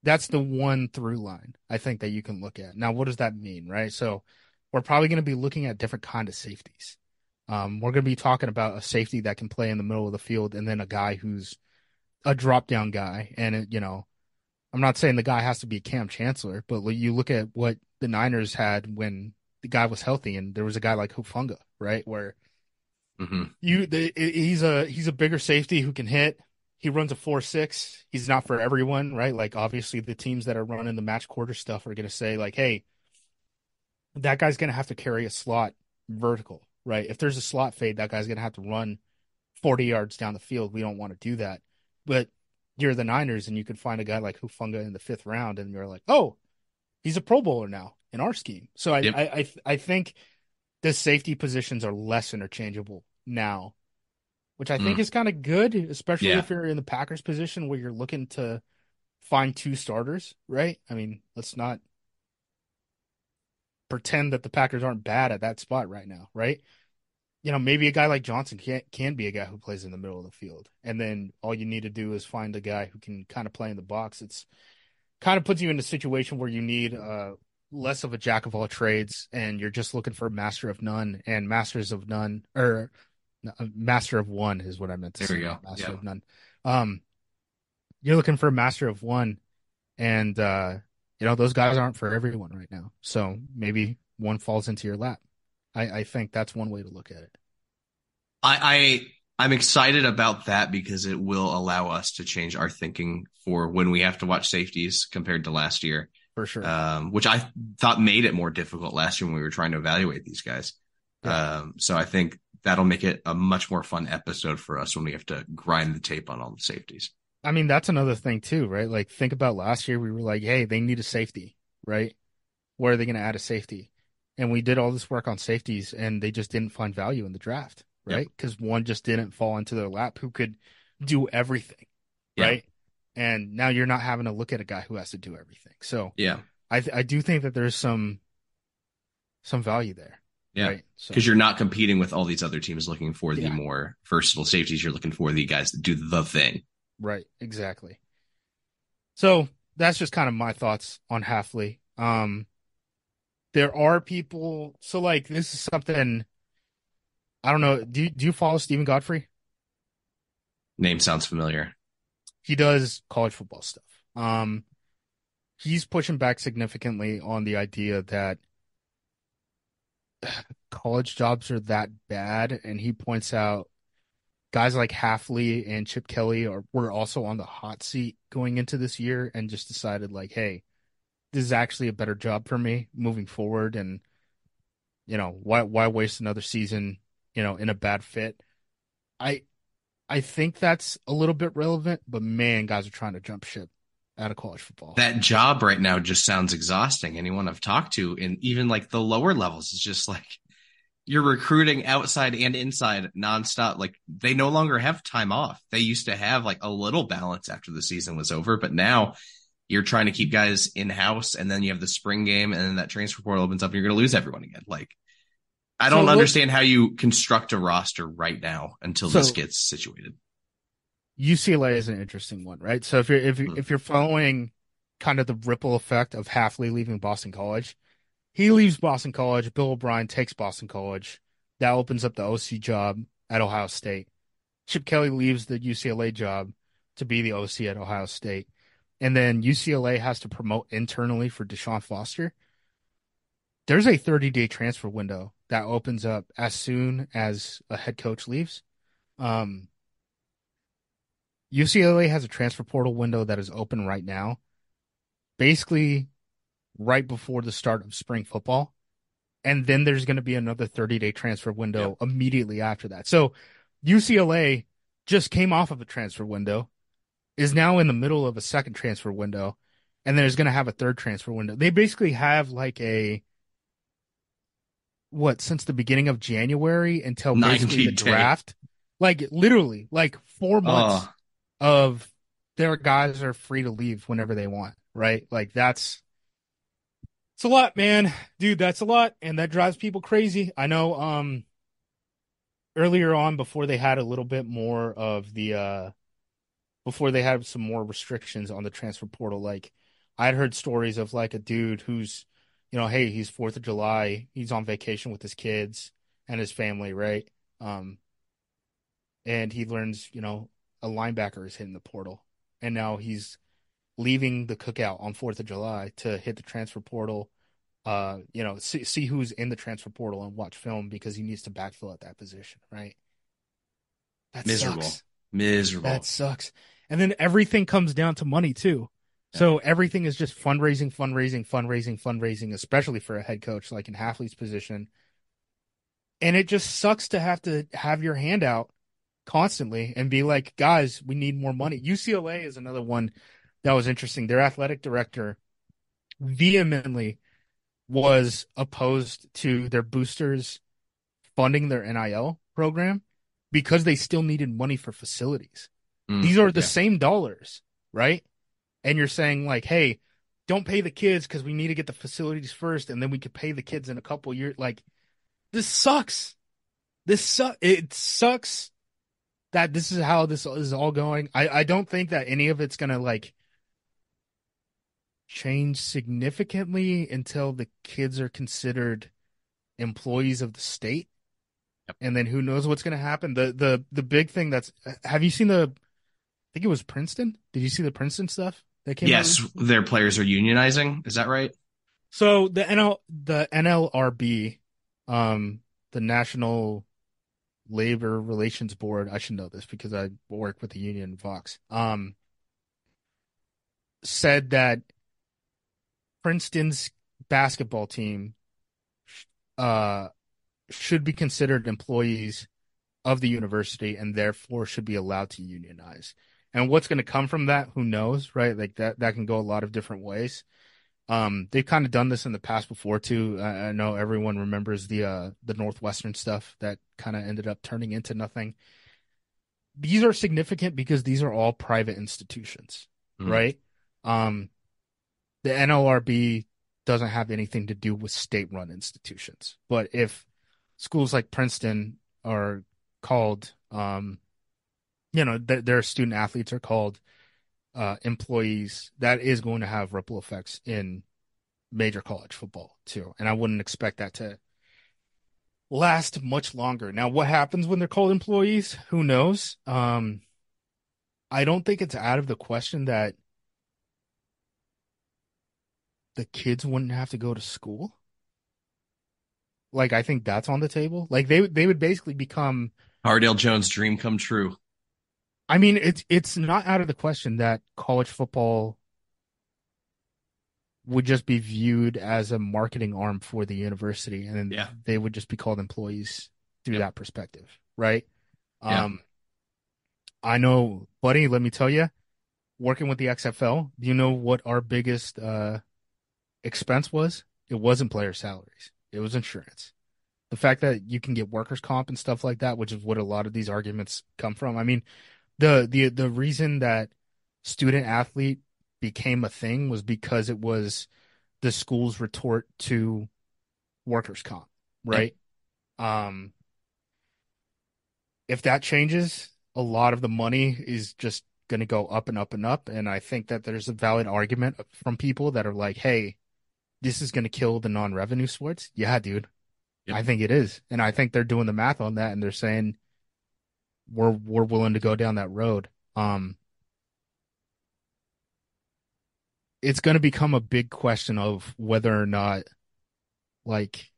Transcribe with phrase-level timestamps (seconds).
[0.03, 2.77] That's the one through line I think that you can look at.
[2.77, 3.91] Now, what does that mean, right?
[3.91, 4.23] So
[4.71, 6.95] we're probably going to be looking at different kind of safeties.
[7.49, 10.05] Um, we're going to be talking about a safety that can play in the middle
[10.05, 11.57] of the field, and then a guy who's
[12.23, 13.33] a drop down guy.
[13.37, 14.05] And you know,
[14.73, 17.49] I'm not saying the guy has to be a Kam Chancellor, but you look at
[17.53, 21.13] what the Niners had when the guy was healthy, and there was a guy like
[21.13, 22.35] Hufanga, right, where
[23.19, 26.39] hmm you the, he's a he's a bigger safety who can hit.
[26.77, 28.05] He runs a four six.
[28.11, 29.33] He's not for everyone, right?
[29.35, 32.37] Like obviously the teams that are running the match quarter stuff are going to say
[32.37, 32.85] like, hey,
[34.15, 35.73] that guy's going to have to carry a slot
[36.09, 37.05] vertical, right?
[37.09, 38.99] If there's a slot fade, that guy's going to have to run
[39.61, 40.73] 40 yards down the field.
[40.73, 41.61] We don't want to do that.
[42.05, 42.29] But
[42.81, 45.59] you're the Niners and you could find a guy like Hufanga in the fifth round
[45.59, 46.37] and you're like, oh,
[47.03, 48.67] he's a Pro Bowler now in our scheme.
[48.75, 49.15] So I Yep.
[49.15, 50.13] I, I I think
[50.81, 53.75] the safety positions are less interchangeable now,
[54.57, 55.01] which I think mm.
[55.01, 56.39] is kind of good, especially Yeah.
[56.39, 58.61] if you're in the Packers position where you're looking to
[59.21, 60.79] find two starters, right?
[60.89, 61.79] I mean, let's not
[63.89, 66.61] pretend that the Packers aren't bad at that spot right now, right?
[67.41, 69.91] You know, maybe a guy like Johnson can can be a guy who plays in
[69.91, 72.61] the middle of the field, and then all you need to do is find a
[72.61, 74.21] guy who can kind of play in the box.
[74.21, 74.45] It's
[75.21, 77.31] kind of puts you in a situation where you need uh,
[77.71, 80.81] less of a jack of all trades, and you're just looking for a master of
[80.81, 82.91] none and masters of none, or
[83.73, 85.57] master of one is what I meant to There say.
[85.63, 85.93] Master Yeah.
[85.93, 86.21] of none.
[86.65, 87.01] Um,
[88.01, 89.39] you're looking for a master of one,
[89.97, 90.77] and uh,
[91.19, 92.91] you know those guys aren't for everyone right now.
[93.01, 95.19] So maybe one falls into your lap.
[95.79, 97.35] I, I think that's one way to look at it.
[98.43, 98.59] I,
[99.37, 103.69] I I'm excited about that because it will allow us to change our thinking for
[103.69, 106.65] when we have to watch safeties compared to last year, For sure.
[106.67, 107.49] um, which I
[107.79, 110.73] thought made it more difficult last year when we were trying to evaluate these guys.
[111.23, 111.59] Yeah.
[111.59, 115.05] Um, so I think that'll make it a much more fun episode for us when
[115.05, 117.11] we have to grind the tape on all the safeties.
[117.41, 118.89] I mean, that's another thing too, right?
[118.89, 121.55] Like think about last year, we were like, hey, they need a safety,
[121.85, 122.13] right?
[122.75, 123.89] Where are they going to add a safety?
[124.39, 127.33] And we did all this work on safeties, and they just didn't find value in
[127.33, 128.27] the draft, right?
[128.35, 128.69] Because yep.
[128.69, 130.55] one just didn't fall into their lap who could
[131.03, 131.85] do everything,
[132.37, 132.63] right?
[133.15, 135.73] And now you're not having to look at a guy who has to do everything.
[135.81, 136.39] So yeah,
[136.71, 138.21] I th- I do think that there's some
[139.43, 140.21] some value there.
[140.53, 141.15] Yeah, because right?
[141.15, 143.49] so, you're not competing with all these other teams looking for the yeah.
[143.49, 144.81] more versatile safeties.
[144.81, 146.63] You're looking for the guys that do the thing.
[146.99, 147.25] Right.
[147.39, 147.99] Exactly.
[149.15, 151.79] So that's just kind of my thoughts on Hafley.
[151.97, 152.45] Um,
[153.53, 154.75] there are people.
[154.81, 156.25] So like this is something.
[157.43, 157.83] I don't know.
[157.83, 159.27] Do you, do you follow Steven Godfrey?
[160.77, 161.73] Name sounds familiar.
[162.41, 163.83] He does college football stuff.
[164.15, 164.63] Um,
[165.57, 168.37] he's pushing back significantly on the idea that
[170.71, 173.69] college jobs are that bad, and he points out
[174.51, 178.77] guys like Hafley and Chip Kelly are were also on the hot seat going into
[178.77, 180.63] this year, and just decided like, hey,
[181.31, 183.99] this is actually a better job for me moving forward, and
[185.05, 186.97] you know why why waste another season,
[187.33, 188.41] you know, in a bad fit.
[189.19, 189.43] I
[190.07, 193.69] I think that's a little bit relevant, but man, guys are trying to jump ship
[194.17, 194.95] out of college football.
[194.95, 197.17] That job right now just sounds exhausting.
[197.17, 200.25] Anyone I've talked to, and even like the lower levels, is just like
[201.05, 203.77] you're recruiting outside and inside nonstop.
[203.77, 205.61] Like they no longer have time off.
[205.71, 209.13] They used to have like a little balance after the season was over, but now
[209.69, 212.61] you're trying to keep guys in house, and then you have the spring game, and
[212.61, 214.63] then that transfer portal opens up, and you're going to lose everyone again.
[214.67, 214.89] Like
[215.79, 219.59] I don't so understand how you construct a roster right now until so, this gets
[219.59, 220.15] situated.
[221.19, 222.83] UCLA is an interesting one, right?
[222.83, 223.59] So if you're if you mm-hmm.
[223.59, 224.51] if you're following
[224.99, 227.77] kind of the ripple effect of Hafley leaving Boston College,
[228.33, 229.53] he leaves Boston College.
[229.53, 231.21] Bill O'Brien takes Boston College.
[231.59, 232.99] That opens up the OC job
[233.29, 234.07] at Ohio State.
[234.67, 236.51] Chip Kelly leaves the UCLA job
[236.97, 238.47] to be the OC at Ohio State.
[239.01, 242.33] And then UCLA has to promote internally for Deshaun Foster.
[243.67, 248.27] There's a 30 day transfer window that opens up as soon as a head coach
[248.27, 248.63] leaves.
[249.17, 249.67] Um,
[251.53, 254.39] UCLA has a transfer portal window that is open right now,
[255.37, 256.07] basically
[256.77, 258.73] right before the start of spring football.
[259.43, 262.09] And then there's going to be another 30 day transfer window yep.
[262.09, 263.07] immediately after that.
[263.07, 263.33] So
[263.85, 264.65] UCLA
[265.05, 266.69] just came off of a transfer window,
[267.39, 269.57] is now in the middle of a second transfer window,
[270.05, 271.55] and then is going to have a third transfer window.
[271.55, 273.23] They basically have like a
[275.09, 278.55] what since the beginning of January until basically the draft.
[278.99, 281.07] Like literally, like four months uh
[281.61, 282.11] of
[282.57, 285.25] their guys are free to leave whenever they want, right?
[285.31, 286.01] Like that's
[287.35, 288.13] it's a lot, man.
[288.37, 290.51] Dude, that's a lot and that drives people crazy.
[290.57, 291.45] I know um
[292.75, 295.89] earlier on before they had a little bit more of the uh
[296.85, 299.71] before they had some more restrictions on the transfer portal like
[300.17, 302.25] I'd heard stories of like a dude who's
[302.71, 305.91] you know, hey, he's 4th of July, he's on vacation with his kids
[306.27, 307.27] and his family, right?
[307.61, 307.97] Um
[309.25, 310.49] and he learns, you know,
[310.81, 312.23] a linebacker is hitting the portal,
[312.61, 313.37] and now he's
[313.97, 317.29] leaving the cookout on Fourth of July to hit the transfer portal.
[317.85, 321.23] Uh, you know, see, see who's in the transfer portal and watch film because he
[321.23, 322.95] needs to backfill at that position, right?
[324.33, 325.03] That miserable, sucks.
[325.31, 325.89] Miserable.
[325.89, 326.51] That sucks.
[326.89, 328.89] And then everything comes down to money too.
[329.33, 333.93] So everything is just fundraising, fundraising, fundraising, fundraising, especially for a head coach like in
[333.93, 334.87] Hafley's position.
[336.19, 338.71] And it just sucks to have to have your hand out
[339.25, 341.79] constantly and be like, guys, we need more money.
[341.79, 343.11] UCLA is another one
[343.63, 344.25] that was interesting.
[344.25, 345.37] Their athletic director
[346.19, 347.19] vehemently
[347.87, 350.59] was opposed to their boosters
[351.35, 353.03] funding their NIL program
[353.51, 355.69] because they still needed money for facilities.
[356.09, 356.65] Mm, These are the yeah.
[356.65, 357.61] same dollars,
[357.93, 358.23] right?
[358.83, 359.99] And you're saying like, hey,
[360.47, 363.19] don't pay the kids because we need to get the facilities first, and then we
[363.19, 364.55] could pay the kids in a couple years.
[364.57, 364.81] Like,
[365.53, 366.35] this sucks.
[367.05, 367.57] This sucks.
[367.61, 368.71] It sucks
[369.51, 371.29] that this is how this is all going.
[371.33, 373.33] I, I don't think that any of it's gonna like
[375.27, 379.11] change significantly until the kids are considered
[379.77, 381.07] employees of the state.
[382.01, 383.33] And then who knows what's gonna happen.
[383.33, 384.71] The the the big thing that's
[385.03, 387.37] have you seen the I think it was Princeton?
[387.53, 391.05] Did you see the Princeton stuff that came yes, their players are unionizing.
[391.05, 391.55] Is that right?
[392.11, 394.59] So the NL the NLRB,
[395.07, 395.59] um,
[395.91, 396.85] the National
[397.69, 402.15] Labor Relations Board, I should know this because I work with the union Vox, um,
[404.03, 404.81] said that
[406.23, 406.89] Princeton's
[407.29, 408.33] basketball team
[409.57, 410.07] uh,
[410.69, 412.47] should be considered employees
[413.05, 416.13] of the university and therefore should be allowed to unionize.
[416.53, 418.57] And what's going to come from that, who knows, right?
[418.57, 420.43] Like that, that can go a lot of different ways.
[421.07, 423.39] Um, they've kind of done this in the past before too.
[423.41, 427.63] I, I know everyone remembers the uh the Northwestern stuff that kind of ended up
[427.63, 428.53] turning into nothing.
[429.75, 432.87] These are significant because these are all private institutions,
[433.19, 433.29] Mhm.
[433.29, 433.59] right?
[434.03, 434.49] Um,
[435.43, 436.45] the NLRB
[436.85, 440.25] doesn't have anything to do with state-run institutions, but if
[440.79, 442.63] schools like Princeton are
[443.01, 444.17] called, um,
[445.11, 446.99] you know, th- their student athletes are called
[447.75, 451.03] uh, employees, that is going to have ripple effects in
[451.71, 453.13] major college football too.
[453.19, 454.39] And I wouldn't expect that to
[455.69, 456.93] last much longer.
[456.93, 458.77] Now, what happens when they're called employees?
[458.87, 459.57] Who knows?
[459.67, 460.21] Um,
[461.29, 463.15] I don't think it's out of the question that
[466.15, 467.98] the kids wouldn't have to go to school.
[469.71, 471.07] Like, I think that's on the table.
[471.09, 472.71] Like, they they would basically become
[473.03, 474.57] Ardell Jones' dream come true.
[475.47, 478.77] I mean, it's it's not out of the question that college football
[480.85, 484.69] would just be viewed as a marketing arm for the university, and then Yeah.
[484.85, 486.29] they would just be called employees
[486.65, 486.81] through Yep.
[486.81, 488.07] that perspective, right?
[488.63, 488.85] Yeah.
[488.85, 489.01] Um,
[490.23, 491.27] I know, buddy.
[491.27, 491.89] Let me tell you,
[492.59, 495.59] working with the XFL, do you know what our biggest uh,
[496.43, 497.23] expense was?
[497.49, 499.73] It wasn't player salaries; it was insurance.
[500.31, 502.97] The fact that you can get workers' comp and stuff like that, which is what
[502.97, 504.57] a lot of these arguments come from.
[504.57, 504.83] I mean,
[505.39, 506.91] the the the reason that
[507.43, 508.39] student athlete
[508.81, 510.87] became a thing was because it was
[511.41, 513.09] the school's retort to
[513.85, 514.47] workers comp,
[514.85, 515.15] right?
[515.79, 516.33] Um
[518.27, 522.17] if that changes, a lot of the money is just going to go up and
[522.17, 525.53] up and up and I think that there's a valid argument from people that are
[525.53, 526.17] like, "Hey,
[526.81, 529.27] this is going to kill the non-revenue sports." Yeah, dude.
[529.87, 529.97] Yep.
[529.97, 530.61] I think it is.
[530.69, 532.77] And I think they're doing the math on that and they're saying
[533.91, 535.67] we're we're willing to go down that road.
[535.95, 536.37] Um,
[539.61, 542.43] it's going to become a big question of whether or not,
[543.45, 543.91] like,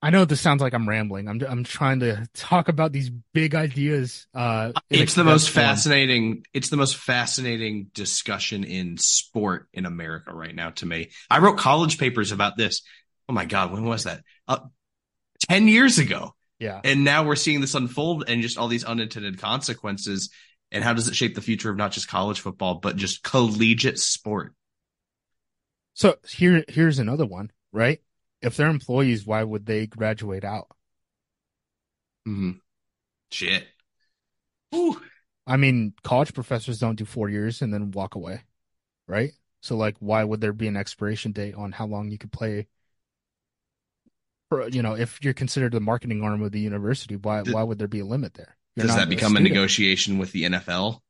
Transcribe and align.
I 0.00 0.10
know 0.10 0.24
this 0.24 0.40
sounds 0.40 0.62
like 0.62 0.74
I'm 0.74 0.88
rambling. 0.88 1.28
I'm 1.28 1.40
I'm 1.42 1.64
trying 1.64 2.00
to 2.00 2.24
talk 2.32 2.68
about 2.68 2.92
these 2.92 3.10
big 3.10 3.54
ideas. 3.56 4.28
Uh, 4.32 4.72
It's 4.90 5.14
the 5.14 5.24
most 5.24 5.50
form. 5.50 5.64
fascinating. 5.64 6.44
It's 6.54 6.68
the 6.68 6.76
most 6.76 6.96
fascinating 6.96 7.90
discussion 7.94 8.62
in 8.62 8.96
sport 8.96 9.68
in 9.72 9.86
America 9.86 10.32
right 10.32 10.54
now 10.54 10.70
to 10.70 10.86
me. 10.86 11.10
I 11.28 11.38
wrote 11.38 11.58
college 11.58 11.98
papers 11.98 12.30
about 12.30 12.56
this. 12.56 12.82
Oh 13.28 13.32
my 13.32 13.44
God, 13.44 13.72
when 13.72 13.84
was 13.84 14.04
that? 14.04 14.22
Uh, 14.46 14.60
10 15.48 15.66
years 15.68 15.98
ago. 15.98 16.34
Yeah, 16.60 16.80
And 16.82 17.04
now 17.04 17.24
we're 17.24 17.36
seeing 17.36 17.60
this 17.60 17.76
unfold 17.76 18.24
and 18.26 18.42
just 18.42 18.58
all 18.58 18.66
these 18.66 18.82
unintended 18.82 19.38
consequences. 19.38 20.30
And 20.72 20.82
how 20.82 20.92
does 20.92 21.06
it 21.06 21.14
shape 21.14 21.36
the 21.36 21.40
future 21.40 21.70
of 21.70 21.76
not 21.76 21.92
just 21.92 22.08
college 22.08 22.40
football, 22.40 22.76
but 22.76 22.96
just 22.96 23.22
collegiate 23.22 23.98
sport? 24.00 24.54
So 25.94 26.16
here, 26.28 26.64
here's 26.68 26.98
another 26.98 27.26
one, 27.26 27.50
right? 27.72 28.00
If 28.42 28.56
they're 28.56 28.68
employees, 28.68 29.26
why 29.26 29.42
would 29.42 29.66
they 29.66 29.86
graduate 29.86 30.44
out? 30.44 30.68
hmm 32.24 32.52
Shit. 33.30 33.66
Ooh. 34.74 35.00
I 35.46 35.56
mean, 35.56 35.94
college 36.02 36.34
professors 36.34 36.78
don't 36.78 36.96
do 36.96 37.04
four 37.04 37.28
years 37.28 37.62
and 37.62 37.72
then 37.72 37.90
walk 37.90 38.14
away, 38.14 38.42
right? 39.06 39.32
So, 39.60 39.76
like, 39.76 39.96
why 39.98 40.22
would 40.24 40.40
there 40.40 40.52
be 40.52 40.68
an 40.68 40.76
expiration 40.76 41.32
date 41.32 41.54
on 41.54 41.72
how 41.72 41.86
long 41.86 42.10
you 42.10 42.18
could 42.18 42.32
play? 42.32 42.68
For, 44.50 44.68
you 44.68 44.82
know, 44.82 44.94
if 44.94 45.18
you're 45.22 45.34
considered 45.34 45.72
the 45.72 45.80
marketing 45.80 46.22
arm 46.22 46.42
of 46.42 46.52
the 46.52 46.60
university, 46.60 47.16
why 47.16 47.42
Th- 47.42 47.54
why 47.54 47.62
would 47.62 47.78
there 47.78 47.88
be 47.88 48.00
a 48.00 48.04
limit 48.04 48.34
there? 48.34 48.56
You're 48.76 48.86
Does 48.86 48.96
that 48.96 49.08
become 49.10 49.32
a 49.32 49.36
student. 49.40 49.54
negotiation 49.54 50.18
with 50.18 50.32
the 50.32 50.44
NFL 50.44 51.00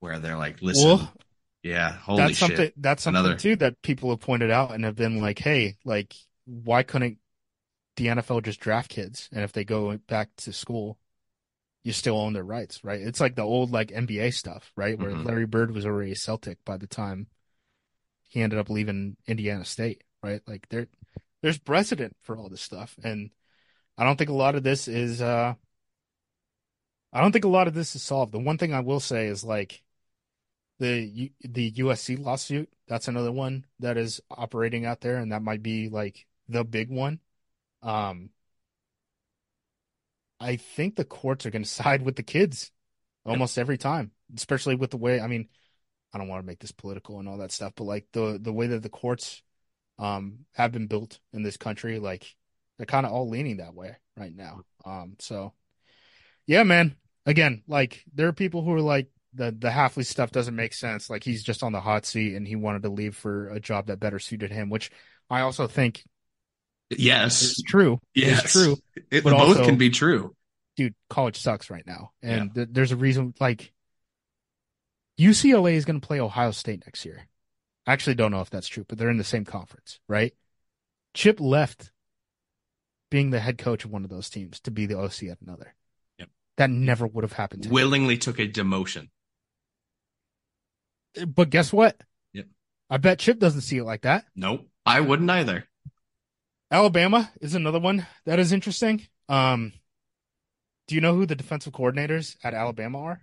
where 0.00 0.18
they're 0.18 0.36
like, 0.38 0.62
listen, 0.62 0.86
Well, 0.86 1.12
yeah, 1.62 1.92
holy 1.92 2.18
that's 2.18 2.38
shit. 2.38 2.38
something 2.38 2.72
that's 2.76 3.02
something 3.02 3.20
Another- 3.24 3.36
too 3.38 3.56
that 3.56 3.82
people 3.82 4.10
have 4.10 4.20
pointed 4.20 4.50
out 4.50 4.72
and 4.74 4.84
have 4.84 4.94
been 4.96 5.20
like, 5.20 5.38
hey, 5.38 5.76
like 5.84 6.14
why 6.48 6.82
couldn't 6.82 7.18
the 7.96 8.08
NFL 8.08 8.40
just 8.40 8.60
draft 8.60 8.90
kids 8.90 9.28
and 9.32 9.44
if 9.44 9.52
they 9.52 9.64
go 9.64 9.96
back 9.98 10.30
to 10.38 10.52
school, 10.52 10.98
you 11.84 11.92
still 11.92 12.16
own 12.18 12.32
their 12.32 12.44
rights, 12.44 12.82
right? 12.84 13.00
It's 13.00 13.20
like 13.20 13.36
the 13.36 13.42
old 13.42 13.70
like 13.70 13.92
NBA 13.92 14.32
stuff, 14.32 14.72
right? 14.76 14.98
Where 14.98 15.12
Mhm. 15.12 15.24
Larry 15.26 15.46
Bird 15.46 15.72
was 15.72 15.86
already 15.86 16.12
a 16.12 16.16
Celtic 16.16 16.64
by 16.64 16.76
the 16.76 16.86
time 16.86 17.28
he 18.28 18.42
ended 18.42 18.58
up 18.58 18.70
leaving 18.70 19.16
Indiana 19.26 19.64
State, 19.64 20.04
right? 20.22 20.42
Like 20.46 20.68
there 20.70 20.88
there's 21.42 21.58
precedent 21.58 22.16
for 22.20 22.36
all 22.36 22.48
this 22.48 22.62
stuff 22.62 22.98
and 23.02 23.30
I 23.98 24.04
don't 24.04 24.16
think 24.16 24.30
a 24.30 24.34
lot 24.34 24.54
of 24.54 24.62
this 24.62 24.88
is 24.88 25.20
uh 25.22 25.54
I 27.12 27.20
don't 27.20 27.32
think 27.32 27.44
a 27.44 27.48
lot 27.48 27.68
of 27.68 27.74
this 27.74 27.96
is 27.96 28.02
solved. 28.02 28.32
The 28.32 28.38
one 28.38 28.58
thing 28.58 28.72
I 28.74 28.80
will 28.80 29.00
say 29.00 29.26
is 29.26 29.44
like 29.44 29.82
the 30.78 31.32
the 31.40 31.70
USC 31.76 32.16
lawsuit, 32.16 32.72
that's 32.86 33.08
another 33.08 33.32
one 33.32 33.66
that 33.80 33.96
is 33.96 34.20
operating 34.30 34.86
out 34.86 35.00
there, 35.00 35.16
and 35.16 35.32
that 35.32 35.42
might 35.42 35.62
be 35.62 35.88
like 35.88 36.27
the 36.48 36.64
big 36.64 36.90
one. 36.90 37.20
Um, 37.82 38.30
I 40.40 40.56
think 40.56 40.96
the 40.96 41.04
courts 41.04 41.46
are 41.46 41.50
going 41.50 41.62
to 41.64 41.68
side 41.68 42.02
with 42.02 42.16
the 42.16 42.22
kids 42.22 42.70
almost 43.24 43.58
every 43.58 43.78
time, 43.78 44.12
especially 44.36 44.74
with 44.74 44.90
the 44.90 44.96
way, 44.96 45.20
I 45.20 45.26
mean, 45.26 45.48
I 46.12 46.18
don't 46.18 46.28
want 46.28 46.42
to 46.42 46.46
make 46.46 46.60
this 46.60 46.72
political 46.72 47.18
and 47.18 47.28
all 47.28 47.38
that 47.38 47.52
stuff, 47.52 47.74
but 47.76 47.84
like 47.84 48.06
the 48.12 48.38
the 48.40 48.52
way 48.52 48.68
that 48.68 48.82
the 48.82 48.88
courts 48.88 49.42
um 49.98 50.46
have 50.52 50.72
been 50.72 50.86
built 50.86 51.18
in 51.32 51.42
this 51.42 51.56
country, 51.56 51.98
like 51.98 52.34
they're 52.76 52.86
kind 52.86 53.04
of 53.04 53.12
all 53.12 53.28
leaning 53.28 53.58
that 53.58 53.74
way 53.74 53.96
right 54.16 54.34
now. 54.34 54.62
Um, 54.84 55.16
so 55.18 55.52
yeah, 56.46 56.62
man. 56.62 56.96
Again, 57.26 57.62
like 57.68 58.04
there 58.14 58.28
are 58.28 58.32
people 58.32 58.62
who 58.62 58.72
are 58.72 58.80
like 58.80 59.08
the 59.34 59.54
the 59.56 59.68
Hafley 59.68 60.06
stuff 60.06 60.30
doesn't 60.30 60.56
make 60.56 60.72
sense. 60.72 61.10
Like 61.10 61.24
he's 61.24 61.42
just 61.42 61.62
on 61.62 61.72
the 61.72 61.80
hot 61.80 62.06
seat 62.06 62.34
and 62.34 62.48
he 62.48 62.56
wanted 62.56 62.82
to 62.84 62.88
leave 62.88 63.14
for 63.14 63.50
a 63.50 63.60
job 63.60 63.88
that 63.88 64.00
better 64.00 64.18
suited 64.18 64.50
him, 64.50 64.70
which 64.70 64.90
I 65.28 65.42
also 65.42 65.66
think 65.66 66.04
yes. 66.90 67.42
is 67.42 67.62
true. 67.66 68.00
Yes. 68.14 68.44
Is 68.46 68.52
true. 68.52 68.76
It, 69.10 69.24
But 69.24 69.30
both 69.32 69.58
also- 69.58 69.64
can 69.64 69.76
be 69.76 69.90
true. 69.90 70.34
Dude, 70.76 70.94
college 71.10 71.36
sucks 71.38 71.70
right 71.70 71.84
now. 71.86 72.12
And 72.22 72.54
th- 72.54 72.68
there's 72.70 72.92
a 72.92 72.96
reason 72.96 73.34
like 73.40 73.72
UCLA 75.18 75.72
is 75.72 75.84
going 75.84 76.00
to 76.00 76.06
play 76.06 76.20
Ohio 76.20 76.52
State 76.52 76.84
next 76.86 77.04
year. 77.04 77.26
I 77.84 77.92
actually 77.92 78.14
don't 78.14 78.30
know 78.30 78.40
if 78.40 78.50
that's 78.50 78.68
true, 78.68 78.84
but 78.86 78.96
they're 78.96 79.10
in 79.10 79.16
the 79.16 79.24
same 79.24 79.44
conference, 79.44 79.98
right? 80.08 80.34
Chip 81.14 81.40
left 81.40 81.90
being 83.10 83.30
the 83.30 83.40
head 83.40 83.58
coach 83.58 83.84
of 83.84 83.90
one 83.90 84.04
of 84.04 84.10
those 84.10 84.30
teams 84.30 84.60
to 84.60 84.70
be 84.70 84.86
the 84.86 84.98
OC 84.98 85.24
at 85.24 85.40
another. 85.40 85.74
Yep. 86.18 86.28
That 86.58 86.70
never 86.70 87.06
would 87.06 87.24
have 87.24 87.32
happened 87.32 87.64
to 87.64 87.68
him. 87.68 87.74
Willingly 87.74 88.16
took 88.18 88.38
a 88.38 88.46
demotion. 88.46 89.08
But 91.26 91.50
guess 91.50 91.72
what? 91.72 92.00
Yep. 92.34 92.46
I 92.90 92.98
bet 92.98 93.18
Chip 93.18 93.38
doesn't 93.38 93.62
see 93.62 93.78
it 93.78 93.84
like 93.84 94.02
that. 94.02 94.26
Nope. 94.36 94.68
I 94.86 95.00
wouldn't 95.00 95.30
either. 95.30 95.66
Alabama 96.70 97.30
is 97.40 97.54
another 97.54 97.80
one 97.80 98.06
that 98.26 98.38
is 98.38 98.52
interesting. 98.52 99.06
Um, 99.28 99.72
do 100.86 100.94
you 100.94 101.00
know 101.00 101.14
who 101.14 101.26
the 101.26 101.34
defensive 101.34 101.72
coordinators 101.72 102.36
at 102.42 102.54
Alabama 102.54 103.00
are? 103.00 103.20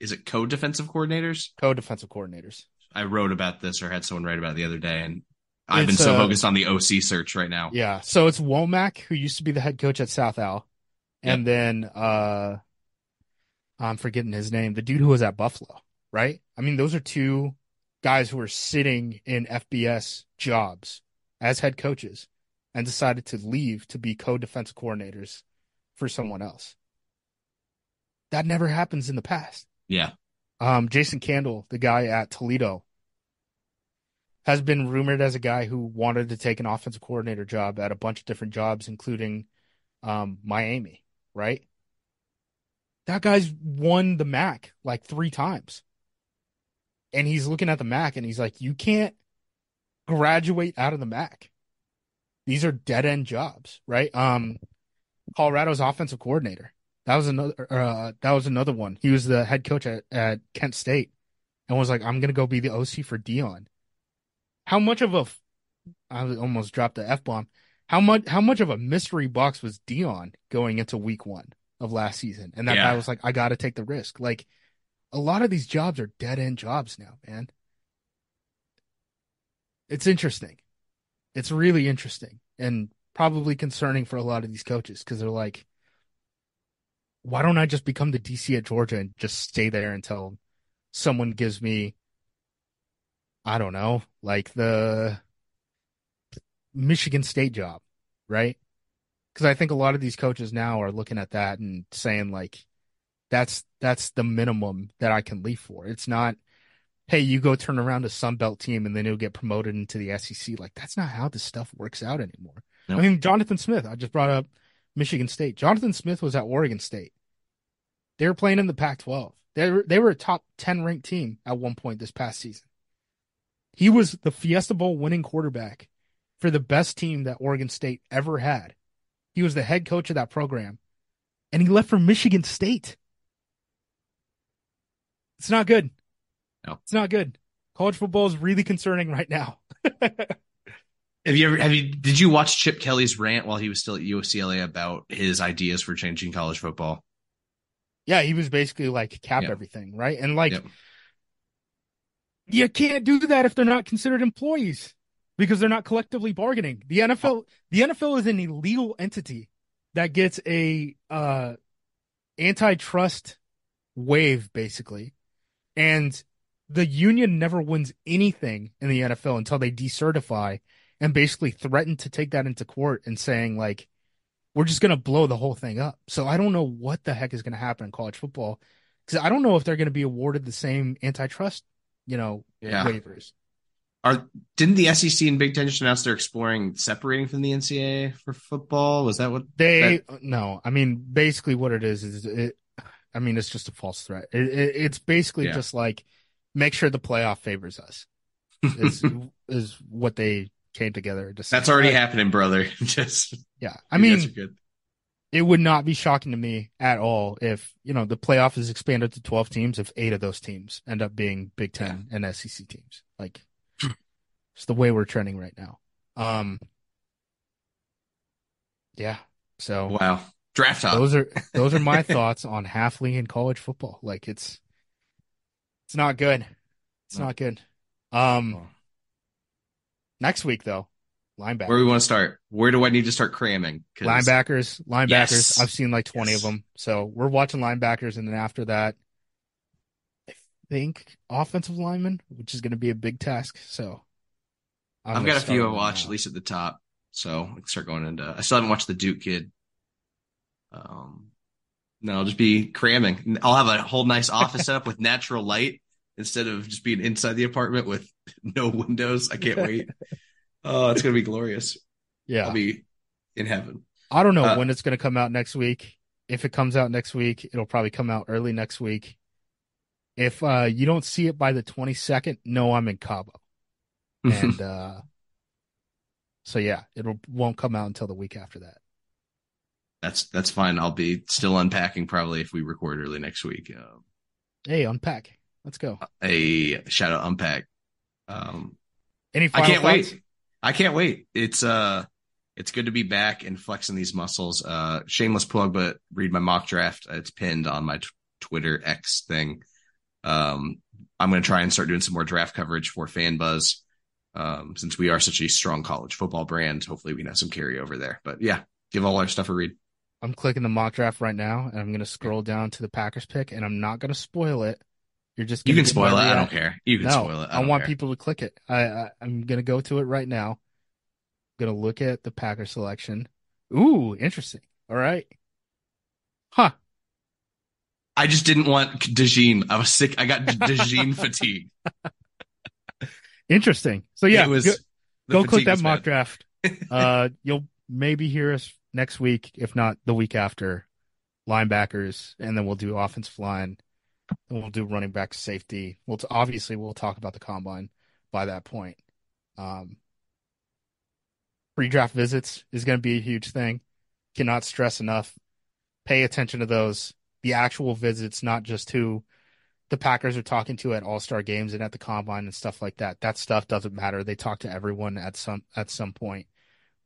Is 0.00 0.12
it 0.12 0.26
co-defensive 0.26 0.90
coordinators? 0.90 1.50
Co-defensive 1.60 2.08
coordinators. 2.08 2.64
I 2.92 3.04
wrote 3.04 3.32
about 3.32 3.60
this 3.60 3.82
or 3.82 3.90
had 3.90 4.04
someone 4.04 4.24
write 4.24 4.38
about 4.38 4.52
it 4.52 4.56
the 4.56 4.64
other 4.64 4.78
day, 4.78 5.02
and 5.02 5.22
I've 5.68 5.86
been 5.86 5.96
so 5.96 6.14
uh, 6.14 6.18
focused 6.18 6.44
on 6.44 6.54
the 6.54 6.66
OC 6.66 7.02
search 7.02 7.34
right 7.34 7.50
now. 7.50 7.70
Yeah. 7.72 8.00
So 8.00 8.26
it's 8.26 8.40
Wommack, 8.40 8.98
who 8.98 9.14
used 9.14 9.38
to 9.38 9.44
be 9.44 9.52
the 9.52 9.60
head 9.60 9.78
coach 9.78 10.00
at 10.00 10.08
South 10.08 10.38
Al, 10.38 10.66
and 11.22 11.46
then 11.46 11.84
uh, 11.84 12.58
I'm 13.78 13.96
forgetting 13.96 14.32
his 14.32 14.52
name, 14.52 14.74
the 14.74 14.82
dude 14.82 15.00
who 15.00 15.08
was 15.08 15.22
at 15.22 15.36
Buffalo, 15.36 15.80
right? 16.12 16.40
I 16.56 16.60
mean, 16.60 16.76
those 16.76 16.94
are 16.94 17.00
two 17.00 17.54
guys 18.02 18.30
who 18.30 18.38
are 18.40 18.48
sitting 18.48 19.20
in 19.24 19.46
FBS 19.46 20.24
jobs 20.38 21.00
as 21.40 21.60
head 21.60 21.76
coaches 21.76 22.28
and 22.74 22.84
decided 22.84 23.26
to 23.26 23.36
leave 23.36 23.86
to 23.88 23.98
be 23.98 24.14
co-defensive 24.14 24.76
coordinators 24.76 25.42
for 25.96 26.08
someone 26.08 26.42
else. 26.42 26.76
That 28.30 28.46
never 28.46 28.66
happens 28.66 29.08
in 29.08 29.16
the 29.16 29.22
past. 29.22 29.66
Yeah. 29.88 30.10
Um, 30.60 30.88
Jason 30.88 31.20
Candle, 31.20 31.66
the 31.70 31.78
guy 31.78 32.06
at 32.06 32.30
Toledo, 32.30 32.84
has 34.44 34.60
been 34.60 34.88
rumored 34.88 35.20
as 35.20 35.34
a 35.34 35.40
guy 35.40 35.64
who 35.66 35.78
wanted 35.78 36.28
to 36.28 36.36
take 36.36 36.60
an 36.60 36.66
offensive 36.66 37.00
coordinator 37.00 37.44
job 37.44 37.78
at 37.78 37.92
a 37.92 37.96
bunch 37.96 38.20
of 38.20 38.26
different 38.26 38.52
jobs, 38.52 38.88
including 38.88 39.46
um, 40.02 40.38
Miami, 40.44 41.02
right? 41.34 41.62
That 43.06 43.22
guy's 43.22 43.52
won 43.62 44.16
the 44.16 44.24
MAC 44.24 44.72
like 44.82 45.04
three 45.04 45.30
times. 45.30 45.82
And 47.12 47.26
he's 47.26 47.46
looking 47.46 47.68
at 47.68 47.78
the 47.78 47.84
MAC 47.84 48.16
and 48.16 48.26
he's 48.26 48.38
like, 48.38 48.60
you 48.60 48.74
can't 48.74 49.14
graduate 50.06 50.74
out 50.76 50.92
of 50.92 51.00
the 51.00 51.06
MAC. 51.06 51.50
These 52.46 52.64
are 52.64 52.72
dead 52.72 53.06
end 53.06 53.26
jobs, 53.26 53.80
right? 53.86 54.14
Um, 54.14 54.58
Colorado's 55.36 55.80
offensive 55.80 56.18
coordinator. 56.18 56.72
That 57.06 57.16
was 57.16 57.28
another. 57.28 57.66
Uh, 57.70 58.12
that 58.20 58.32
was 58.32 58.46
another 58.46 58.72
one. 58.72 58.98
He 59.00 59.10
was 59.10 59.24
the 59.24 59.44
head 59.44 59.64
coach 59.64 59.86
at, 59.86 60.04
at 60.10 60.40
Kent 60.54 60.74
State, 60.74 61.10
and 61.68 61.78
was 61.78 61.90
like, 61.90 62.02
"I'm 62.02 62.20
gonna 62.20 62.32
go 62.32 62.46
be 62.46 62.60
the 62.60 62.70
OC 62.70 63.02
for 63.02 63.18
Deion." 63.18 63.66
How 64.66 64.78
much 64.78 65.02
of 65.02 65.14
a? 65.14 65.26
I 66.10 66.22
almost 66.36 66.72
dropped 66.72 66.94
the 66.94 67.08
f 67.08 67.24
bomb. 67.24 67.48
How 67.88 68.00
much? 68.00 68.26
How 68.26 68.40
much 68.40 68.60
of 68.60 68.70
a 68.70 68.78
mystery 68.78 69.26
box 69.26 69.62
was 69.62 69.80
Deion 69.86 70.34
going 70.50 70.78
into 70.78 70.96
Week 70.96 71.26
One 71.26 71.52
of 71.80 71.92
last 71.92 72.20
season? 72.20 72.52
And 72.56 72.68
that 72.68 72.76
Yeah. 72.76 72.90
guy 72.90 72.96
was 72.96 73.08
like, 73.08 73.20
"I 73.22 73.32
got 73.32 73.48
to 73.48 73.56
take 73.56 73.74
the 73.74 73.84
risk." 73.84 74.20
Like, 74.20 74.46
a 75.12 75.18
lot 75.18 75.42
of 75.42 75.50
these 75.50 75.66
jobs 75.66 76.00
are 76.00 76.12
dead 76.18 76.38
end 76.38 76.58
jobs 76.58 76.98
now, 76.98 77.18
man. 77.26 77.50
It's 79.88 80.06
interesting. 80.06 80.58
It's 81.34 81.50
really 81.52 81.88
interesting 81.88 82.40
and 82.58 82.90
probably 83.14 83.56
concerning 83.56 84.04
for 84.04 84.16
a 84.16 84.22
lot 84.22 84.44
of 84.44 84.50
these 84.52 84.62
coaches 84.64 85.00
because 85.00 85.20
they're 85.20 85.30
like, 85.30 85.66
why 87.22 87.42
don't 87.42 87.58
I 87.58 87.66
just 87.66 87.84
become 87.84 88.10
the 88.10 88.18
DC 88.18 88.56
at 88.56 88.64
Georgia 88.64 88.98
and 88.98 89.14
just 89.16 89.38
stay 89.38 89.68
there 89.70 89.92
until 89.92 90.38
someone 90.92 91.32
gives 91.32 91.62
me, 91.62 91.94
I 93.44 93.58
don't 93.58 93.72
know, 93.72 94.02
like 94.22 94.52
the 94.54 95.20
Michigan 96.74 97.22
State 97.22 97.52
job, 97.52 97.80
right? 98.28 98.56
Because 99.34 99.46
I 99.46 99.54
think 99.54 99.70
a 99.70 99.74
lot 99.76 99.94
of 99.94 100.02
these 100.02 100.16
coaches 100.16 100.52
now 100.52 100.82
are 100.82 100.92
looking 100.92 101.18
at 101.18 101.32
that 101.32 101.58
and 101.58 101.84
saying 101.92 102.30
like, 102.32 102.66
that's 103.30 103.64
that's 103.80 104.10
the 104.12 104.24
minimum 104.24 104.90
that 105.00 105.12
I 105.12 105.22
can 105.22 105.42
leave 105.42 105.60
for. 105.60 105.86
It's 105.86 106.08
not, 106.08 106.36
hey, 107.06 107.20
you 107.20 107.40
go 107.40 107.54
turn 107.54 107.78
around 107.78 108.04
a 108.04 108.08
Sun 108.08 108.36
Belt 108.36 108.58
team 108.58 108.86
and 108.86 108.96
then 108.96 109.04
you'll 109.04 109.16
get 109.16 109.34
promoted 109.34 109.74
into 109.74 109.98
the 109.98 110.16
SEC. 110.18 110.58
Like 110.58 110.74
that's 110.74 110.96
not 110.96 111.08
how 111.08 111.28
this 111.28 111.42
stuff 111.42 111.70
works 111.76 112.02
out 112.02 112.20
anymore. 112.20 112.62
Nope. 112.88 112.98
I 112.98 113.02
mean, 113.02 113.20
Jonathan 113.20 113.58
Smith, 113.58 113.86
I 113.86 113.94
just 113.94 114.12
brought 114.12 114.30
up 114.30 114.46
Michigan 114.96 115.28
State. 115.28 115.56
Jonathan 115.56 115.92
Smith 115.92 116.22
was 116.22 116.36
at 116.36 116.44
Oregon 116.44 116.78
State. 116.78 117.12
They 118.18 118.26
were 118.26 118.34
playing 118.34 118.58
in 118.58 118.66
the 118.66 118.74
Pac-12. 118.74 119.32
They 119.54 119.70
were 119.70 119.84
they 119.86 119.98
were 119.98 120.10
a 120.10 120.16
top 120.16 120.44
10 120.58 120.84
ranked 120.84 121.04
team 121.04 121.38
at 121.46 121.58
one 121.58 121.74
point 121.74 121.98
this 121.98 122.10
past 122.10 122.40
season. 122.40 122.66
He 123.76 123.88
was 123.88 124.12
the 124.22 124.30
Fiesta 124.30 124.74
Bowl 124.74 124.96
winning 124.96 125.22
quarterback 125.22 125.88
for 126.40 126.50
the 126.50 126.60
best 126.60 126.96
team 126.96 127.24
that 127.24 127.38
Oregon 127.40 127.68
State 127.68 128.02
ever 128.10 128.38
had. 128.38 128.74
He 129.32 129.42
was 129.42 129.54
the 129.54 129.62
head 129.62 129.84
coach 129.84 130.10
of 130.10 130.14
that 130.14 130.30
program, 130.30 130.78
and 131.52 131.60
he 131.60 131.68
left 131.68 131.88
for 131.88 131.98
Michigan 131.98 132.44
State. 132.44 132.96
It's 135.38 135.50
not 135.50 135.66
good. 135.66 135.90
No. 136.66 136.78
It's 136.82 136.92
not 136.92 137.10
good. 137.10 137.38
College 137.76 137.96
football 137.96 138.26
is 138.26 138.36
really 138.36 138.64
concerning 138.64 139.10
right 139.10 139.28
now. 139.28 139.58
Have 141.26 141.36
you 141.36 141.46
ever 141.46 141.56
have 141.56 141.72
you 141.72 141.90
did 141.90 142.20
you 142.20 142.28
watch 142.28 142.58
Chip 142.58 142.80
Kelly's 142.80 143.18
rant 143.18 143.46
while 143.46 143.56
he 143.56 143.70
was 143.70 143.80
still 143.80 143.94
at 143.96 144.02
UCLA 144.02 144.62
about 144.62 145.04
his 145.08 145.40
ideas 145.40 145.80
for 145.80 145.94
changing 145.94 146.32
college 146.32 146.58
football? 146.58 147.02
yeah, 148.06 148.20
he 148.20 148.34
was 148.34 148.50
basically 148.50 148.90
like 148.90 149.22
cap 149.22 149.42
Yeah. 149.44 149.50
everything, 149.50 149.96
right? 149.96 150.18
And 150.18 150.36
like 150.36 150.52
Yep. 150.52 150.64
you 152.46 152.68
can't 152.68 153.04
do 153.04 153.18
that 153.20 153.46
if 153.46 153.54
they're 153.54 153.64
not 153.64 153.86
considered 153.86 154.20
employees 154.20 154.94
because 155.38 155.58
they're 155.60 155.70
not 155.70 155.84
collectively 155.86 156.34
bargaining. 156.34 156.82
The 156.88 156.98
NFL 156.98 157.44
the 157.70 157.80
NFL 157.80 158.18
is 158.20 158.26
an 158.26 158.38
illegal 158.38 158.94
entity 158.98 159.48
that 159.94 160.12
gets 160.12 160.40
a 160.46 160.94
uh 161.08 161.54
antitrust 162.38 163.38
wave 163.96 164.52
basically. 164.52 165.14
And 165.74 166.22
the 166.74 166.86
union 166.86 167.38
never 167.38 167.62
wins 167.62 167.92
anything 168.06 168.72
in 168.80 168.88
the 168.88 169.00
NFL 169.00 169.38
until 169.38 169.58
they 169.58 169.70
decertify 169.70 170.60
and 171.00 171.14
basically 171.14 171.50
threaten 171.52 171.96
to 171.98 172.10
take 172.10 172.32
that 172.32 172.46
into 172.46 172.64
court 172.64 173.02
and 173.06 173.18
saying 173.18 173.56
like 173.56 173.88
we're 174.54 174.64
just 174.64 174.80
going 174.80 174.90
to 174.90 174.96
blow 174.96 175.26
the 175.26 175.36
whole 175.36 175.54
thing 175.54 175.80
up. 175.80 175.98
So 176.08 176.26
I 176.26 176.36
don't 176.36 176.52
know 176.52 176.66
what 176.66 177.04
the 177.04 177.14
heck 177.14 177.34
is 177.34 177.42
going 177.42 177.52
to 177.52 177.58
happen 177.58 177.86
in 177.86 177.92
college 177.92 178.16
football 178.16 178.60
cuz 179.06 179.18
I 179.18 179.28
don't 179.28 179.42
know 179.42 179.56
if 179.56 179.64
they're 179.64 179.76
going 179.76 179.86
to 179.86 179.92
be 179.92 180.02
awarded 180.02 180.44
the 180.44 180.52
same 180.52 180.96
antitrust, 181.02 181.64
you 182.06 182.16
know, 182.16 182.44
Yeah. 182.60 182.84
waivers. 182.84 183.32
Are 184.02 184.28
didn't 184.56 184.74
the 184.74 184.88
SEC 184.88 185.28
and 185.28 185.38
Big 185.38 185.54
Ten 185.54 185.66
just 185.66 185.80
announce 185.80 186.02
they're 186.02 186.12
exploring 186.12 186.76
separating 186.76 187.26
from 187.26 187.40
the 187.40 187.52
NCAA 187.52 188.14
for 188.24 188.32
football? 188.34 189.04
Was 189.04 189.16
that 189.18 189.30
what 189.30 189.44
They 189.56 190.02
no, 190.20 190.60
I 190.64 190.70
mean 190.70 191.04
basically 191.10 191.54
what 191.54 191.72
it 191.72 191.82
is 191.84 192.04
is 192.04 192.26
it. 192.26 192.56
I 193.14 193.18
mean 193.20 193.38
it's 193.38 193.48
just 193.48 193.68
a 193.68 193.72
false 193.72 194.02
threat. 194.02 194.26
It, 194.32 194.48
it, 194.48 194.76
it's 194.76 194.98
basically 194.98 195.46
Yeah. 195.46 195.52
just 195.52 195.72
like 195.72 196.04
make 196.54 196.74
sure 196.74 196.90
the 196.90 196.98
playoff 196.98 197.38
favors 197.38 197.78
us. 197.78 198.06
Is 198.62 199.02
is 199.48 199.76
what 199.88 200.16
they 200.16 200.50
came 200.74 200.92
together 200.92 201.32
to 201.32 201.42
say. 201.42 201.56
That's 201.56 201.68
already 201.68 201.90
I- 201.90 201.92
happening, 201.92 202.30
brother. 202.30 202.64
just 202.82 203.34
Yeah, 203.60 203.76
I 203.90 203.98
mean 203.98 204.14
guys 204.14 204.26
good. 204.26 204.56
it 205.32 205.42
would 205.42 205.60
not 205.60 205.84
be 205.84 205.94
shocking 205.94 206.32
to 206.32 206.38
me 206.38 206.70
at 206.80 206.98
all 206.98 207.36
if 207.42 207.72
you 207.84 207.92
know 207.94 208.04
the 208.06 208.16
playoff 208.16 208.56
is 208.58 208.70
expanded 208.70 209.12
to 209.12 209.22
twelve 209.22 209.50
teams 209.50 209.78
if 209.78 209.92
eight 209.96 210.12
of 210.12 210.20
those 210.20 210.40
teams 210.40 210.82
end 210.88 211.02
up 211.02 211.14
being 211.14 211.50
Big 211.56 211.72
Ten 211.72 212.08
and 212.10 212.24
SEC 212.34 212.66
teams. 212.68 213.02
Like 213.18 213.40
it's 214.56 214.64
the 214.66 214.74
way 214.74 214.90
we're 214.90 215.04
trending 215.04 215.36
right 215.38 215.54
now. 215.58 215.78
Um, 216.16 216.60
yeah. 218.96 219.16
So 219.58 219.88
Wow. 220.00 220.20
Draft 220.54 220.82
top. 220.82 220.94
those 220.94 221.14
are 221.16 221.28
those 221.52 221.74
are 221.74 221.80
my 221.80 222.02
thoughts 222.04 222.44
on 222.44 222.64
Hafley 222.64 223.18
and 223.18 223.28
college 223.28 223.58
football. 223.58 223.98
Like 224.02 224.28
it's 224.28 224.60
it's 225.94 225.96
not 225.96 226.16
good. 226.16 226.44
It's 227.06 227.18
No. 227.20 227.26
not 227.26 227.36
good. 227.36 227.60
Um 228.10 228.66
next 230.20 230.44
week 230.44 230.64
though, 230.64 230.88
linebacker. 231.38 231.68
Where 231.68 231.78
do 231.78 231.84
we 231.84 231.88
want 231.90 232.00
to 232.00 232.04
start? 232.04 232.40
Where 232.48 232.72
do 232.72 232.84
I 232.84 232.88
need 232.88 233.04
to 233.04 233.12
start 233.12 233.32
cramming? 233.32 233.84
'Cause- 233.94 234.08
Linebackers, 234.08 234.82
linebackers. 234.88 235.30
Yes. 235.30 235.60
I've 235.60 235.70
seen 235.70 235.92
like 235.92 236.04
20 236.06 236.32
Yes. 236.32 236.40
of 236.42 236.50
them. 236.50 236.64
So 236.76 237.04
we're 237.04 237.28
watching 237.28 237.60
linebackers 237.60 238.16
and 238.16 238.26
then 238.26 238.34
after 238.34 238.64
that 238.64 238.96
I 240.28 240.34
think 240.68 241.16
offensive 241.30 241.76
linemen, 241.76 242.20
which 242.28 242.54
is 242.54 242.60
going 242.60 242.72
to 242.72 242.76
be 242.76 242.90
a 242.90 242.94
big 242.96 243.20
task. 243.20 243.56
So 243.64 244.02
I'm 245.04 245.18
I've 245.18 245.26
got 245.26 245.36
a 245.36 245.46
few 245.46 245.64
I 245.64 245.70
watch 245.70 246.02
at 246.06 246.10
least 246.10 246.26
at 246.26 246.34
the 246.34 246.40
top, 246.40 246.82
so 247.12 247.44
I 247.44 247.54
can 247.54 247.66
start 247.68 247.86
going 247.86 248.04
into. 248.04 248.24
I 248.36 248.40
still 248.40 248.56
haven't 248.56 248.70
watched 248.70 248.88
the 248.88 248.94
Duke 248.94 249.20
kid. 249.20 249.52
Um, 250.72 251.30
no, 252.00 252.14
I'll 252.18 252.24
just 252.24 252.36
be 252.38 252.66
cramming. 252.66 253.38
I'll 253.42 253.54
have 253.54 253.68
a 253.68 253.82
whole 253.82 254.04
nice 254.06 254.28
office 254.30 254.62
set 254.66 254.74
up 254.76 254.86
with 254.86 254.98
natural 255.00 255.42
light 255.44 255.80
instead 256.16 256.46
of 256.46 256.68
just 256.68 256.84
being 256.84 257.00
inside 257.00 257.34
the 257.34 257.44
apartment 257.44 257.86
with 257.86 258.10
no 258.42 258.68
windows. 258.68 259.30
I 259.30 259.36
can't 259.36 259.58
wait. 259.58 259.90
Oh, 260.66 260.88
it's 260.90 261.02
gonna 261.02 261.12
be 261.12 261.20
glorious. 261.20 261.76
Yeah. 262.26 262.46
I'll 262.46 262.52
be 262.54 262.84
in 263.36 263.44
heaven. 263.44 263.84
I 264.10 264.22
don't 264.22 264.34
know 264.34 264.46
Uh, 264.46 264.56
when 264.56 264.70
it's 264.70 264.80
going 264.80 264.96
to 264.96 265.02
come 265.02 265.18
out 265.18 265.30
next 265.30 265.54
week. 265.54 265.98
If 266.26 266.46
it 266.46 266.52
comes 266.52 266.74
out 266.74 266.90
next 266.90 267.14
week, 267.14 267.44
it'll 267.52 267.66
probably 267.66 267.90
come 267.90 268.08
out 268.08 268.24
early 268.28 268.52
next 268.54 268.80
week. 268.80 269.18
If 270.16 270.42
uh, 270.42 270.62
you 270.62 270.86
don't 270.86 271.04
see 271.04 271.26
it 271.26 271.36
by 271.36 271.52
the 271.52 271.62
22nd, 271.62 272.38
no, 272.46 272.72
I'm 272.72 272.88
in 272.88 272.96
Cabo. 272.96 273.32
And 274.24 274.58
uh, 274.58 275.02
so, 276.44 276.58
yeah, 276.58 276.84
it 276.94 277.04
won't 277.28 277.58
come 277.58 277.74
out 277.76 277.86
until 277.88 278.06
the 278.06 278.14
week 278.14 278.36
after 278.36 278.60
that. 278.60 278.78
that's 280.00 280.24
that's 280.30 280.50
fine. 280.50 280.78
I'll 280.78 280.90
be 280.92 281.24
still 281.28 281.58
unpacking 281.58 282.06
probably 282.06 282.40
if 282.40 282.52
we 282.52 282.62
record 282.62 283.00
early 283.00 283.18
next 283.18 283.44
week. 283.44 283.70
Um, 283.76 284.04
Hey, 284.66 284.84
unpack. 284.84 285.38
Let's 285.64 285.78
go. 285.78 285.98
a 286.22 286.82
shout 286.88 287.12
out 287.12 287.26
unpack. 287.26 287.66
Um, 288.28 288.76
Any 289.32 289.46
I 289.52 289.62
can't 289.62 289.82
thoughts? 289.82 290.12
wait. 290.12 290.20
I 290.62 290.72
can't 290.72 290.94
wait. 290.94 291.26
It's 291.34 291.62
uh 291.62 292.04
it's 292.56 292.70
good 292.70 292.86
to 292.86 292.92
be 292.92 293.02
back 293.02 293.44
and 293.44 293.58
flexing 293.58 293.96
these 293.96 294.14
muscles. 294.14 294.64
Uh 294.64 295.00
shameless 295.06 295.44
plug, 295.44 295.72
but 295.72 295.98
read 296.12 296.32
my 296.32 296.38
mock 296.38 296.66
draft. 296.66 297.06
It's 297.10 297.30
pinned 297.30 297.66
on 297.66 297.84
my 297.84 297.98
t- 297.98 298.06
Twitter 298.40 298.80
X 298.84 299.24
thing. 299.26 299.62
Um 300.22 300.80
I'm 301.20 301.30
gonna 301.30 301.42
try 301.42 301.62
and 301.62 301.72
start 301.72 301.88
doing 301.88 302.00
some 302.00 302.14
more 302.14 302.24
draft 302.24 302.54
coverage 302.54 302.90
for 302.90 303.06
FanBuzz. 303.06 303.76
Um 304.34 304.74
since 304.76 304.98
we 304.98 305.10
are 305.10 305.20
such 305.20 305.40
a 305.40 305.48
strong 305.48 305.82
college 305.82 306.14
football 306.14 306.44
brand, 306.44 306.84
hopefully 306.84 307.14
we 307.14 307.18
can 307.20 307.26
have 307.28 307.36
some 307.38 307.50
carryover 307.50 307.98
there. 307.98 308.20
But 308.24 308.40
yeah, 308.40 308.60
give 308.92 309.04
all 309.04 309.18
our 309.18 309.28
stuff 309.28 309.48
a 309.48 309.54
read. 309.54 309.72
I'm 310.22 310.32
clicking 310.34 310.62
the 310.62 310.70
mock 310.70 310.94
draft 310.94 311.20
right 311.20 311.34
now, 311.34 311.68
and 311.70 311.78
I'm 311.78 311.88
going 311.88 311.98
to 311.98 312.06
scroll 312.06 312.40
down 312.40 312.70
to 312.70 312.82
the 312.82 312.88
Packers 312.88 313.26
pick, 313.26 313.52
and 313.52 313.62
I'm 313.62 313.78
not 313.80 313.98
going 313.98 314.08
to 314.08 314.18
spoil 314.18 314.62
it, 314.62 314.80
You're 315.36 315.46
just 315.46 315.66
You 315.68 315.74
can 315.74 315.84
spoil 315.84 316.16
it. 316.16 316.20
I 316.20 316.34
don't 316.34 316.50
care. 316.50 316.80
You 316.84 316.98
can 316.98 317.08
no, 317.08 317.12
spoil 317.12 317.42
it. 317.42 317.48
I, 317.50 317.58
don't 317.58 317.68
want 317.68 317.82
care. 317.82 317.88
people 317.88 318.10
to 318.10 318.16
click 318.16 318.42
it. 318.42 318.58
I, 318.68 318.84
I 318.84 319.10
I'm 319.20 319.42
gonna 319.42 319.62
go 319.62 319.80
to 319.80 319.98
it 319.98 320.02
right 320.02 320.28
now. 320.28 320.50
I'm 320.52 321.66
gonna 321.66 321.78
look 321.78 322.00
at 322.00 322.22
the 322.22 322.30
Packer 322.30 322.66
selection. 322.66 323.28
Ooh, 323.76 324.14
interesting. 324.14 324.60
All 324.88 324.96
right. 324.96 325.26
Huh. 326.50 326.70
I 328.16 328.28
just 328.28 328.46
didn't 328.46 328.66
want 328.66 329.00
Dejean. 329.00 329.64
I 329.70 329.78
was 329.78 329.92
sick. 329.92 330.14
I 330.18 330.26
got 330.26 330.42
Dejean 330.46 331.16
fatigue. 331.16 331.68
Interesting. 333.48 334.04
So 334.14 334.26
yeah, 334.26 334.46
was. 334.46 334.64
go, 335.28 335.42
go 335.42 335.44
click 335.44 335.64
that 335.64 335.80
mock 335.80 335.98
bad. 335.98 336.04
draft. 336.04 336.44
Uh, 336.90 337.28
you'll 337.42 337.66
maybe 337.90 338.26
hear 338.30 338.54
us 338.54 338.72
next 338.94 339.20
week, 339.20 339.50
if 339.54 339.76
not 339.76 339.98
the 340.06 340.14
week 340.14 340.34
after. 340.34 340.86
Linebackers, 341.46 342.34
and 342.40 342.56
then 342.56 342.64
we'll 342.64 342.74
do 342.74 342.96
offensive 342.96 343.38
line. 343.38 343.76
We'll 344.50 344.70
do 344.70 344.84
running 344.84 345.10
back, 345.10 345.34
safety. 345.34 345.98
We'll 346.06 346.18
t- 346.18 346.26
obviously 346.30 346.76
we'll 346.76 346.94
talk 346.94 347.16
about 347.16 347.32
the 347.32 347.40
combine 347.40 347.90
by 348.32 348.46
that 348.46 348.64
point. 348.64 348.96
Um, 349.56 349.96
pre-draft 351.76 352.14
visits 352.14 352.64
is 352.72 352.84
going 352.84 352.98
to 352.98 353.02
be 353.02 353.18
a 353.18 353.22
huge 353.22 353.52
thing. 353.52 353.80
Cannot 354.36 354.64
stress 354.64 355.00
enough. 355.00 355.34
Pay 356.04 356.22
attention 356.22 356.60
to 356.60 356.66
those. 356.66 357.12
The 357.42 357.54
actual 357.54 357.94
visits, 357.94 358.42
not 358.42 358.62
just 358.62 358.90
who 358.90 359.24
the 359.90 359.96
Packers 359.96 360.36
are 360.36 360.42
talking 360.42 360.76
to 360.78 360.94
at 360.94 361.02
All 361.02 361.20
Star 361.20 361.42
games 361.42 361.74
and 361.74 361.82
at 361.82 361.92
the 361.92 361.98
combine 361.98 362.44
and 362.44 362.54
stuff 362.54 362.80
like 362.80 362.96
that. 362.96 363.20
That 363.20 363.36
stuff 363.36 363.68
doesn't 363.68 363.94
matter. 363.94 364.24
They 364.24 364.34
talk 364.34 364.60
to 364.60 364.72
everyone 364.72 365.18
at 365.18 365.36
some 365.36 365.62
at 365.76 365.90
some 365.90 366.12
point. 366.12 366.46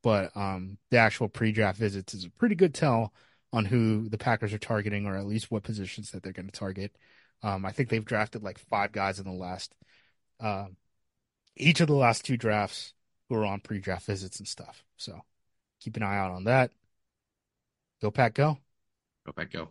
But 0.03 0.37
um, 0.37 0.79
the 0.91 0.99
actual 0.99 1.29
pre-draft 1.29 1.79
visits 1.79 2.15
is 2.15 2.25
a 2.25 2.31
pretty 2.31 2.55
good 2.55 2.73
tell 2.73 3.13
on 3.53 3.65
who 3.65 4.09
the 4.09 4.19
Packers 4.19 4.53
are 4.53 4.59
targeting, 4.59 5.07
or 5.07 5.17
at 5.17 5.27
least 5.27 5.51
what 5.51 5.63
positions 5.63 6.11
that 6.11 6.23
they're 6.23 6.33
going 6.33 6.51
to 6.51 6.53
target. 6.53 6.95
Um, 7.43 7.65
I 7.65 7.73
think 7.73 7.89
they've 7.89 8.05
drafted 8.05 8.43
like 8.43 8.59
five 8.59 8.93
guys 8.93 9.19
in 9.19 9.25
the 9.25 9.33
last, 9.33 9.75
uh, 10.41 10.67
each 11.57 11.81
of 11.81 11.87
the 11.87 11.95
last 11.95 12.25
two 12.25 12.37
drafts 12.37 12.93
who 13.29 13.37
are 13.37 13.47
on 13.47 13.61
pre-draft 13.61 14.07
visits 14.07 14.39
and 14.39 14.49
stuff. 14.49 14.85
So 14.97 15.23
keep 15.81 15.97
an 15.97 16.03
eye 16.03 16.19
out 16.19 16.33
on 16.33 16.45
that. 16.45 16.73
Go 18.03 18.11
Pack, 18.11 18.35
go! 18.35 18.59
Go 19.25 19.33
Pack, 19.33 19.53
go. 19.53 19.71